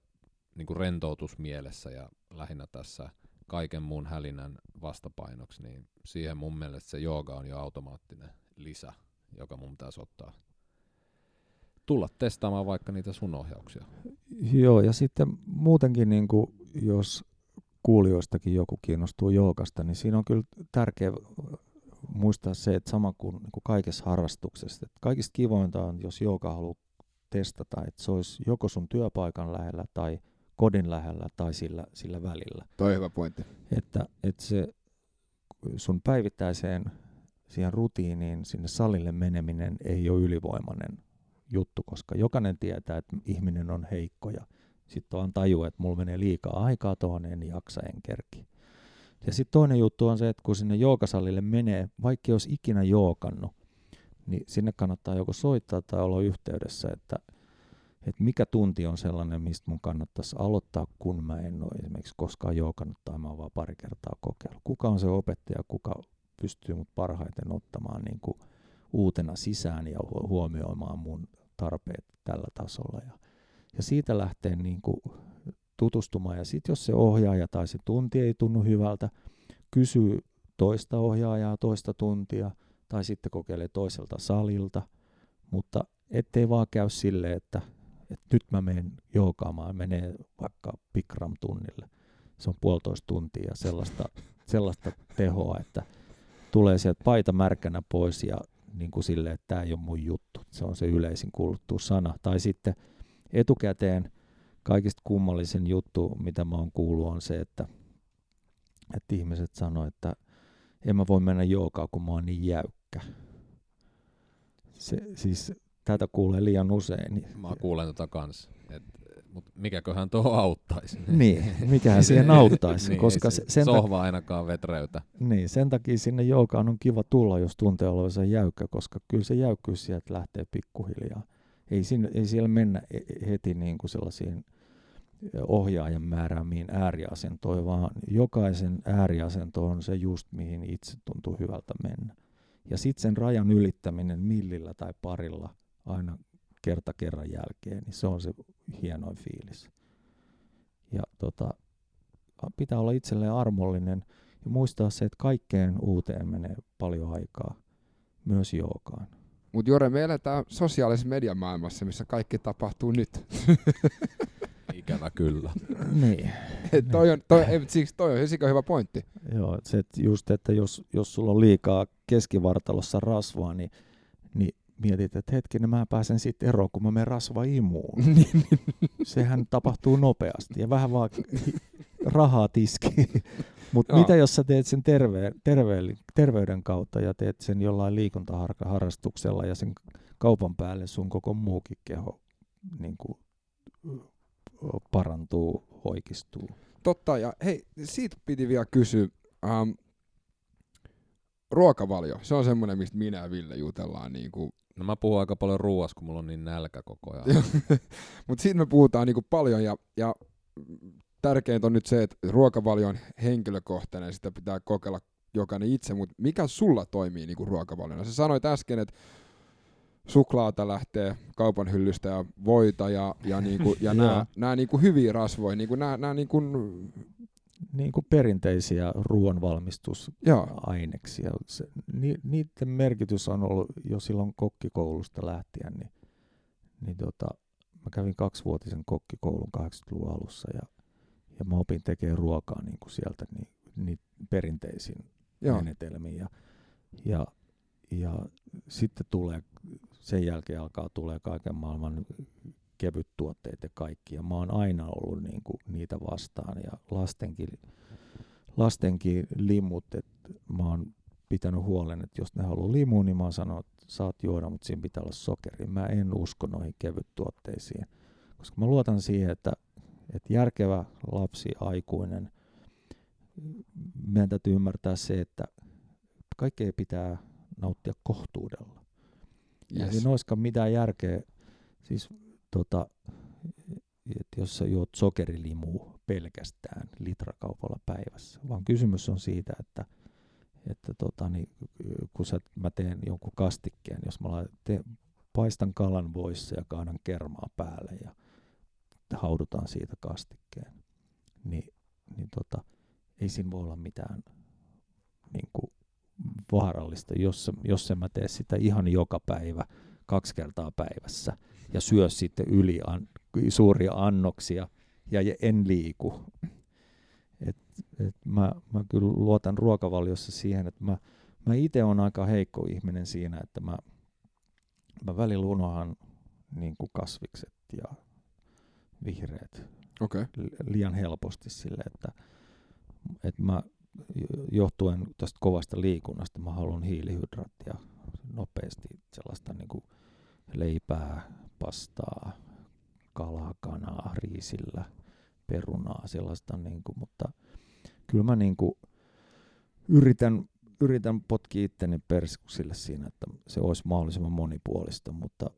niin 0.55 0.65
kuin 0.65 0.77
rentoutusmielessä 0.77 1.89
ja 1.89 2.09
lähinnä 2.29 2.67
tässä 2.71 3.09
kaiken 3.47 3.83
muun 3.83 4.05
hälinän 4.05 4.57
vastapainoksi, 4.81 5.63
niin 5.63 5.87
siihen 6.05 6.37
mun 6.37 6.57
mielestä 6.57 6.89
se 6.89 6.99
jooga 6.99 7.33
on 7.33 7.47
jo 7.47 7.59
automaattinen 7.59 8.29
lisä, 8.55 8.93
joka 9.37 9.57
mun 9.57 9.71
pitäisi 9.71 10.01
ottaa 10.01 10.33
tulla 11.85 12.09
testaamaan 12.19 12.65
vaikka 12.65 12.91
niitä 12.91 13.13
sun 13.13 13.35
ohjauksia. 13.35 13.85
Joo, 14.51 14.81
ja 14.81 14.93
sitten 14.93 15.27
muutenkin, 15.45 16.09
niin 16.09 16.27
kuin, 16.27 16.53
jos 16.81 17.25
kuulijoistakin 17.83 18.53
joku 18.53 18.79
kiinnostuu 18.81 19.29
joogasta, 19.29 19.83
niin 19.83 19.95
siinä 19.95 20.17
on 20.17 20.25
kyllä 20.25 20.43
tärkeä 20.71 21.11
muistaa 22.13 22.53
se, 22.53 22.75
että 22.75 22.91
sama 22.91 23.13
kuin, 23.17 23.35
niin 23.35 23.51
kuin 23.51 23.61
kaikessa 23.63 24.05
harrastuksessa, 24.05 24.85
että 24.85 24.97
kaikista 25.01 25.33
kivointa 25.33 25.83
on, 25.83 26.01
jos 26.01 26.21
jooga 26.21 26.53
haluaa 26.53 26.75
testata, 27.29 27.83
että 27.87 28.03
se 28.03 28.11
olisi 28.11 28.43
joko 28.47 28.67
sun 28.67 28.87
työpaikan 28.87 29.53
lähellä 29.53 29.85
tai 29.93 30.19
kodin 30.55 30.89
lähellä 30.89 31.27
tai 31.37 31.53
sillä, 31.53 31.85
sillä 31.93 32.23
välillä. 32.23 32.65
Toi 32.77 32.95
hyvä 32.95 33.09
pointti. 33.09 33.45
Että, 33.77 34.05
että 34.23 34.43
se 34.43 34.73
sun 35.77 36.01
päivittäiseen 36.01 36.85
siihen 37.47 37.73
rutiiniin, 37.73 38.45
sinne 38.45 38.67
salille 38.67 39.11
meneminen 39.11 39.77
ei 39.85 40.09
ole 40.09 40.21
ylivoimainen 40.21 40.97
juttu, 41.53 41.83
koska 41.85 42.15
jokainen 42.15 42.57
tietää, 42.57 42.97
että 42.97 43.17
ihminen 43.25 43.71
on 43.71 43.87
heikko 43.91 44.29
ja 44.29 44.45
sitten 44.87 45.17
vaan 45.17 45.33
tajua, 45.33 45.67
että 45.67 45.83
mulla 45.83 45.95
menee 45.95 46.19
liikaa 46.19 46.63
aikaa 46.63 46.95
tuohon, 46.95 47.25
en 47.25 47.43
jaksa, 47.43 47.81
en 47.81 48.01
kerki. 48.01 48.47
Ja 49.25 49.33
sitten 49.33 49.51
toinen 49.51 49.79
juttu 49.79 50.07
on 50.07 50.17
se, 50.17 50.29
että 50.29 50.43
kun 50.45 50.55
sinne 50.55 50.75
joogasalille 50.75 51.41
menee, 51.41 51.89
vaikka 52.03 52.31
jos 52.31 52.47
ikinä 52.51 52.83
jookannut, 52.83 53.51
niin 54.27 54.43
sinne 54.47 54.71
kannattaa 54.75 55.15
joko 55.15 55.33
soittaa 55.33 55.81
tai 55.81 56.01
olla 56.01 56.21
yhteydessä, 56.21 56.89
että, 56.93 57.15
että 58.07 58.23
mikä 58.23 58.45
tunti 58.45 58.85
on 58.85 58.97
sellainen, 58.97 59.41
mistä 59.41 59.71
mun 59.71 59.79
kannattaisi 59.79 60.35
aloittaa, 60.39 60.87
kun 60.99 61.23
mä 61.23 61.39
en 61.39 61.63
ole 61.63 61.79
esimerkiksi 61.79 62.13
koskaan 62.17 62.57
jookannut 62.57 62.97
tai 63.05 63.17
mä 63.17 63.27
oon 63.27 63.37
vaan 63.37 63.51
pari 63.53 63.75
kertaa 63.75 64.13
kokeillut. 64.21 64.61
Kuka 64.63 64.89
on 64.89 64.99
se 64.99 65.07
opettaja, 65.07 65.63
kuka 65.67 65.93
pystyy 66.41 66.75
mut 66.75 66.89
parhaiten 66.95 67.51
ottamaan 67.51 68.01
niin 68.01 68.19
kuin 68.19 68.37
uutena 68.93 69.35
sisään 69.35 69.87
ja 69.87 69.99
huomioimaan 70.27 70.99
mun 70.99 71.27
tarpeet 71.57 72.05
tällä 72.23 72.47
tasolla. 72.53 73.01
Ja, 73.05 73.17
ja 73.77 73.83
siitä 73.83 74.17
lähtee 74.17 74.55
niin 74.55 74.81
kuin 74.81 75.01
tutustumaan. 75.77 76.37
Ja 76.37 76.45
sitten 76.45 76.71
jos 76.71 76.85
se 76.85 76.93
ohjaaja 76.93 77.47
tai 77.47 77.67
se 77.67 77.77
tunti 77.85 78.19
ei 78.19 78.33
tunnu 78.33 78.63
hyvältä, 78.63 79.09
kysyy 79.71 80.19
toista 80.57 80.97
ohjaajaa 80.97 81.57
toista 81.57 81.93
tuntia 81.93 82.51
tai 82.89 83.03
sitten 83.03 83.29
kokeilee 83.29 83.67
toiselta 83.67 84.15
salilta, 84.19 84.81
mutta 85.51 85.83
ettei 86.09 86.49
vaan 86.49 86.67
käy 86.71 86.89
sille, 86.89 87.33
että, 87.33 87.61
että 88.11 88.25
nyt 88.33 88.43
mä 88.51 88.61
menen 88.61 88.91
joukaamaan, 89.13 89.75
menee 89.75 90.15
vaikka 90.41 90.73
Bikram 90.93 91.33
tunnille. 91.41 91.89
Se 92.37 92.49
on 92.49 92.55
puolitoista 92.61 93.07
tuntia 93.07 93.51
sellaista, 93.53 94.03
sellaista 94.45 94.91
tehoa, 95.15 95.57
että 95.59 95.83
tulee 96.51 96.77
sieltä 96.77 97.03
paita 97.03 97.31
märkänä 97.31 97.81
pois 97.91 98.23
ja 98.23 98.37
niin 98.73 98.91
kuin 98.91 99.03
sille, 99.03 99.31
että 99.31 99.45
tämä 99.47 99.63
ei 99.63 99.73
ole 99.73 99.79
mun 99.79 100.03
juttu. 100.03 100.41
Se 100.51 100.65
on 100.65 100.75
se 100.75 100.85
yleisin 100.85 101.29
kuuluttu 101.31 101.79
sana. 101.79 102.15
Tai 102.21 102.39
sitten 102.39 102.75
etukäteen 103.33 104.11
kaikista 104.63 105.01
kummallisen 105.03 105.67
juttu, 105.67 106.17
mitä 106.23 106.45
mä 106.45 106.55
oon 106.55 106.71
kuullut, 106.71 107.07
on 107.07 107.21
se, 107.21 107.39
että, 107.39 107.67
että 108.95 109.15
ihmiset 109.15 109.55
sanoo, 109.55 109.85
että 109.85 110.13
en 110.85 110.95
mä 110.95 111.05
voi 111.07 111.19
mennä 111.19 111.43
jookaan, 111.43 111.87
kun 111.91 112.01
mä 112.01 112.11
oon 112.11 112.25
niin 112.25 112.43
jäykkä. 112.43 113.01
Se, 114.73 114.97
siis 115.15 115.53
tätä 115.85 116.07
kuulee 116.11 116.43
liian 116.43 116.71
usein. 116.71 117.27
Mä 117.41 117.55
kuulen 117.61 117.87
tota 117.87 118.07
kans. 118.07 118.49
Et, 118.69 118.83
mut 119.33 119.45
mikäköhän 119.55 120.09
tuo 120.09 120.21
auttaisi? 120.21 120.99
niin, 121.07 121.43
mikähän 121.67 122.03
siihen 122.03 122.31
auttaisi. 122.31 122.89
niin, 122.89 122.99
koska 122.99 123.29
se, 123.29 123.43
sen 123.47 123.65
sohva 123.65 124.01
ainakaan 124.01 124.47
vetreytä. 124.47 125.01
Niin, 125.19 125.49
sen 125.49 125.69
takia 125.69 125.97
sinne 125.97 126.23
jookaan 126.23 126.69
on 126.69 126.77
kiva 126.79 127.03
tulla, 127.09 127.39
jos 127.39 127.57
tuntee 127.57 127.87
olevansa 127.87 128.23
jäykkä, 128.23 128.65
koska 128.69 128.99
kyllä 129.07 129.23
se 129.23 129.35
jäykkyys 129.35 129.85
sieltä 129.85 130.13
lähtee 130.13 130.45
pikkuhiljaa. 130.51 131.23
Ei, 131.71 131.83
siinä, 131.83 132.09
ei 132.13 132.25
siellä 132.25 132.47
mennä 132.47 132.81
e-, 132.91 133.29
heti 133.29 133.53
niin 133.53 133.77
kuin 133.77 133.89
sellaisiin 133.89 134.45
ohjaajan 135.47 136.03
määräämiin 136.03 136.67
ääriasentoihin, 136.71 137.65
vaan 137.65 137.91
jokaisen 138.07 138.81
ääriasento 138.85 139.67
on 139.67 139.81
se 139.81 139.95
just, 139.95 140.27
mihin 140.31 140.63
itse 140.63 140.97
tuntuu 141.05 141.37
hyvältä 141.39 141.73
mennä. 141.83 142.15
Ja 142.69 142.77
sitten 142.77 143.01
sen 143.01 143.17
rajan 143.17 143.51
ylittäminen 143.51 144.19
millillä 144.19 144.73
tai 144.73 144.93
parilla 145.01 145.55
aina 145.85 146.17
kerta 146.61 146.93
kerran 146.97 147.31
jälkeen, 147.31 147.83
niin 147.83 147.93
se 147.93 148.07
on 148.07 148.21
se 148.21 148.33
hienoin 148.81 149.15
fiilis. 149.15 149.69
Ja 150.91 151.03
tota, 151.17 151.53
pitää 152.57 152.79
olla 152.79 152.91
itselleen 152.91 153.33
armollinen 153.33 154.03
ja 154.45 154.51
muistaa 154.51 154.89
se, 154.89 155.05
että 155.05 155.15
kaikkeen 155.19 155.75
uuteen 155.81 156.27
menee 156.27 156.55
paljon 156.77 157.13
aikaa, 157.13 157.55
myös 158.25 158.53
jookaan. 158.53 159.07
Mutta 159.51 159.71
Jore, 159.71 159.89
me 159.89 160.01
eletään 160.01 160.43
sosiaalisessa 160.47 161.07
mediamaailmassa, 161.07 161.85
missä 161.85 162.05
kaikki 162.05 162.39
tapahtuu 162.39 162.91
nyt. 162.91 163.09
Ikävä 164.73 165.11
kyllä. 165.15 165.51
niin. 166.01 166.31
Et 166.71 166.87
toi 166.91 167.11
on, 167.11 167.21
toi, 167.27 167.41
ei, 167.41 167.61
siksi 167.67 167.93
toi 167.97 168.21
on 168.21 168.27
sikö 168.27 168.47
hyvä 168.47 168.63
pointti. 168.63 169.05
Joo, 169.35 169.59
se, 169.63 169.77
että 169.79 170.01
just, 170.01 170.31
että 170.31 170.53
jos, 170.53 170.83
jos 170.93 171.13
sulla 171.13 171.31
on 171.31 171.39
liikaa 171.39 171.85
keskivartalossa 172.07 172.99
rasvaa, 172.99 173.53
niin, 173.53 173.69
niin 173.69 173.81
mietit, 174.77 175.15
että 175.15 175.35
hetkinen, 175.35 175.69
mä 175.69 175.85
pääsen 175.89 176.19
siitä 176.19 176.45
eroon, 176.45 176.69
kun 176.71 176.83
mä 176.83 176.91
menen 176.91 177.07
rasvaimuun. 177.07 178.03
Niin, 178.15 178.43
Sehän 179.03 179.45
tapahtuu 179.49 179.95
nopeasti 179.95 180.61
ja 180.61 180.69
vähän 180.69 180.91
vaan 180.91 181.09
rahaa 182.05 182.47
tiskiin. 182.47 183.23
Mutta 183.73 183.95
mitä 183.95 184.15
jos 184.15 184.35
sä 184.35 184.43
teet 184.43 184.67
sen 184.67 184.83
terve, 184.83 185.31
terve, 185.43 185.81
terveyden 186.15 186.63
kautta 186.63 186.99
ja 186.99 187.13
teet 187.13 187.41
sen 187.41 187.61
jollain 187.61 187.95
liikuntaharrastuksella 187.95 189.45
ja 189.45 189.55
sen 189.55 189.73
kaupan 190.17 190.55
päälle 190.55 190.87
sun 190.87 191.09
koko 191.09 191.33
muukin 191.33 191.77
keho 191.85 192.19
niin 192.79 192.95
kuin, 192.97 193.17
parantuu, 194.91 195.63
hoikistuu. 195.85 196.49
Totta, 196.83 197.17
ja 197.17 197.33
hei, 197.43 197.65
siitä 197.83 198.17
piti 198.25 198.47
vielä 198.47 198.65
kysyä. 198.71 199.07
Ähm, 199.45 199.69
ruokavalio, 201.51 202.19
se 202.21 202.35
on 202.35 202.45
semmoinen, 202.45 202.77
mistä 202.77 202.97
minä 202.97 203.17
ja 203.17 203.31
Ville 203.31 203.55
jutellaan. 203.55 204.13
Niin 204.13 204.31
kuin... 204.31 204.51
No 204.75 204.85
mä 204.85 204.95
puhun 204.95 205.19
aika 205.19 205.35
paljon 205.35 205.59
ruoasta, 205.59 205.99
kun 205.99 206.05
mulla 206.05 206.19
on 206.19 206.27
niin 206.27 206.43
nälkä 206.43 206.81
koko 206.85 207.13
ajan. 207.13 207.43
Mutta 208.27 208.41
siitä 208.41 208.57
me 208.57 208.65
puhutaan 208.65 209.07
niin 209.07 209.13
kuin 209.13 209.25
paljon, 209.29 209.63
ja, 209.63 209.75
ja 209.97 210.15
tärkeintä 211.21 211.67
on 211.67 211.73
nyt 211.73 211.85
se, 211.85 212.03
että 212.03 212.15
ruokavalio 212.29 212.87
on 212.87 212.97
henkilökohtainen, 213.23 214.13
sitä 214.13 214.31
pitää 214.31 214.59
kokeilla 214.59 214.99
jokainen 215.33 215.69
itse, 215.69 215.93
mutta 215.93 216.15
mikä 216.17 216.47
sulla 216.47 216.85
toimii 216.85 217.25
niin 217.25 217.37
kuin 217.37 217.47
ruokavaliona? 217.47 218.03
Sä 218.03 218.13
sanoit 218.13 218.45
äsken, 218.45 218.79
että 218.79 218.93
suklaata 220.07 220.67
lähtee 220.67 221.15
kaupan 221.35 221.71
hyllystä 221.71 222.09
ja 222.09 222.25
voita 222.45 222.89
ja, 222.89 223.15
ja, 223.25 223.41
niinku, 223.41 223.75
ja 223.81 223.93
nämä, 224.03 224.25
nämä 224.35 224.55
niinku 224.55 224.77
hyviä 224.77 225.13
rasvoja, 225.13 225.55
niinku 225.55 225.75
nämä, 225.75 225.97
nämä 225.97 226.13
niinku... 226.13 226.41
Niin 227.73 227.91
kuin 227.91 228.05
perinteisiä 228.09 228.91
ruoanvalmistusaineksia. 228.95 231.31
Se, 231.47 231.67
ni, 231.93 232.15
niiden 232.23 232.67
merkitys 232.67 233.29
on 233.29 233.43
ollut 233.43 233.67
jo 233.89 233.99
silloin 233.99 234.33
kokkikoulusta 234.35 235.25
lähtien, 235.25 235.73
niin, 235.73 235.91
niin 236.81 236.97
tota, 236.97 237.27
mä 237.73 237.89
kävin 237.91 238.15
kaksivuotisen 238.15 238.83
kokkikoulun 238.85 239.49
80-luvun 239.57 240.09
alussa 240.09 240.49
ja, 240.53 240.61
ja 241.39 241.45
mä 241.45 241.57
opin 241.57 241.83
tekemään 241.83 242.17
ruokaa 242.17 242.63
niin 242.63 242.77
kuin 242.79 242.91
sieltä 242.91 243.25
niin, 243.35 243.47
niin 243.75 243.99
perinteisiin 244.29 245.05
Joo. 245.41 245.57
menetelmiin. 245.57 246.17
Ja, 246.17 246.29
ja, 247.05 247.27
ja 247.91 248.25
sitten 248.67 249.05
tulee 249.09 249.43
sen 249.93 250.25
jälkeen 250.25 250.61
alkaa 250.61 250.89
tulee 250.93 251.19
kaiken 251.19 251.55
maailman 251.55 252.05
kevyt 252.83 253.07
tuotteet 253.17 253.63
ja 253.63 253.69
kaikki. 253.73 254.15
Ja 254.15 254.23
mä 254.23 254.35
oon 254.35 254.51
aina 254.51 254.87
ollut 254.87 255.23
niin 255.23 255.41
kuin 255.43 255.57
niitä 255.67 255.99
vastaan. 255.99 256.61
Ja 256.63 256.71
lastenkin, 256.91 257.59
lastenkin 258.57 259.27
limut, 259.35 259.85
että 259.95 260.29
mä 260.57 260.69
oon 260.69 260.85
pitänyt 261.29 261.63
huolen, 261.63 262.01
että 262.03 262.21
jos 262.21 262.35
ne 262.35 262.43
haluaa 262.43 262.71
limuun, 262.71 263.05
niin 263.05 263.17
mä 263.17 263.23
oon 263.23 263.33
sanonut, 263.33 263.65
että 263.65 263.85
saat 263.87 264.15
juoda, 264.23 264.49
mutta 264.49 264.67
siinä 264.67 264.81
pitää 264.81 265.03
olla 265.03 265.11
sokeri. 265.11 265.67
Mä 265.67 265.85
en 265.85 266.13
usko 266.13 266.47
noihin 266.47 266.75
kevyt 266.79 267.07
tuotteisiin, 267.15 267.85
koska 268.37 268.55
mä 268.61 268.65
luotan 268.65 269.01
siihen, 269.01 269.29
että, 269.29 269.53
että 270.13 270.33
järkevä 270.33 270.85
lapsi, 271.11 271.49
aikuinen, 271.59 272.31
meidän 274.07 274.29
täytyy 274.29 274.55
ymmärtää 274.55 274.95
se, 274.95 275.21
että 275.21 275.43
kaikkea 276.37 276.71
pitää 276.77 277.17
nauttia 277.57 277.93
kohtuudella. 278.03 278.83
Yes. 279.79 279.87
Ei 279.87 279.91
siinä 279.91 280.09
olisikaan 280.09 280.39
mitään 280.39 280.73
järkeä. 280.73 281.21
Siis, 281.83 282.09
tota, 282.53 282.89
että 284.19 284.41
jos 284.41 284.57
sä 284.57 284.65
juot 284.65 284.89
sokerilimua 284.95 285.99
pelkästään 286.05 286.89
litrakaupalla 286.99 287.79
päivässä, 287.85 288.39
vaan 288.49 288.65
kysymys 288.65 289.09
on 289.09 289.19
siitä, 289.19 289.53
että, 289.59 289.85
että 290.69 290.93
tota, 290.97 291.29
niin, 291.29 291.49
kun 292.13 292.25
sä, 292.25 292.39
mä 292.55 292.69
teen 292.69 292.99
jonkun 293.05 293.31
kastikkeen, 293.35 293.99
jos 294.05 294.19
mä 294.19 294.29
teen, 294.63 294.83
paistan 295.33 295.73
kalan 295.73 296.13
voissa 296.13 296.55
ja 296.55 296.65
kaadan 296.67 296.99
kermaa 297.03 297.49
päälle 297.55 297.97
ja 298.03 298.11
haudutaan 299.17 299.67
siitä 299.67 299.95
kastikkeen, 299.99 300.73
niin, 301.43 301.73
niin 302.17 302.29
tota, 302.35 302.63
ei 303.19 303.29
siinä 303.29 303.51
voi 303.51 303.63
olla 303.63 303.75
mitään 303.75 304.23
niin 305.33 305.49
kuin, 305.53 305.73
vaarallista, 306.51 307.13
jos, 307.17 307.51
jos 307.63 307.91
en 307.91 307.97
mä 307.97 308.09
tee 308.09 308.27
sitä 308.27 308.55
ihan 308.55 308.87
joka 308.87 309.19
päivä, 309.19 309.65
kaksi 310.05 310.35
kertaa 310.35 310.71
päivässä, 310.71 311.37
ja 311.73 311.81
syö 311.81 312.09
sitten 312.09 312.47
yli 312.47 312.79
an, 312.87 313.07
suuria 313.49 313.91
annoksia, 313.93 314.67
ja 315.11 315.35
en 315.41 315.67
liiku. 315.67 316.21
Et, 317.47 317.57
et 317.99 318.15
mä, 318.25 318.51
mä 318.73 318.83
kyllä 318.89 319.07
luotan 319.07 319.57
ruokavaliossa 319.57 320.31
siihen, 320.31 320.67
että 320.67 320.83
mä, 320.83 320.97
mä 321.45 321.55
itse 321.55 321.83
olen 321.83 321.99
aika 321.99 322.25
heikko 322.25 322.65
ihminen 322.69 323.05
siinä, 323.05 323.39
että 323.43 323.61
mä, 323.61 323.77
mä 325.03 325.17
välillä 325.17 325.45
unohan 325.45 325.95
niin 326.55 326.75
kuin 326.77 326.89
kasvikset 326.93 327.53
ja 327.77 327.95
vihreät 329.05 329.65
okay. 330.01 330.25
liian 330.67 330.93
helposti 330.93 331.49
sille, 331.49 331.83
että, 331.85 332.11
että 333.23 333.41
mä 333.41 333.63
johtuen 334.51 335.05
tästä 335.17 335.37
kovasta 335.41 335.81
liikunnasta 335.81 336.39
mä 336.39 336.51
haluan 336.51 336.83
hiilihydraattia 336.83 337.73
nopeasti, 338.33 338.87
sellaista 339.13 339.53
niin 339.53 339.67
kuin 339.67 339.83
leipää, 340.53 341.31
pastaa, 341.59 342.31
kalaa, 343.13 343.53
kanaa, 343.59 344.13
riisillä, 344.15 344.83
perunaa, 345.47 346.01
sellaista, 346.05 346.57
niin 346.57 346.81
kuin, 346.83 346.99
mutta 346.99 347.31
kyllä 348.07 348.23
mä 348.23 348.35
niin 348.35 348.55
kuin 348.55 348.73
yritän, 349.87 350.49
yritän 350.81 351.21
potkia 351.21 351.65
itteni 351.65 351.99
perskuksille 352.07 352.73
siinä, 352.73 353.07
että 353.07 353.25
se 353.47 353.59
olisi 353.59 353.83
mahdollisimman 353.85 354.31
monipuolista, 354.31 355.11
mutta 355.11 355.49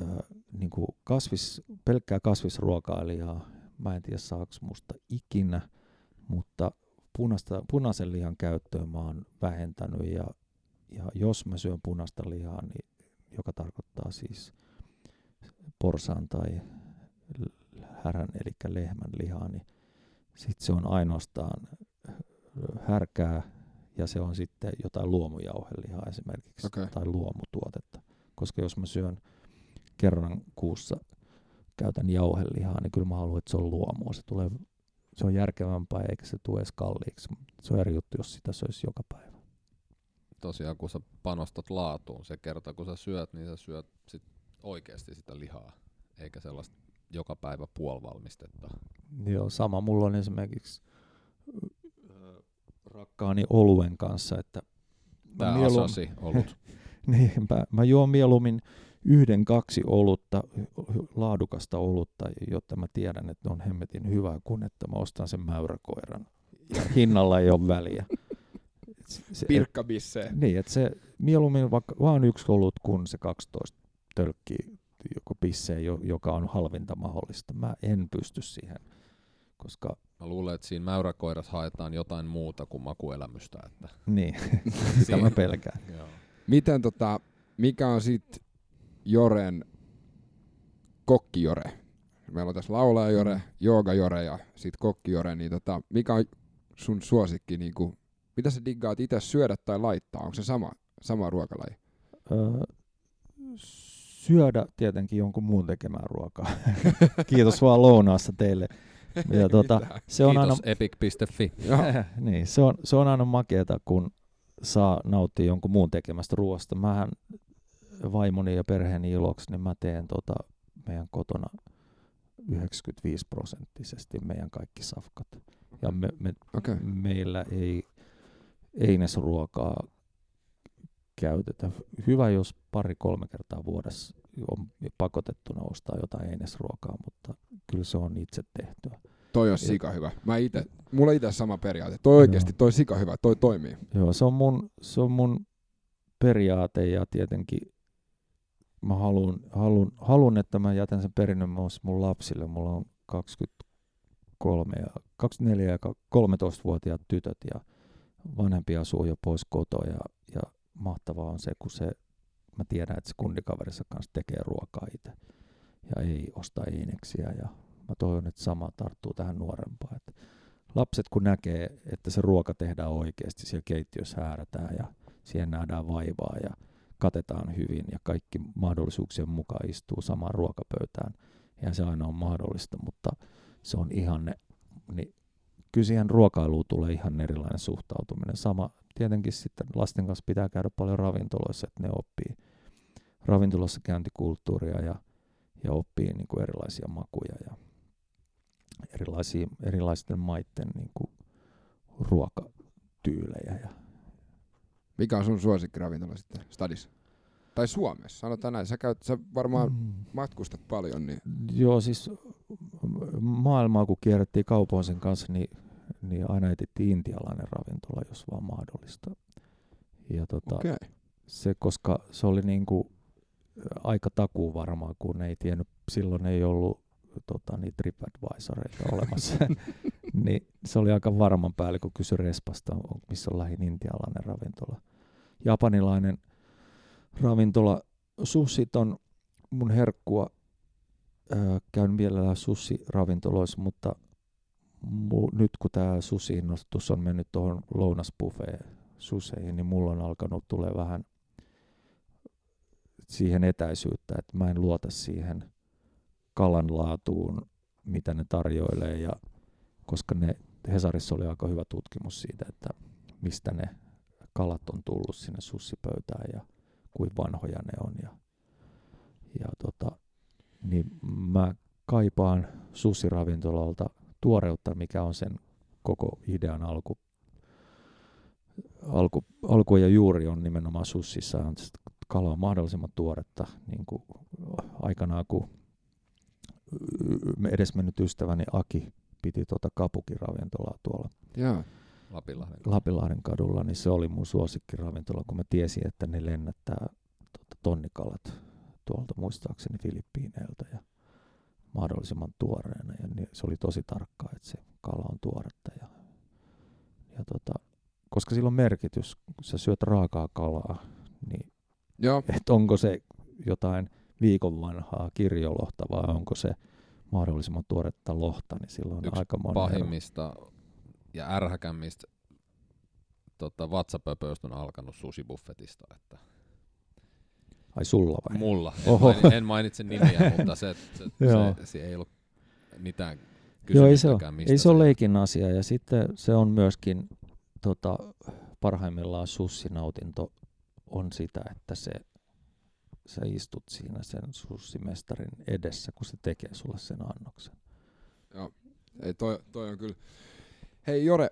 äh, 0.00 0.06
niin 0.52 0.70
kuin 0.70 0.88
kasvis, 1.04 1.62
pelkkää 1.84 2.20
kasvisruokailijaa, 2.20 3.48
mä 3.78 3.96
en 3.96 4.02
tiedä 4.02 4.18
saako 4.18 4.52
musta 4.60 4.94
ikinä, 5.08 5.68
mutta 6.28 6.72
punaista, 7.16 7.62
punaisen 7.70 8.12
lihan 8.12 8.36
käyttöä 8.36 8.86
mä 8.86 8.98
oon 8.98 9.26
vähentänyt 9.42 10.12
ja, 10.12 10.24
ja 10.90 11.04
jos 11.14 11.46
mä 11.46 11.56
syön 11.56 11.78
punaista 11.82 12.22
lihaa, 12.30 12.62
niin, 12.62 12.89
tarkoittaa 13.54 14.10
siis 14.10 14.52
porsaan 15.78 16.28
tai 16.28 16.60
härän 18.04 18.28
eli 18.34 18.74
lehmän 18.74 19.10
lihaa, 19.22 19.48
niin 19.48 19.66
sitten 20.36 20.66
se 20.66 20.72
on 20.72 20.86
ainoastaan 20.86 21.68
härkää 22.80 23.42
ja 23.96 24.06
se 24.06 24.20
on 24.20 24.34
sitten 24.34 24.72
jotain 24.82 25.10
luomujauhelihaa 25.10 26.06
esimerkiksi 26.08 26.66
okay. 26.66 26.86
tai 26.86 27.04
luomutuotetta. 27.04 28.02
Koska 28.34 28.62
jos 28.62 28.76
mä 28.76 28.86
syön 28.86 29.18
kerran 29.96 30.42
kuussa 30.56 30.96
käytän 31.76 32.10
jauhelihaa, 32.10 32.80
niin 32.80 32.90
kyllä 32.90 33.06
mä 33.06 33.16
haluan, 33.16 33.38
että 33.38 33.50
se 33.50 33.56
on 33.56 33.70
luomua. 33.70 34.12
Se 34.12 34.22
tulee 34.26 34.50
se 35.16 35.26
on 35.26 35.34
järkevämpää 35.34 36.04
eikä 36.08 36.26
se 36.26 36.36
tule 36.42 36.58
edes 36.58 36.72
kalliiksi. 36.72 37.28
Se 37.62 37.74
on 37.74 37.80
eri 37.80 37.94
juttu, 37.94 38.16
jos 38.18 38.34
sitä 38.34 38.52
söisi 38.52 38.86
joka 38.86 39.02
päivä. 39.08 39.29
Tosiaan, 40.40 40.76
kun 40.76 40.90
sä 40.90 41.00
panostat 41.22 41.70
laatuun, 41.70 42.24
se 42.24 42.36
kerta 42.36 42.72
kun 42.74 42.86
sä 42.86 42.96
syöt, 42.96 43.32
niin 43.32 43.46
sä 43.46 43.56
syöt 43.56 43.86
sit 44.06 44.22
oikeasti 44.62 45.14
sitä 45.14 45.38
lihaa, 45.38 45.72
eikä 46.18 46.40
sellaista 46.40 46.76
joka 47.10 47.36
päivä 47.36 47.66
puolivalmistetta. 47.74 48.68
Joo, 49.26 49.50
sama 49.50 49.80
mulla 49.80 50.06
on 50.06 50.14
esimerkiksi 50.14 50.82
rakkaani 52.84 53.44
oluen 53.50 53.96
kanssa, 53.96 54.38
että 54.38 54.62
Tää 55.38 55.54
mieluum... 55.54 55.84
asasi 55.84 56.10
olut. 56.16 56.56
niin, 57.06 57.32
mä, 57.50 57.64
mä 57.72 57.84
juon 57.84 58.10
mieluummin 58.10 58.60
yhden, 59.04 59.44
kaksi 59.44 59.82
olutta, 59.86 60.42
laadukasta 61.16 61.78
olutta, 61.78 62.24
jotta 62.50 62.76
mä 62.76 62.86
tiedän, 62.92 63.30
että 63.30 63.50
on 63.50 63.60
hemmetin 63.60 64.08
hyvää, 64.08 64.38
kun 64.44 64.62
että 64.62 64.86
mä 64.86 64.98
ostan 64.98 65.28
sen 65.28 65.40
mäyräkoiran. 65.40 66.26
Ja 66.74 66.82
hinnalla 66.96 67.40
ei 67.40 67.50
ole 67.50 67.68
väliä. 67.68 68.06
Se, 69.10 69.46
Pirkkabisse. 69.46 70.30
Niin, 70.32 70.58
että 70.58 70.72
se 70.72 70.90
mieluummin 71.18 71.70
vaikka 71.70 71.94
vaan 72.00 72.24
yksi 72.24 72.44
olut 72.48 72.74
kuin 72.82 73.06
se 73.06 73.18
12 73.18 73.78
tölkki 74.14 74.56
joku 75.14 75.34
pisse, 75.40 75.80
joka 76.02 76.32
on 76.32 76.48
halvinta 76.48 76.96
mahdollista. 76.96 77.54
Mä 77.54 77.74
en 77.82 78.08
pysty 78.10 78.42
siihen, 78.42 78.78
koska... 79.56 79.96
Mä 80.20 80.26
luulen, 80.26 80.54
että 80.54 80.66
siinä 80.66 80.84
mäyräkoirassa 80.84 81.52
haetaan 81.52 81.94
jotain 81.94 82.26
muuta 82.26 82.66
kuin 82.66 82.82
makuelämystä. 82.82 83.58
Että... 83.66 83.88
Niin, 84.06 84.36
sitä 85.04 85.16
mä 85.16 85.30
pelkään. 85.30 85.80
Miten 86.46 86.82
tota, 86.82 87.20
mikä 87.56 87.88
on 87.88 88.00
sitten 88.00 88.44
Joren 89.04 89.64
kokkijore. 91.04 91.72
Meillä 92.32 92.48
on 92.48 92.54
tässä 92.54 92.72
laulajajore, 92.72 93.34
mm. 93.34 93.40
joogajore 93.60 94.24
ja 94.24 94.38
sitten 94.54 94.78
kokkijore, 94.78 95.36
niin 95.36 95.50
tota, 95.50 95.80
mikä 95.88 96.14
on 96.14 96.24
sun 96.76 97.02
suosikki, 97.02 97.56
niin 97.56 97.74
kuin, 97.74 97.98
mitä 98.36 98.50
sä 98.50 98.64
diggaat 98.64 99.00
itse 99.00 99.20
syödä 99.20 99.56
tai 99.64 99.78
laittaa? 99.78 100.22
Onko 100.22 100.34
se 100.34 100.42
sama, 100.42 100.70
sama 101.00 101.30
ruokalaji? 101.30 101.76
Öö, 102.32 102.64
syödä 103.56 104.66
tietenkin 104.76 105.18
jonkun 105.18 105.44
muun 105.44 105.66
tekemään 105.66 106.06
ruokaa. 106.10 106.50
Kiitos 107.26 107.62
vaan 107.62 107.82
lounaassa 107.82 108.32
teille. 108.38 108.68
Ja 109.30 109.48
tuota, 109.48 109.80
se 110.08 110.24
on 110.24 110.36
Kiitos 110.36 110.60
aina, 110.60 110.72
epic.fi. 110.72 111.52
niin, 112.20 112.46
se, 112.46 112.62
on, 112.62 112.74
se 112.84 112.96
on 112.96 113.08
aina 113.08 113.24
makeata, 113.24 113.80
kun 113.84 114.10
saa 114.62 115.00
nauttia 115.04 115.46
jonkun 115.46 115.70
muun 115.70 115.90
tekemästä 115.90 116.36
ruoasta. 116.36 116.74
Mähän 116.74 117.08
vaimoni 118.12 118.56
ja 118.56 118.64
perheeni 118.64 119.10
iloksi, 119.10 119.50
niin 119.50 119.60
mä 119.60 119.74
teen 119.80 120.06
tota 120.06 120.34
meidän 120.86 121.06
kotona 121.10 121.46
95 122.48 123.26
prosenttisesti 123.30 124.18
meidän 124.24 124.50
kaikki 124.50 124.82
safkat. 124.82 125.26
Ja 125.82 125.90
me, 125.90 126.08
me, 126.18 126.32
okay. 126.56 126.76
meillä 126.82 127.44
ei 127.50 127.88
einesruokaa 128.74 129.86
käytetä. 131.16 131.70
Hyvä, 132.06 132.30
jos 132.30 132.54
pari-kolme 132.70 133.26
kertaa 133.28 133.64
vuodessa 133.64 134.14
on 134.50 134.66
pakotettuna 134.98 135.62
ostaa 135.70 135.98
jotain 136.00 136.30
einesruokaa, 136.30 136.94
mutta 137.04 137.34
kyllä 137.70 137.84
se 137.84 137.98
on 137.98 138.16
itse 138.16 138.42
tehtyä. 138.56 139.00
Toi 139.32 139.50
on 139.50 139.58
sika 139.58 139.90
hyvä. 139.90 140.10
Mä 140.24 140.36
ite, 140.36 140.64
mulla 140.92 141.12
itse 141.12 141.32
sama 141.32 141.58
periaate. 141.58 141.96
Toi 142.02 142.16
oikeasti, 142.16 142.52
toi 142.52 142.72
sika 142.72 142.96
hyvä, 142.96 143.16
toi 143.22 143.36
toimii. 143.36 143.76
Joo, 143.94 144.12
se 144.12 144.24
on 144.24 144.32
mun, 144.32 144.70
se 144.82 145.00
on 145.00 145.10
mun 145.10 145.46
periaate 146.18 146.86
ja 146.86 147.06
tietenkin 147.10 147.60
mä 148.80 148.94
haluan, 148.94 149.40
haluan, 149.50 149.92
haluan, 149.96 150.36
että 150.36 150.58
mä 150.58 150.72
jätän 150.72 151.02
sen 151.02 151.12
perinnön 151.12 151.50
myös 151.50 151.82
mun 151.82 152.00
lapsille. 152.00 152.46
Mulla 152.46 152.70
on 152.70 152.84
23 153.06 154.72
ja 154.78 154.86
24 155.16 155.70
ja 155.70 155.78
13-vuotiaat 156.16 157.00
tytöt 157.08 157.38
ja 157.54 157.60
vanhempi 158.36 158.76
asuu 158.76 159.04
jo 159.04 159.14
pois 159.24 159.46
kotoa 159.48 159.84
ja, 159.86 159.98
ja 160.34 160.40
mahtavaa 160.74 161.30
on 161.30 161.38
se, 161.38 161.52
kun 161.58 161.70
se, 161.70 161.90
mä 162.58 162.64
tiedän, 162.68 162.98
että 162.98 163.08
se 163.08 163.14
kundikaverissa 163.16 163.84
kanssa 163.88 164.10
tekee 164.12 164.38
ruokaa 164.44 164.86
itse 164.94 165.12
ja 165.96 166.02
ei 166.02 166.28
osta 166.34 166.64
eineksiä 166.64 167.32
ja 167.42 167.48
mä 167.88 167.94
toivon, 167.98 168.26
että 168.26 168.42
sama 168.42 168.68
tarttuu 168.76 169.14
tähän 169.14 169.38
nuorempaan. 169.38 169.96
Että 169.96 170.12
lapset 170.74 171.06
kun 171.08 171.24
näkee, 171.24 171.80
että 171.92 172.10
se 172.10 172.20
ruoka 172.20 172.54
tehdään 172.54 172.90
oikeasti, 172.90 173.46
siellä 173.46 173.62
keittiössä 173.64 174.20
häärätään 174.20 174.76
ja 174.78 174.92
siihen 175.24 175.50
nähdään 175.50 175.86
vaivaa 175.86 176.36
ja 176.42 176.50
katetaan 176.98 177.56
hyvin 177.56 177.84
ja 177.92 177.98
kaikki 178.02 178.38
mahdollisuuksien 178.54 179.28
mukaan 179.28 179.70
istuu 179.70 180.02
samaan 180.02 180.34
ruokapöytään. 180.34 181.14
Ja 181.62 181.74
se 181.74 181.84
aina 181.84 182.06
on 182.06 182.14
mahdollista, 182.14 182.76
mutta 182.84 183.10
se 183.62 183.76
on 183.76 183.92
ihanne. 183.92 184.32
Niin 184.92 185.14
kyllä 185.72 185.84
siihen 185.84 186.10
ruokailuun 186.10 186.64
tulee 186.68 186.92
ihan 186.92 187.20
erilainen 187.20 187.58
suhtautuminen. 187.58 188.36
Sama 188.36 188.70
tietenkin 188.94 189.32
sitten 189.32 189.66
lasten 189.74 190.06
kanssa 190.06 190.24
pitää 190.26 190.48
käydä 190.48 190.70
paljon 190.76 190.98
ravintoloissa, 190.98 191.66
että 191.66 191.82
ne 191.82 191.88
oppii 191.92 192.36
ravintolassa 193.24 193.80
käyntikulttuuria 193.84 194.80
ja, 194.80 194.94
ja 195.64 195.72
oppii 195.72 196.12
niin 196.12 196.26
kuin 196.28 196.42
erilaisia 196.42 196.88
makuja 196.88 197.34
ja 197.46 197.54
erilaisia, 198.94 199.46
erilaisten 199.62 200.18
maiden 200.18 200.68
niin 200.74 200.90
kuin 200.94 201.10
ruokatyylejä 202.00 203.58
ja 203.62 203.68
mikä 204.98 205.16
on 205.16 205.24
sun 205.24 205.40
suosikkiravintola 205.40 206.16
sitten 206.16 206.44
stadissa? 206.50 206.88
Tai 207.54 207.68
Suomessa, 207.68 208.18
sanotaan 208.18 208.52
näin. 208.52 208.66
Sä, 208.66 208.78
käyt, 208.78 209.02
sä 209.02 209.18
varmaan 209.34 209.72
mm. 209.72 209.92
matkustat 210.12 210.60
paljon. 210.68 211.06
Niin... 211.06 211.20
Joo, 211.52 211.80
siis 211.80 212.10
maailmaa 213.20 213.86
kun 213.86 213.96
kierrettiin 214.00 214.44
kaupoisen 214.44 215.00
kanssa, 215.00 215.32
niin, 215.32 215.50
niin 216.02 216.30
aina 216.30 216.50
etittiin 216.50 216.90
intialainen 216.90 217.46
ravintola, 217.52 218.02
jos 218.08 218.24
vaan 218.30 218.44
mahdollista. 218.44 219.10
Ja 220.10 220.26
tota, 220.26 220.54
okay. 220.54 220.76
se, 221.26 221.54
koska 221.58 221.98
se 222.10 222.26
oli 222.26 222.40
niin 222.40 222.66
kuin 222.66 222.88
aika 223.84 224.10
takuu 224.14 224.54
varmaan, 224.54 224.94
kun 224.98 225.22
ei 225.22 225.36
tiennyt, 225.36 225.68
silloin 225.90 226.26
ei 226.26 226.44
ollut 226.44 226.80
tota, 227.26 227.56
niitä 227.56 227.76
TripAdvisoreita 227.76 228.84
olemassa. 228.96 229.34
niin 230.24 230.46
se 230.64 230.78
oli 230.78 230.92
aika 230.92 231.18
varman 231.18 231.54
päälle, 231.54 231.78
kun 231.78 231.92
kysyi 231.94 232.18
Respasta, 232.18 232.76
missä 233.10 233.30
on 233.30 233.38
lähin 233.38 233.62
intialainen 233.62 234.24
ravintola. 234.24 234.80
Japanilainen 235.44 236.18
ravintola. 237.20 237.80
Sussit 238.22 238.76
on 238.76 238.96
mun 239.50 239.70
herkkua. 239.70 240.30
Öö, 241.32 241.58
käyn 241.72 241.92
mielellään 241.92 242.36
sushi-ravintoloissa, 242.36 243.62
mutta 243.62 243.96
mu- 244.86 245.38
nyt 245.38 245.50
kun 245.58 245.70
tämä 245.70 246.00
susi-innostus 246.00 246.90
on 246.90 247.00
mennyt 247.00 247.28
tuohon 247.32 247.62
lounasbuffeen 247.74 248.64
suseihin, 248.98 249.56
niin 249.56 249.66
mulla 249.66 249.90
on 249.90 250.02
alkanut 250.02 250.44
tulee 250.48 250.70
vähän 250.76 251.04
siihen 253.08 253.44
etäisyyttä, 253.44 254.14
että 254.18 254.36
mä 254.36 254.50
en 254.50 254.60
luota 254.60 254.90
siihen 254.90 255.52
kalan 256.34 256.78
laatuun, 256.78 257.48
mitä 257.84 258.14
ne 258.14 258.24
tarjoilee, 258.28 259.00
ja 259.00 259.12
koska 259.86 260.14
ne, 260.14 260.36
Hesarissa 260.68 261.14
oli 261.14 261.26
aika 261.26 261.48
hyvä 261.48 261.62
tutkimus 261.68 262.22
siitä, 262.22 262.44
että 262.48 262.68
mistä 263.22 263.52
ne 263.52 263.64
kalat 264.32 264.70
on 264.70 264.82
tullut 264.84 265.16
sinne 265.16 265.40
sussipöytään 265.40 266.24
ja 266.32 266.40
kuin 266.92 267.10
vanhoja 267.16 267.58
ne 267.62 267.72
on. 267.86 267.94
Ja, 268.02 268.08
ja 269.40 269.46
tota, 269.58 269.98
niin 270.62 270.90
mä 271.02 271.54
kaipaan 271.86 272.46
sussiravintolalta 272.72 273.90
tuoreutta, 274.20 274.74
mikä 274.74 275.02
on 275.02 275.14
sen 275.14 275.38
koko 275.82 276.18
idean 276.28 276.62
alku, 276.62 276.98
alku, 278.82 279.24
alku 279.48 279.76
ja 279.76 279.88
juuri 279.88 280.26
on 280.26 280.42
nimenomaan 280.42 280.84
sussissa, 280.84 281.38
kala 282.08 282.32
on 282.32 282.38
mahdollisimman 282.38 282.92
tuoretta, 282.94 283.46
niin 283.66 283.86
kuin 283.86 284.02
aikanaan 284.82 285.24
kun 285.28 285.48
edesmennyt 287.50 288.00
ystäväni 288.00 288.44
Aki 288.52 288.92
piti 289.22 289.44
tuota 289.44 289.68
kapukiravintolaa 289.74 290.78
tuolla 290.82 291.10
Joo. 291.36 291.64
Lapinlahden. 292.10 292.60
Lapinlahden 292.66 293.22
kadulla, 293.22 293.64
niin 293.64 293.76
se 293.76 293.90
oli 293.90 294.08
mun 294.08 294.26
suosikkiravintola, 294.26 295.24
kun 295.26 295.36
mä 295.36 295.42
tiesin, 295.50 295.86
että 295.86 296.06
ne 296.06 296.26
lennättää 296.26 296.86
tuota, 297.32 297.56
tonnikalat 297.62 298.39
tuolta 298.90 299.14
muistaakseni 299.16 299.78
Filippiineiltä 299.78 300.64
ja 300.72 300.78
mahdollisimman 301.72 302.34
tuoreena. 302.38 302.94
Ja 303.02 303.08
niin 303.08 303.28
se 303.32 303.46
oli 303.46 303.56
tosi 303.56 303.82
tarkkaa, 303.82 304.30
että 304.36 304.48
se 304.48 304.58
kala 304.80 305.06
on 305.12 305.18
tuoretta. 305.20 305.70
Ja, 305.80 305.88
ja 307.18 307.24
tota, 307.32 307.52
koska 308.10 308.34
sillä 308.34 308.46
on 308.46 308.54
merkitys, 308.54 309.16
kun 309.16 309.44
sä 309.44 309.58
syöt 309.58 309.82
raakaa 309.82 310.28
kalaa, 310.32 310.82
niin 311.30 311.52
Joo. 311.98 312.22
että 312.36 312.52
onko 312.52 312.76
se 312.76 313.02
jotain 313.46 313.90
viikon 314.20 314.60
vanhaa 314.60 315.10
kirjolohta 315.14 315.84
vai 315.90 316.14
onko 316.14 316.34
se 316.34 316.54
mahdollisimman 317.10 317.64
tuoretta 317.68 318.20
lohta, 318.20 318.56
niin 318.60 318.70
silloin 318.70 319.04
Yksi 319.04 319.18
aika 319.18 319.38
pahimmista 319.54 320.34
ja 321.14 321.30
ärhäkämmistä 321.36 322.06
tota, 323.38 323.70
vatsapöpöistä 323.70 324.46
on 324.46 324.52
alkanut 324.52 324.94
susibuffetista. 324.94 325.84
Että 325.94 326.09
Ai 327.80 327.84
sulla 327.84 328.18
vai? 328.30 328.38
mulla. 328.38 328.74
En, 328.86 328.92
Oho. 328.92 329.12
maini, 329.12 329.36
en 329.36 329.44
mainitse 329.44 329.82
nimiä, 329.82 330.32
mutta 330.36 330.54
se, 330.54 330.74
se, 330.94 331.04
Joo. 331.20 331.54
se, 331.58 331.66
se, 331.66 331.86
ei 331.86 331.94
ollut 331.94 332.08
mitään 332.78 333.18
Joo, 333.68 333.86
ei 333.86 333.96
se, 333.96 334.08
ole, 334.08 334.18
ei 334.46 334.58
se 334.58 334.68
ole 334.68 334.84
leikin 334.84 335.16
asia. 335.16 335.50
Ja 335.50 335.62
sitten 335.62 336.08
se 336.14 336.34
on 336.34 336.48
myöskin 336.48 337.08
tota, 337.60 337.98
parhaimmillaan 338.60 339.26
sussinautinto 339.26 340.32
on 340.90 341.12
sitä, 341.12 341.40
että 341.56 341.74
se, 341.74 341.90
sä 343.06 343.20
istut 343.24 343.62
siinä 343.68 344.02
sen 344.02 344.22
sussimestarin 344.30 345.30
edessä, 345.46 345.92
kun 345.94 346.04
se 346.06 346.16
tekee 346.22 346.54
sulle 346.54 346.78
sen 346.78 346.98
annoksen. 347.02 347.54
Ei, 349.02 349.14
toi, 349.14 349.38
toi 349.52 349.70
on 349.70 349.78
kyllä. 349.78 349.94
Hei 350.86 351.04
Jore, 351.04 351.28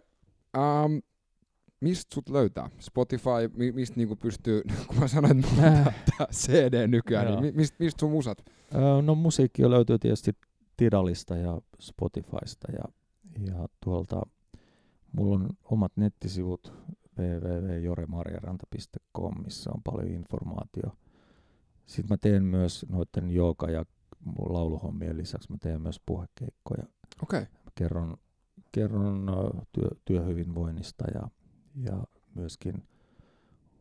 ähm, 0.56 0.98
mistä 1.80 2.14
sut 2.14 2.28
löytää? 2.28 2.70
Spotify, 2.78 3.48
mi, 3.56 3.72
mistä 3.72 3.96
niinku 3.96 4.16
pystyy, 4.16 4.62
kun 4.88 4.98
mä 4.98 5.08
sanoin, 5.08 5.38
että 5.38 5.92
tää 6.18 6.26
CD 6.32 6.86
nykyään, 6.86 7.26
Joo. 7.26 7.40
niin 7.40 7.54
mi- 7.54 7.60
mistä, 7.60 7.76
mistä 7.78 8.00
sun 8.00 8.10
musat? 8.10 8.44
Öö, 8.74 9.02
no 9.02 9.14
musiikki 9.14 9.70
löytyy 9.70 9.98
tietysti 9.98 10.32
Tidalista 10.76 11.36
ja 11.36 11.60
Spotifysta 11.80 12.72
ja, 12.72 12.84
ja 13.46 13.68
tuolta 13.84 14.22
mulla 15.12 15.34
on 15.34 15.48
omat 15.64 15.92
nettisivut 15.96 16.72
www.joremarjaranta.com, 17.18 19.42
missä 19.44 19.70
on 19.74 19.82
paljon 19.84 20.08
informaatio. 20.08 20.90
Sitten 21.86 22.06
mä 22.10 22.16
teen 22.16 22.44
myös 22.44 22.86
noiden 22.88 23.30
jooga- 23.30 23.70
ja 23.70 23.84
lauluhommien 24.48 25.16
lisäksi 25.16 25.50
mä 25.50 25.56
teen 25.60 25.82
myös 25.82 26.00
puhekeikkoja. 26.06 26.86
Okei. 27.22 27.40
Mä 27.40 27.46
kerron, 27.74 28.16
kerron 28.72 29.26
työ, 29.72 29.88
työhyvinvoinnista 30.04 31.04
ja, 31.14 31.28
ja 31.74 32.04
myöskin 32.34 32.88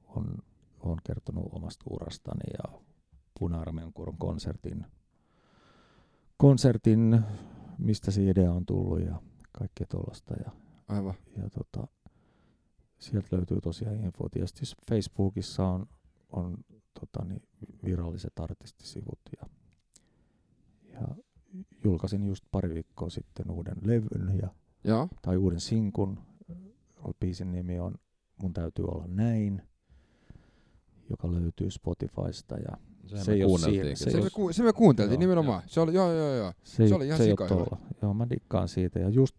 on, 0.08 0.38
on 0.80 0.98
kertonut 1.04 1.50
omasta 1.52 1.86
urastani 1.90 2.54
ja 2.54 2.80
puna 3.40 3.64
kuron 3.94 4.18
konsertin, 4.18 4.86
konsertin, 6.38 7.22
mistä 7.78 8.12
se 8.12 8.30
idea 8.30 8.52
on 8.52 8.66
tullut 8.66 9.02
ja 9.02 9.22
kaikkea 9.52 9.88
tuollaista. 9.90 10.34
Ja, 10.34 10.52
Aivan. 10.88 11.14
ja 11.38 11.50
tota, 11.50 11.88
sieltä 13.00 13.28
löytyy 13.32 13.62
tosiaan 13.62 13.96
info. 13.96 14.30
Tietysti 14.30 14.62
Facebookissa 14.90 15.68
on, 15.68 15.86
on 16.32 16.58
tota, 17.00 17.26
niin, 17.26 17.42
viralliset 17.86 18.40
artistisivut 18.40 19.20
ja, 19.42 19.50
ja 20.94 21.08
julkaisin 21.84 22.26
just 22.26 22.44
pari 22.52 22.70
viikkoa 22.74 23.10
sitten 23.10 23.52
uuden 23.52 23.78
levyn 23.82 24.40
ja, 24.42 24.50
Joo. 24.84 25.08
tai 25.22 25.38
uuden 25.38 25.60
sinkun. 25.60 26.20
Biisin 27.20 27.52
nimi 27.52 27.80
on 27.80 27.96
Mun 28.38 28.54
täytyy 28.54 28.86
olla 28.86 29.06
näin, 29.08 29.62
joka 31.10 31.32
löytyy 31.32 31.72
Spotifysta 31.72 32.58
ja 32.58 32.78
Sehän 33.08 33.26
Se 33.26 33.32
me 33.32 33.38
siinä, 33.72 33.96
Se, 33.96 34.06
me, 34.06 34.12
tuossa. 34.12 34.30
ku, 34.36 34.54
se 34.54 34.64
me 34.64 34.74
kuunteltiin 34.74 35.14
Joo, 35.14 35.20
nimenomaan. 35.20 35.62
Se 35.68 35.80
oli, 35.80 35.94
joo, 35.94 36.14
joo, 36.14 36.34
joo. 36.36 36.54
se, 36.64 36.88
Se 36.88 36.96
oli 36.96 37.06
ihan 37.08 37.18
se 37.18 37.24
sika 37.24 37.48
hyvä. 37.48 37.78
Joo, 38.02 38.14
mä 38.14 38.30
dikkaan 38.30 38.68
siitä 38.68 39.00
ja 39.00 39.10
just 39.10 39.36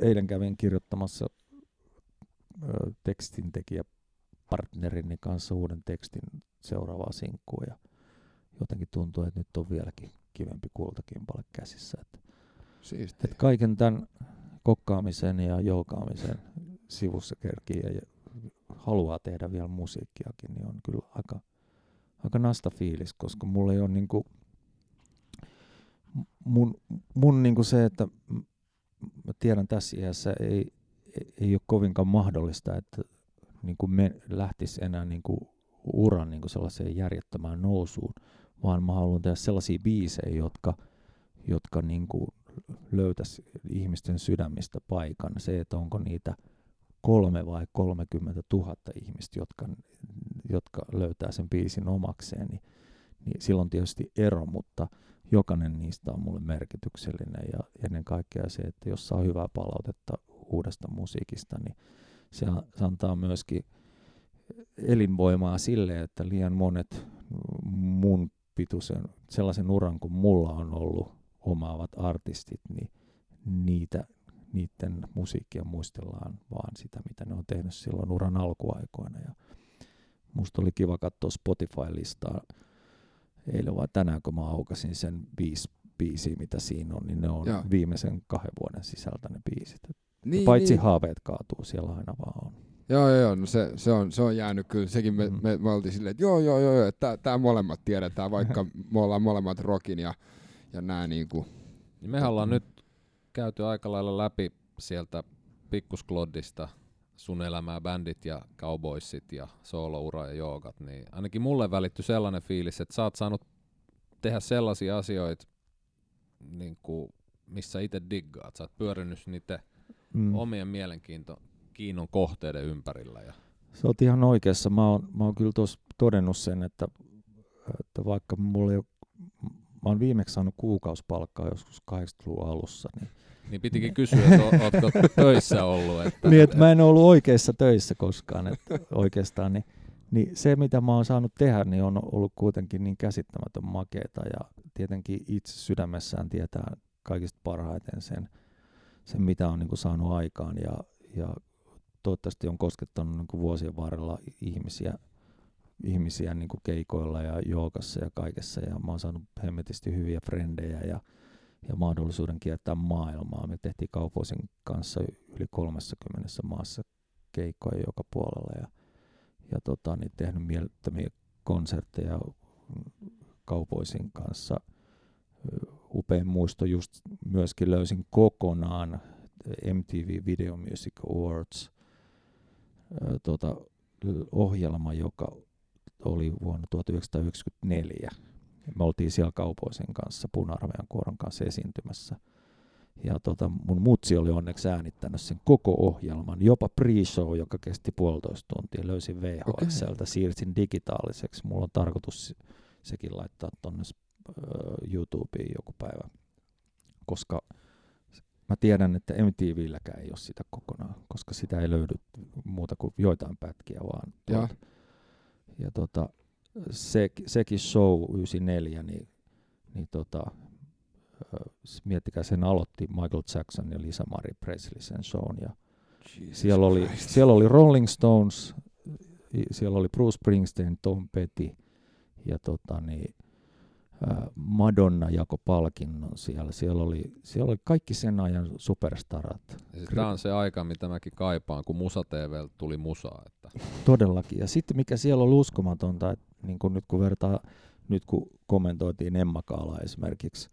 eilen 0.00 0.26
kävin 0.26 0.56
kirjoittamassa 0.56 1.26
ö, 2.62 2.92
tekstintekijä 3.04 3.84
partnerini 4.50 5.16
kanssa 5.20 5.54
uuden 5.54 5.82
tekstin 5.84 6.42
seuraavaa 6.60 7.12
sinkkua 7.12 7.64
ja 7.68 7.76
jotenkin 8.60 8.88
tuntuu, 8.90 9.24
että 9.24 9.40
nyt 9.40 9.56
on 9.56 9.70
vieläkin 9.70 10.10
kivempi 10.34 10.68
kultakimpale 10.74 11.44
käsissä. 11.52 11.98
Että, 12.00 12.18
Siisti. 12.82 13.20
että 13.24 13.36
kaiken 13.36 13.76
tämän 13.76 14.08
kokkaamisen 14.64 15.40
ja 15.40 15.60
joukaamisen 15.60 16.38
sivussa 16.88 17.36
kerkii 17.36 17.80
ja 17.80 18.00
haluaa 18.68 19.18
tehdä 19.18 19.52
vielä 19.52 19.68
musiikkiakin, 19.68 20.54
niin 20.54 20.66
on 20.66 20.80
kyllä 20.84 21.06
aika, 21.10 21.40
aika 22.24 22.38
nasta 22.38 22.70
fiilis, 22.70 23.14
koska 23.14 23.46
mulla 23.46 23.72
ei 23.72 23.80
ole 23.80 23.88
niinku, 23.88 24.26
mun, 26.44 26.74
mun 27.14 27.42
niinku 27.42 27.62
se, 27.62 27.84
että 27.84 28.08
mä 29.00 29.32
tiedän 29.38 29.68
tässä 29.68 29.96
iässä 30.00 30.34
ei, 30.40 30.72
ei, 31.20 31.34
ei 31.40 31.54
ole 31.54 31.60
kovinkaan 31.66 32.08
mahdollista, 32.08 32.76
että 32.76 33.02
niinku 33.62 33.86
me 33.86 34.16
lähtisi 34.28 34.84
enää 34.84 35.04
niinku 35.04 35.54
uran 35.92 36.30
niinku 36.30 36.48
sellaiseen 36.48 36.96
järjettömään 36.96 37.62
nousuun, 37.62 38.12
vaan 38.62 38.82
mä 38.82 38.92
haluan 38.92 39.22
tehdä 39.22 39.34
sellaisia 39.34 39.78
biisejä, 39.78 40.36
jotka, 40.36 40.74
jotka 41.48 41.82
niinku 41.82 42.28
löytäisi 42.92 43.44
ihmisten 43.68 44.18
sydämistä 44.18 44.78
paikan. 44.88 45.32
Se, 45.38 45.60
että 45.60 45.76
onko 45.76 45.98
niitä 45.98 46.34
kolme 47.00 47.46
vai 47.46 47.66
30 47.72 48.42
000 48.52 48.74
ihmistä, 48.94 49.38
jotka, 49.38 49.68
jotka 50.48 50.82
löytää 50.92 51.32
sen 51.32 51.48
biisin 51.48 51.88
omakseen, 51.88 52.46
niin, 52.46 52.60
niin 53.24 53.40
silloin 53.40 53.70
tietysti 53.70 54.12
ero, 54.18 54.46
mutta 54.46 54.88
jokainen 55.32 55.78
niistä 55.78 56.12
on 56.12 56.20
mulle 56.20 56.40
merkityksellinen 56.40 57.44
ja 57.52 57.58
ennen 57.84 58.04
kaikkea 58.04 58.48
se, 58.48 58.62
että 58.62 58.88
jos 58.88 59.08
saa 59.08 59.22
hyvää 59.22 59.46
palautetta 59.54 60.12
uudesta 60.28 60.88
musiikista, 60.90 61.58
niin 61.58 61.76
se, 62.30 62.46
antaa 62.80 63.16
myöskin 63.16 63.64
elinvoimaa 64.76 65.58
sille, 65.58 66.00
että 66.00 66.28
liian 66.28 66.52
monet 66.52 67.06
mun 67.74 68.30
pituisen, 68.54 69.02
sellaisen 69.30 69.70
uran 69.70 70.00
kuin 70.00 70.12
mulla 70.12 70.52
on 70.52 70.74
ollut 70.74 71.23
omaavat 71.46 71.90
artistit, 71.96 72.60
niin 72.68 72.88
niitä, 73.46 74.04
niiden 74.52 75.00
musiikkia 75.14 75.64
muistellaan 75.64 76.38
vaan 76.50 76.76
sitä, 76.76 77.00
mitä 77.08 77.24
ne 77.24 77.34
on 77.34 77.44
tehnyt 77.46 77.74
silloin 77.74 78.12
uran 78.12 78.36
alkuaikoina. 78.36 79.18
Ja 79.20 79.34
musta 80.34 80.62
oli 80.62 80.72
kiva 80.74 80.98
katsoa 80.98 81.30
Spotify-listaa 81.30 82.40
eilen 83.52 83.76
vai 83.76 83.88
tänään, 83.92 84.22
kun 84.22 84.34
mä 84.34 84.46
aukasin 84.46 84.94
sen 84.94 85.26
viisi 85.38 85.68
biisiä, 85.98 86.36
mitä 86.38 86.60
siinä 86.60 86.94
on, 86.94 87.06
niin 87.06 87.20
ne 87.20 87.28
on 87.28 87.46
Joo. 87.46 87.62
viimeisen 87.70 88.22
kahden 88.26 88.52
vuoden 88.60 88.84
sisältä 88.84 89.28
ne 89.28 89.38
biisit. 89.50 89.80
Niin, 90.24 90.44
Paitsi 90.44 90.72
niin. 90.74 90.82
haaveet 90.82 91.20
kaatuu, 91.22 91.64
siellä 91.64 91.90
aina 91.90 92.14
vaan 92.18 92.46
on. 92.46 92.52
Joo, 92.88 93.08
joo, 93.08 93.20
joo, 93.20 93.34
no 93.34 93.46
se, 93.46 93.72
se, 93.76 93.92
on, 93.92 94.12
se 94.12 94.22
on 94.22 94.36
jäänyt 94.36 94.66
kyllä. 94.68 94.86
Sekin 94.86 95.14
me, 95.14 95.28
Mm. 95.30 95.38
me, 95.42 95.56
me 95.56 95.70
oltiin 95.70 95.92
silleen, 95.92 96.10
että 96.10 96.22
joo, 96.22 96.40
joo, 96.40 96.58
joo, 96.60 96.74
joo 96.74 96.86
että 96.86 97.16
tää 97.16 97.38
molemmat 97.38 97.80
tiedetään, 97.84 98.30
vaikka 98.30 98.64
me 98.92 99.00
ollaan 99.00 99.22
molemmat 99.22 99.58
rockin 99.58 99.98
ja, 99.98 100.14
ja 100.74 100.82
nää 100.82 101.06
niinku, 101.06 101.46
Niin 102.00 102.10
mehän 102.10 102.30
ollaan 102.30 102.50
nyt 102.50 102.84
käyty 103.32 103.64
aika 103.64 103.92
lailla 103.92 104.16
läpi 104.16 104.52
sieltä 104.78 105.22
pikkuskloddista 105.70 106.68
sun 107.16 107.42
elämää, 107.42 107.80
bändit 107.80 108.24
ja 108.24 108.42
cowboysit 108.58 109.32
ja 109.32 109.48
sooloura 109.62 110.26
ja 110.26 110.32
joogat, 110.32 110.80
niin 110.80 111.04
ainakin 111.12 111.42
mulle 111.42 111.70
välittyi 111.70 112.04
sellainen 112.04 112.42
fiilis, 112.42 112.80
että 112.80 112.94
sä 112.94 113.02
oot 113.02 113.16
saanut 113.16 113.46
tehdä 114.20 114.40
sellaisia 114.40 114.98
asioita, 114.98 115.46
niin 116.50 116.78
kuin, 116.82 117.08
missä 117.46 117.80
itse 117.80 118.00
diggaat. 118.10 118.56
Sä 118.56 118.64
oot 118.64 118.76
pyörinyt 118.76 119.18
niiden 119.26 119.58
mm. 120.14 120.34
omien 120.34 120.68
mielenkiinto 120.68 121.42
kiinnon 121.74 122.08
kohteiden 122.08 122.64
ympärillä. 122.64 123.20
Ja... 123.20 123.32
Sä 123.72 123.88
oot 123.88 124.02
ihan 124.02 124.24
oikeassa. 124.24 124.70
Mä 124.70 124.90
oon, 124.90 125.08
mä 125.14 125.24
oon 125.24 125.34
kyllä 125.34 125.52
tuossa 125.54 125.80
todennut 125.98 126.36
sen, 126.36 126.62
että, 126.62 126.86
että 127.80 128.04
vaikka 128.04 128.36
mulla 128.36 128.72
ei 128.72 128.78
ole, 128.78 128.84
mä 129.84 129.90
oon 129.90 130.00
viimeksi 130.00 130.34
saanut 130.34 130.54
kuukausipalkkaa 130.56 131.48
joskus 131.48 131.82
80-luvun 131.92 132.48
alussa, 132.48 132.88
niin 133.00 133.10
niin 133.50 133.60
pitikin 133.60 133.94
kysyä, 133.94 134.18
että 134.24 134.44
ootko 134.64 134.90
töissä 135.16 135.64
ollut. 135.64 136.06
Että, 136.06 136.28
niin, 136.28 136.42
että 136.42 136.56
mä 136.56 136.72
en 136.72 136.80
ollut 136.80 137.02
oikeissa 137.02 137.52
töissä 137.52 137.94
koskaan 137.94 138.46
että 138.46 138.78
oikeastaan. 138.94 139.52
Niin, 139.52 139.64
niin 140.10 140.36
se, 140.36 140.56
mitä 140.56 140.80
mä 140.80 140.94
oon 140.94 141.04
saanut 141.04 141.32
tehdä, 141.38 141.64
niin 141.64 141.82
on 141.82 142.00
ollut 142.12 142.32
kuitenkin 142.34 142.84
niin 142.84 142.96
käsittämätön 142.96 143.64
makeeta. 143.64 144.20
Ja 144.20 144.50
tietenkin 144.74 145.24
itse 145.28 145.52
sydämessään 145.52 146.28
tietää 146.28 146.76
kaikista 147.02 147.38
parhaiten 147.44 148.02
sen, 148.02 148.28
sen 149.04 149.22
mitä 149.22 149.48
on 149.48 149.58
niin 149.58 149.68
kuin 149.68 149.78
saanut 149.78 150.12
aikaan. 150.12 150.56
Ja, 150.56 150.78
ja 151.16 151.34
toivottavasti 152.02 152.48
on 152.48 152.58
koskettanut 152.58 153.16
niin 153.16 153.26
kuin 153.26 153.40
vuosien 153.40 153.76
varrella 153.76 154.18
ihmisiä, 154.40 154.94
ihmisiä 155.86 156.34
niin 156.34 156.48
kuin 156.48 156.60
keikoilla 156.64 157.22
ja 157.22 157.40
joogassa 157.46 158.04
ja 158.04 158.10
kaikessa. 158.14 158.60
Ja 158.60 158.78
mä 158.78 158.92
oon 158.92 159.00
saanut 159.00 159.22
hemmetisti 159.42 159.94
hyviä 159.94 160.20
frendejä 160.26 160.80
ja 160.80 161.00
ja 161.68 161.76
mahdollisuuden 161.76 162.40
kiertää 162.40 162.74
maailmaa. 162.74 163.46
Me 163.46 163.56
tehtiin 163.62 163.88
Kaupoisin 163.92 164.50
kanssa 164.64 165.00
yli 165.28 165.46
30 165.50 166.28
maassa 166.42 166.82
keikkoja 167.32 167.80
joka 167.86 168.02
puolella 168.12 168.60
ja, 168.60 168.68
ja 169.52 169.60
tota, 169.64 169.96
niin 169.96 170.12
tehnyt 170.16 170.46
mielettömiä 170.46 171.08
konsertteja 171.44 172.20
Kaupoisin 173.44 174.10
kanssa. 174.12 174.60
Upein 175.94 176.26
muisto 176.26 176.64
just 176.64 177.00
myöskin 177.24 177.70
löysin 177.70 178.06
kokonaan 178.10 179.00
MTV 179.74 180.26
Video 180.26 180.56
Music 180.56 180.92
Awards 181.10 181.70
tota, 183.22 183.56
ohjelma, 184.32 184.94
joka 184.94 185.36
oli 186.04 186.32
vuonna 186.40 186.66
1994 186.70 188.10
me 188.78 188.84
oltiin 188.84 189.10
siellä 189.10 189.32
kaupoisen 189.34 189.94
kanssa, 189.94 190.28
puna-armeijan 190.32 190.86
kuoron 190.88 191.18
kanssa 191.18 191.44
esiintymässä. 191.44 192.16
Ja 193.04 193.20
tota, 193.20 193.50
mun 193.66 193.82
mutsi 193.82 194.16
oli 194.16 194.30
onneksi 194.30 194.68
äänittänyt 194.68 195.20
sen 195.20 195.40
koko 195.44 195.74
ohjelman, 195.78 196.42
jopa 196.42 196.68
pre-show, 196.80 197.36
joka 197.36 197.58
kesti 197.60 197.92
puolitoista 197.92 198.54
tuntia. 198.54 198.86
Löysin 198.86 199.22
VHXltä, 199.22 199.92
okay. 199.92 200.06
siirsin 200.06 200.56
digitaaliseksi. 200.56 201.46
Mulla 201.46 201.64
on 201.64 201.70
tarkoitus 201.72 202.34
sekin 202.82 203.16
laittaa 203.16 203.50
tonne 203.62 203.82
uh, 204.28 204.92
YouTubeen 204.92 205.50
joku 205.56 205.74
päivä, 205.78 206.08
koska 207.06 207.40
mä 208.48 208.56
tiedän, 208.60 208.96
että 208.96 209.14
MTVlläkään 209.14 210.00
ei 210.00 210.08
ole 210.08 210.16
sitä 210.16 210.44
kokonaan, 210.50 210.94
koska 211.08 211.34
sitä 211.34 211.60
ei 211.60 211.70
löydy 211.70 211.94
muuta 212.44 212.74
kuin 212.78 212.94
joitain 212.98 213.36
pätkiä 213.36 213.80
vaan. 213.80 214.12
Ja, 214.30 214.48
ja 215.58 215.70
tota, 215.70 216.08
se, 216.70 217.10
sekin 217.26 217.58
show 217.58 218.02
94, 218.02 218.82
niin, 218.82 219.08
niin 219.74 219.88
tota, 219.90 220.24
miettikää, 221.84 222.22
sen 222.22 222.44
aloitti 222.44 222.86
Michael 222.86 223.22
Jackson 223.34 223.70
ja 223.70 223.80
Lisa 223.80 224.04
Marie 224.10 224.34
Presley 224.40 224.80
sen 224.80 225.04
shown. 225.04 225.36
Ja 225.40 225.50
siellä, 226.32 226.66
oli, 226.66 226.88
siellä 226.96 227.32
oli 227.32 227.48
Rolling 227.48 227.86
Stones, 227.86 228.54
siellä 229.50 229.78
oli 229.78 229.88
Bruce 229.88 230.14
Springsteen, 230.14 230.78
Tom 230.82 231.08
Petty 231.08 231.50
ja 232.24 232.38
tota, 232.38 232.80
niin, 232.80 233.14
Madonna 234.34 235.10
jako 235.10 235.38
palkinnon 235.38 236.18
siellä. 236.18 236.52
Siellä 236.52 236.82
oli, 236.82 237.12
siellä 237.22 237.50
oli 237.50 237.58
kaikki 237.64 237.94
sen 237.94 238.20
ajan 238.20 238.50
superstarat. 238.56 239.56
Tämä 239.94 240.08
on 240.08 240.18
se 240.18 240.32
aika, 240.32 240.64
mitä 240.64 240.88
mäkin 240.88 241.12
kaipaan, 241.16 241.62
kun 241.66 241.76
Musa 241.76 242.02
TV 242.08 242.48
tuli 242.58 242.76
musaa. 242.76 243.22
Että. 243.26 243.58
Todellakin. 243.84 244.38
Ja 244.38 244.46
sitten 244.46 244.76
mikä 244.76 244.96
siellä 244.96 245.24
oli 245.24 245.34
uskomatonta, 245.34 246.10
että 246.10 246.24
niin 246.42 246.58
kun 246.58 246.74
nyt 246.74 246.84
kun 246.88 247.00
vertaa, 247.00 247.40
nyt 247.88 248.04
kun 248.06 248.30
kommentoitiin 248.46 249.16
Emma 249.16 249.42
Kaala 249.42 249.78
esimerkiksi, 249.78 250.50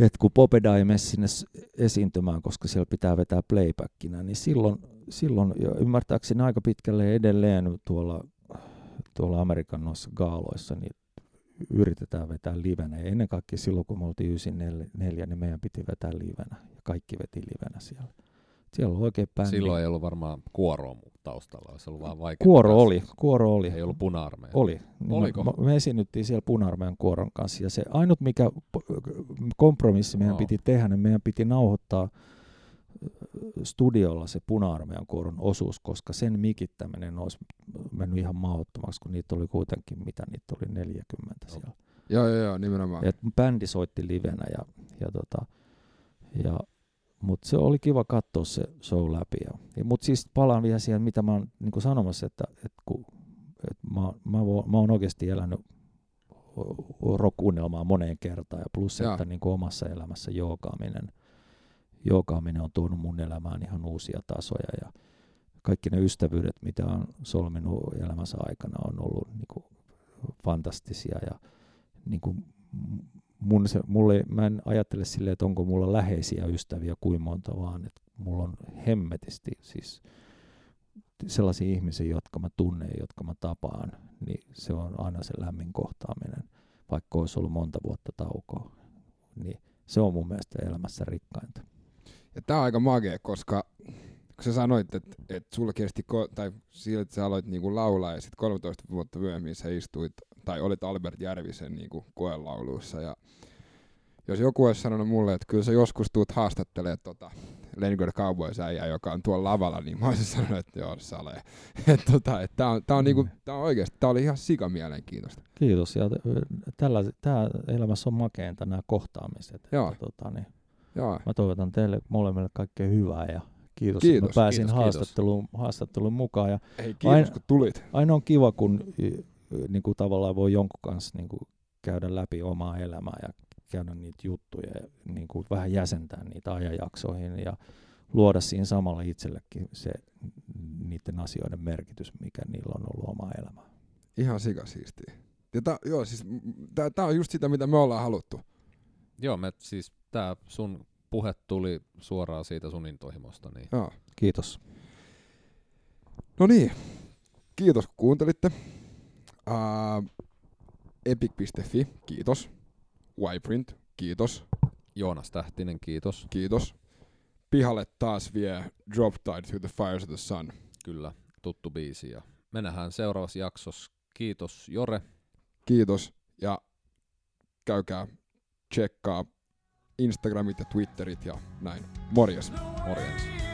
että 0.00 0.18
kun 0.18 0.30
Popeda 0.34 0.76
ei 0.76 0.84
mene 0.84 0.98
sinne 0.98 1.26
esiintymään, 1.78 2.42
koska 2.42 2.68
siellä 2.68 2.86
pitää 2.90 3.16
vetää 3.16 3.40
playbackina, 3.48 4.22
niin 4.22 4.36
silloin, 4.36 4.78
silloin 5.08 5.52
ja 5.60 5.70
ymmärtääkseni 5.74 6.42
aika 6.42 6.60
pitkälle 6.60 7.14
edelleen 7.14 7.78
tuolla, 7.84 8.24
tuolla 9.14 9.40
Amerikan 9.40 9.84
noissa 9.84 10.10
gaaloissa, 10.14 10.74
niin 10.74 10.92
yritetään 11.70 12.28
vetää 12.28 12.62
livenä. 12.62 12.98
Ja 12.98 13.04
ennen 13.04 13.28
kaikkea 13.28 13.58
silloin, 13.58 13.86
kun 13.86 13.98
me 13.98 14.04
oltiin 14.04 14.28
94, 14.28 15.26
niin 15.26 15.38
meidän 15.38 15.60
piti 15.60 15.84
vetää 15.88 16.10
livenä. 16.12 16.56
Ja 16.74 16.80
kaikki 16.82 17.18
veti 17.18 17.40
livenä 17.40 17.80
siellä. 17.80 18.08
Siellä 18.72 18.94
oli 18.96 19.04
oikein 19.04 19.28
bändi. 19.34 19.50
Silloin 19.50 19.80
ei 19.80 19.86
ollut 19.86 20.02
varmaan 20.02 20.42
kuoroa 20.52 20.96
taustalla, 21.22 21.72
olisi 21.72 21.90
ollut 21.90 22.02
vaan 22.02 22.18
vaikea. 22.18 22.44
Kuoro 22.44 22.68
päästä. 22.68 22.82
oli, 22.82 23.02
kuoro 23.16 23.54
oli. 23.54 23.68
Ei 23.68 23.82
ollut 23.82 23.98
puna 23.98 24.30
Oli. 24.54 24.80
Oliko? 25.10 25.44
Me, 25.44 25.52
me 25.64 25.76
esiinnyttiin 25.76 26.24
siellä 26.24 26.42
puna 26.44 26.76
kuoron 26.98 27.30
kanssa, 27.34 27.62
ja 27.62 27.70
se 27.70 27.82
ainut 27.90 28.20
mikä 28.20 28.50
kompromissi 29.56 30.16
meidän 30.16 30.32
no. 30.32 30.38
piti 30.38 30.58
tehdä, 30.64 30.88
niin 30.88 31.00
meidän 31.00 31.20
piti 31.24 31.44
nauhoittaa 31.44 32.08
studiolla 33.62 34.26
se 34.26 34.40
puna 34.46 34.78
kuoron 35.06 35.36
osuus, 35.38 35.80
koska 35.80 36.12
sen 36.12 36.40
mikittäminen 36.40 37.18
olisi 37.18 37.38
mennyt 37.92 38.18
ihan 38.18 38.36
mahdottomaksi, 38.36 39.00
kun 39.00 39.12
niitä 39.12 39.34
oli 39.34 39.48
kuitenkin, 39.48 40.04
mitä 40.04 40.22
niitä 40.30 40.54
oli 40.56 40.72
40 40.72 41.34
no. 41.44 41.50
siellä. 41.50 41.72
Joo, 42.10 42.28
joo, 42.28 42.44
joo, 42.44 42.58
nimenomaan. 42.58 43.04
Et 43.04 43.16
bändi 43.36 43.66
soitti 43.66 44.08
livenä 44.08 44.44
ja, 44.58 44.66
ja, 45.00 45.08
tota, 45.12 45.46
ja 46.44 46.60
mutta 47.20 47.48
se 47.48 47.56
oli 47.56 47.78
kiva 47.78 48.04
katsoa 48.04 48.44
se 48.44 48.64
show 48.82 49.12
läpi. 49.12 49.36
Ja, 49.76 49.84
mutta 49.84 50.06
siis 50.06 50.28
palaan 50.34 50.62
vielä 50.62 50.78
siihen, 50.78 51.02
mitä 51.02 51.22
mä 51.22 51.32
oon 51.32 51.48
niin 51.58 51.82
sanomassa, 51.82 52.26
että, 52.26 52.44
että 52.50 52.82
kun, 52.86 53.04
että 53.70 53.86
mä, 53.94 54.00
mä, 54.24 54.38
mä 54.66 54.78
oon 54.78 54.90
oikeasti 54.90 55.28
elänyt 55.28 55.60
rock-unelmaa 57.16 57.84
moneen 57.84 58.16
kertaan, 58.20 58.60
ja 58.60 58.66
plus, 58.72 59.00
ja. 59.00 59.12
että 59.12 59.24
niin 59.24 59.40
omassa 59.42 59.88
elämässä 59.88 60.30
joogaaminen, 60.30 61.12
joogaaminen 62.04 62.62
on 62.62 62.70
tuonut 62.74 62.98
mun 62.98 63.20
elämään 63.20 63.62
ihan 63.62 63.84
uusia 63.84 64.20
tasoja, 64.26 64.68
ja 64.82 64.92
kaikki 65.62 65.90
ne 65.90 66.00
ystävyydet, 66.00 66.56
mitä 66.62 66.86
on 66.86 67.06
solminut 67.22 67.94
elämänsä 67.94 68.36
aikana, 68.40 68.78
on 68.88 69.02
ollut 69.02 69.28
niin 69.34 69.48
kuin 69.48 69.64
fantastisia, 70.44 71.18
ja 71.26 71.40
niin 72.04 72.20
kuin 72.20 72.44
mun 73.40 73.68
se, 73.68 73.80
mulle, 73.86 74.24
mä 74.28 74.46
en 74.46 74.62
ajattele 74.64 75.04
silleen, 75.04 75.32
että 75.32 75.44
onko 75.44 75.64
mulla 75.64 75.92
läheisiä 75.92 76.46
ystäviä 76.46 76.94
kuin 77.00 77.22
monta, 77.22 77.56
vaan 77.56 77.86
että 77.86 78.00
mulla 78.16 78.42
on 78.42 78.54
hemmetisti 78.86 79.50
siis 79.62 80.02
sellaisia 81.26 81.74
ihmisiä, 81.74 82.06
jotka 82.06 82.38
mä 82.38 82.48
tunnen, 82.56 82.90
jotka 83.00 83.24
mä 83.24 83.34
tapaan, 83.40 83.92
niin 84.26 84.40
se 84.52 84.72
on 84.72 85.00
aina 85.00 85.22
se 85.22 85.34
lämmin 85.38 85.72
kohtaaminen, 85.72 86.50
vaikka 86.90 87.18
olisi 87.18 87.38
ollut 87.38 87.52
monta 87.52 87.78
vuotta 87.84 88.12
taukoa. 88.16 88.70
Niin 89.36 89.60
se 89.86 90.00
on 90.00 90.12
mun 90.12 90.28
mielestä 90.28 90.58
elämässä 90.66 91.04
rikkainta. 91.04 91.60
Ja 92.38 92.42
tää 92.46 92.58
on 92.58 92.64
aika 92.64 92.80
magea, 92.80 93.18
koska 93.22 93.64
kun 94.36 94.44
sä 94.44 94.52
sanoit, 94.52 94.94
että, 94.94 95.16
että 95.28 95.56
sulla 95.56 95.72
kesti, 95.72 96.02
tai 96.34 96.52
sillä, 96.70 97.02
että 97.02 97.14
sä 97.14 97.24
aloit 97.24 97.46
niinku 97.46 97.74
laulaa 97.74 98.14
ja 98.14 98.20
sitten 98.20 98.36
13 98.36 98.84
vuotta 98.90 99.18
myöhemmin 99.18 99.54
sä 99.54 99.68
istuit 99.68 100.12
tai 100.44 100.60
olit 100.60 100.84
Albert 100.84 101.20
Järvisen 101.20 101.74
niin 101.74 101.90
kuin 101.90 102.04
koelauluissa. 102.14 103.00
Ja 103.00 103.16
jos 104.28 104.40
joku 104.40 104.64
olisi 104.64 104.80
sanonut 104.80 105.08
mulle, 105.08 105.34
että 105.34 105.44
kyllä 105.48 105.64
sä 105.64 105.72
joskus 105.72 106.06
tuut 106.12 106.32
haastattelemaan 106.32 106.98
tota 107.02 107.30
Leningrad 107.76 108.12
Cowboys 108.12 108.56
joka 108.88 109.12
on 109.12 109.22
tuolla 109.22 109.50
lavalla, 109.50 109.80
niin 109.80 110.00
mä 110.00 110.08
olisin 110.08 110.24
sanonut, 110.24 110.58
että 110.58 110.78
joo, 110.78 110.96
sale. 110.98 111.42
että 111.86 112.12
tota, 112.12 112.42
et 112.42 112.52
tää 112.56 112.70
on, 112.70 112.82
tää 112.86 112.96
on, 112.96 113.04
niinku, 113.04 113.28
tää 113.44 113.54
on 113.54 113.62
oikeasti, 113.62 113.96
tää 114.00 114.10
oli 114.10 114.22
ihan 114.22 114.36
sika 114.36 114.68
mielenkiintoista. 114.68 115.42
Kiitos, 115.54 115.96
ja 115.96 116.10
tällä, 116.76 117.04
tää 117.20 117.50
elämässä 117.68 118.10
on 118.10 118.14
makeinta 118.14 118.66
nämä 118.66 118.82
kohtaamiset. 118.86 119.68
Joo. 119.72 119.92
Että, 119.92 120.06
tota, 120.06 120.30
niin, 120.30 120.46
joo. 120.94 121.18
Mä 121.26 121.34
toivotan 121.34 121.72
teille 121.72 122.00
molemmille 122.08 122.48
kaikkea 122.52 122.88
hyvää 122.88 123.26
ja 123.26 123.40
kiitos, 123.74 124.00
kiitos 124.00 124.28
että 124.28 124.40
mä 124.40 124.42
pääsin 124.42 124.66
kiitos, 124.66 124.76
haastatteluun, 124.76 125.44
kiitos. 125.44 125.60
haastatteluun 125.60 126.12
mukaan. 126.12 126.50
Ja 126.50 126.58
Ei, 126.78 126.84
kiitos 126.84 127.06
aina, 127.06 127.30
kun 127.30 127.42
tulit. 127.46 127.84
Aina 127.92 128.14
on 128.14 128.22
kiva, 128.22 128.52
kun 128.52 128.94
niin 129.68 129.82
kuin 129.82 129.96
tavallaan 129.96 130.36
voi 130.36 130.52
jonkun 130.52 130.80
kanssa 130.82 131.18
niin 131.18 131.28
kuin 131.28 131.40
käydä 131.82 132.14
läpi 132.14 132.42
omaa 132.42 132.78
elämää 132.78 133.18
ja 133.22 133.28
käydä 133.70 133.94
niitä 133.94 134.18
juttuja 134.24 134.70
ja 134.70 134.88
niin 135.14 135.28
kuin 135.28 135.46
vähän 135.50 135.72
jäsentää 135.72 136.24
niitä 136.24 136.54
ajanjaksoihin 136.54 137.38
ja 137.38 137.56
luoda 138.12 138.40
siinä 138.40 138.64
samalla 138.64 139.02
itsellekin 139.02 139.68
se 139.72 139.92
niiden 140.88 141.18
asioiden 141.18 141.60
merkitys, 141.60 142.12
mikä 142.20 142.42
niillä 142.48 142.72
on 142.74 142.86
ollut 142.94 143.08
oma 143.08 143.30
elämä. 143.38 143.60
Ihan 144.16 144.40
sikasiistiä. 144.40 145.14
Ja 145.54 145.62
tää, 145.62 145.78
joo, 145.84 146.04
siis, 146.04 146.24
tää, 146.74 146.90
tää 146.90 147.04
on 147.04 147.16
just 147.16 147.30
sitä, 147.30 147.48
mitä 147.48 147.66
me 147.66 147.76
ollaan 147.76 148.02
haluttu. 148.02 148.40
Joo, 149.18 149.36
me 149.36 149.52
siis 149.58 149.92
tää 150.10 150.36
sun 150.48 150.86
puhe 151.10 151.34
tuli 151.46 151.80
suoraan 152.00 152.44
siitä 152.44 152.70
sun 152.70 152.86
intohimosta, 152.86 153.50
niin 153.54 153.68
Joo. 153.72 153.92
Kiitos. 154.16 154.60
No 156.40 156.46
niin, 156.46 156.72
kiitos 157.56 157.86
kun 157.86 157.94
kuuntelitte. 157.96 158.50
Uh, 159.50 160.10
Epic.fi, 161.06 161.86
kiitos. 162.06 162.50
Yprint, 163.34 163.76
kiitos. 163.96 164.44
Joonas 164.94 165.30
Tähtinen, 165.30 165.80
kiitos. 165.80 166.26
Kiitos. 166.30 166.74
Pihalle 167.50 167.86
taas 167.98 168.34
vie 168.34 168.64
Drop 168.94 169.14
Tide 169.24 169.42
Through 169.42 169.60
the 169.60 169.70
Fires 169.76 170.02
of 170.02 170.08
the 170.08 170.16
Sun. 170.16 170.52
Kyllä, 170.84 171.12
tuttu 171.42 171.70
biisi. 171.70 172.10
Ja 172.10 172.22
me 172.52 172.62
nähdään 172.62 172.92
seuraavassa 172.92 173.38
jaksossa. 173.38 173.92
Kiitos 174.14 174.68
Jore. 174.68 175.00
Kiitos 175.64 176.14
ja 176.40 176.58
käykää 177.64 178.06
tsekkaa 178.70 179.24
Instagramit 179.98 180.58
ja 180.58 180.64
Twitterit 180.64 181.24
ja 181.24 181.38
näin. 181.60 181.84
Morjes. 182.10 182.52
Morjens. 182.86 183.47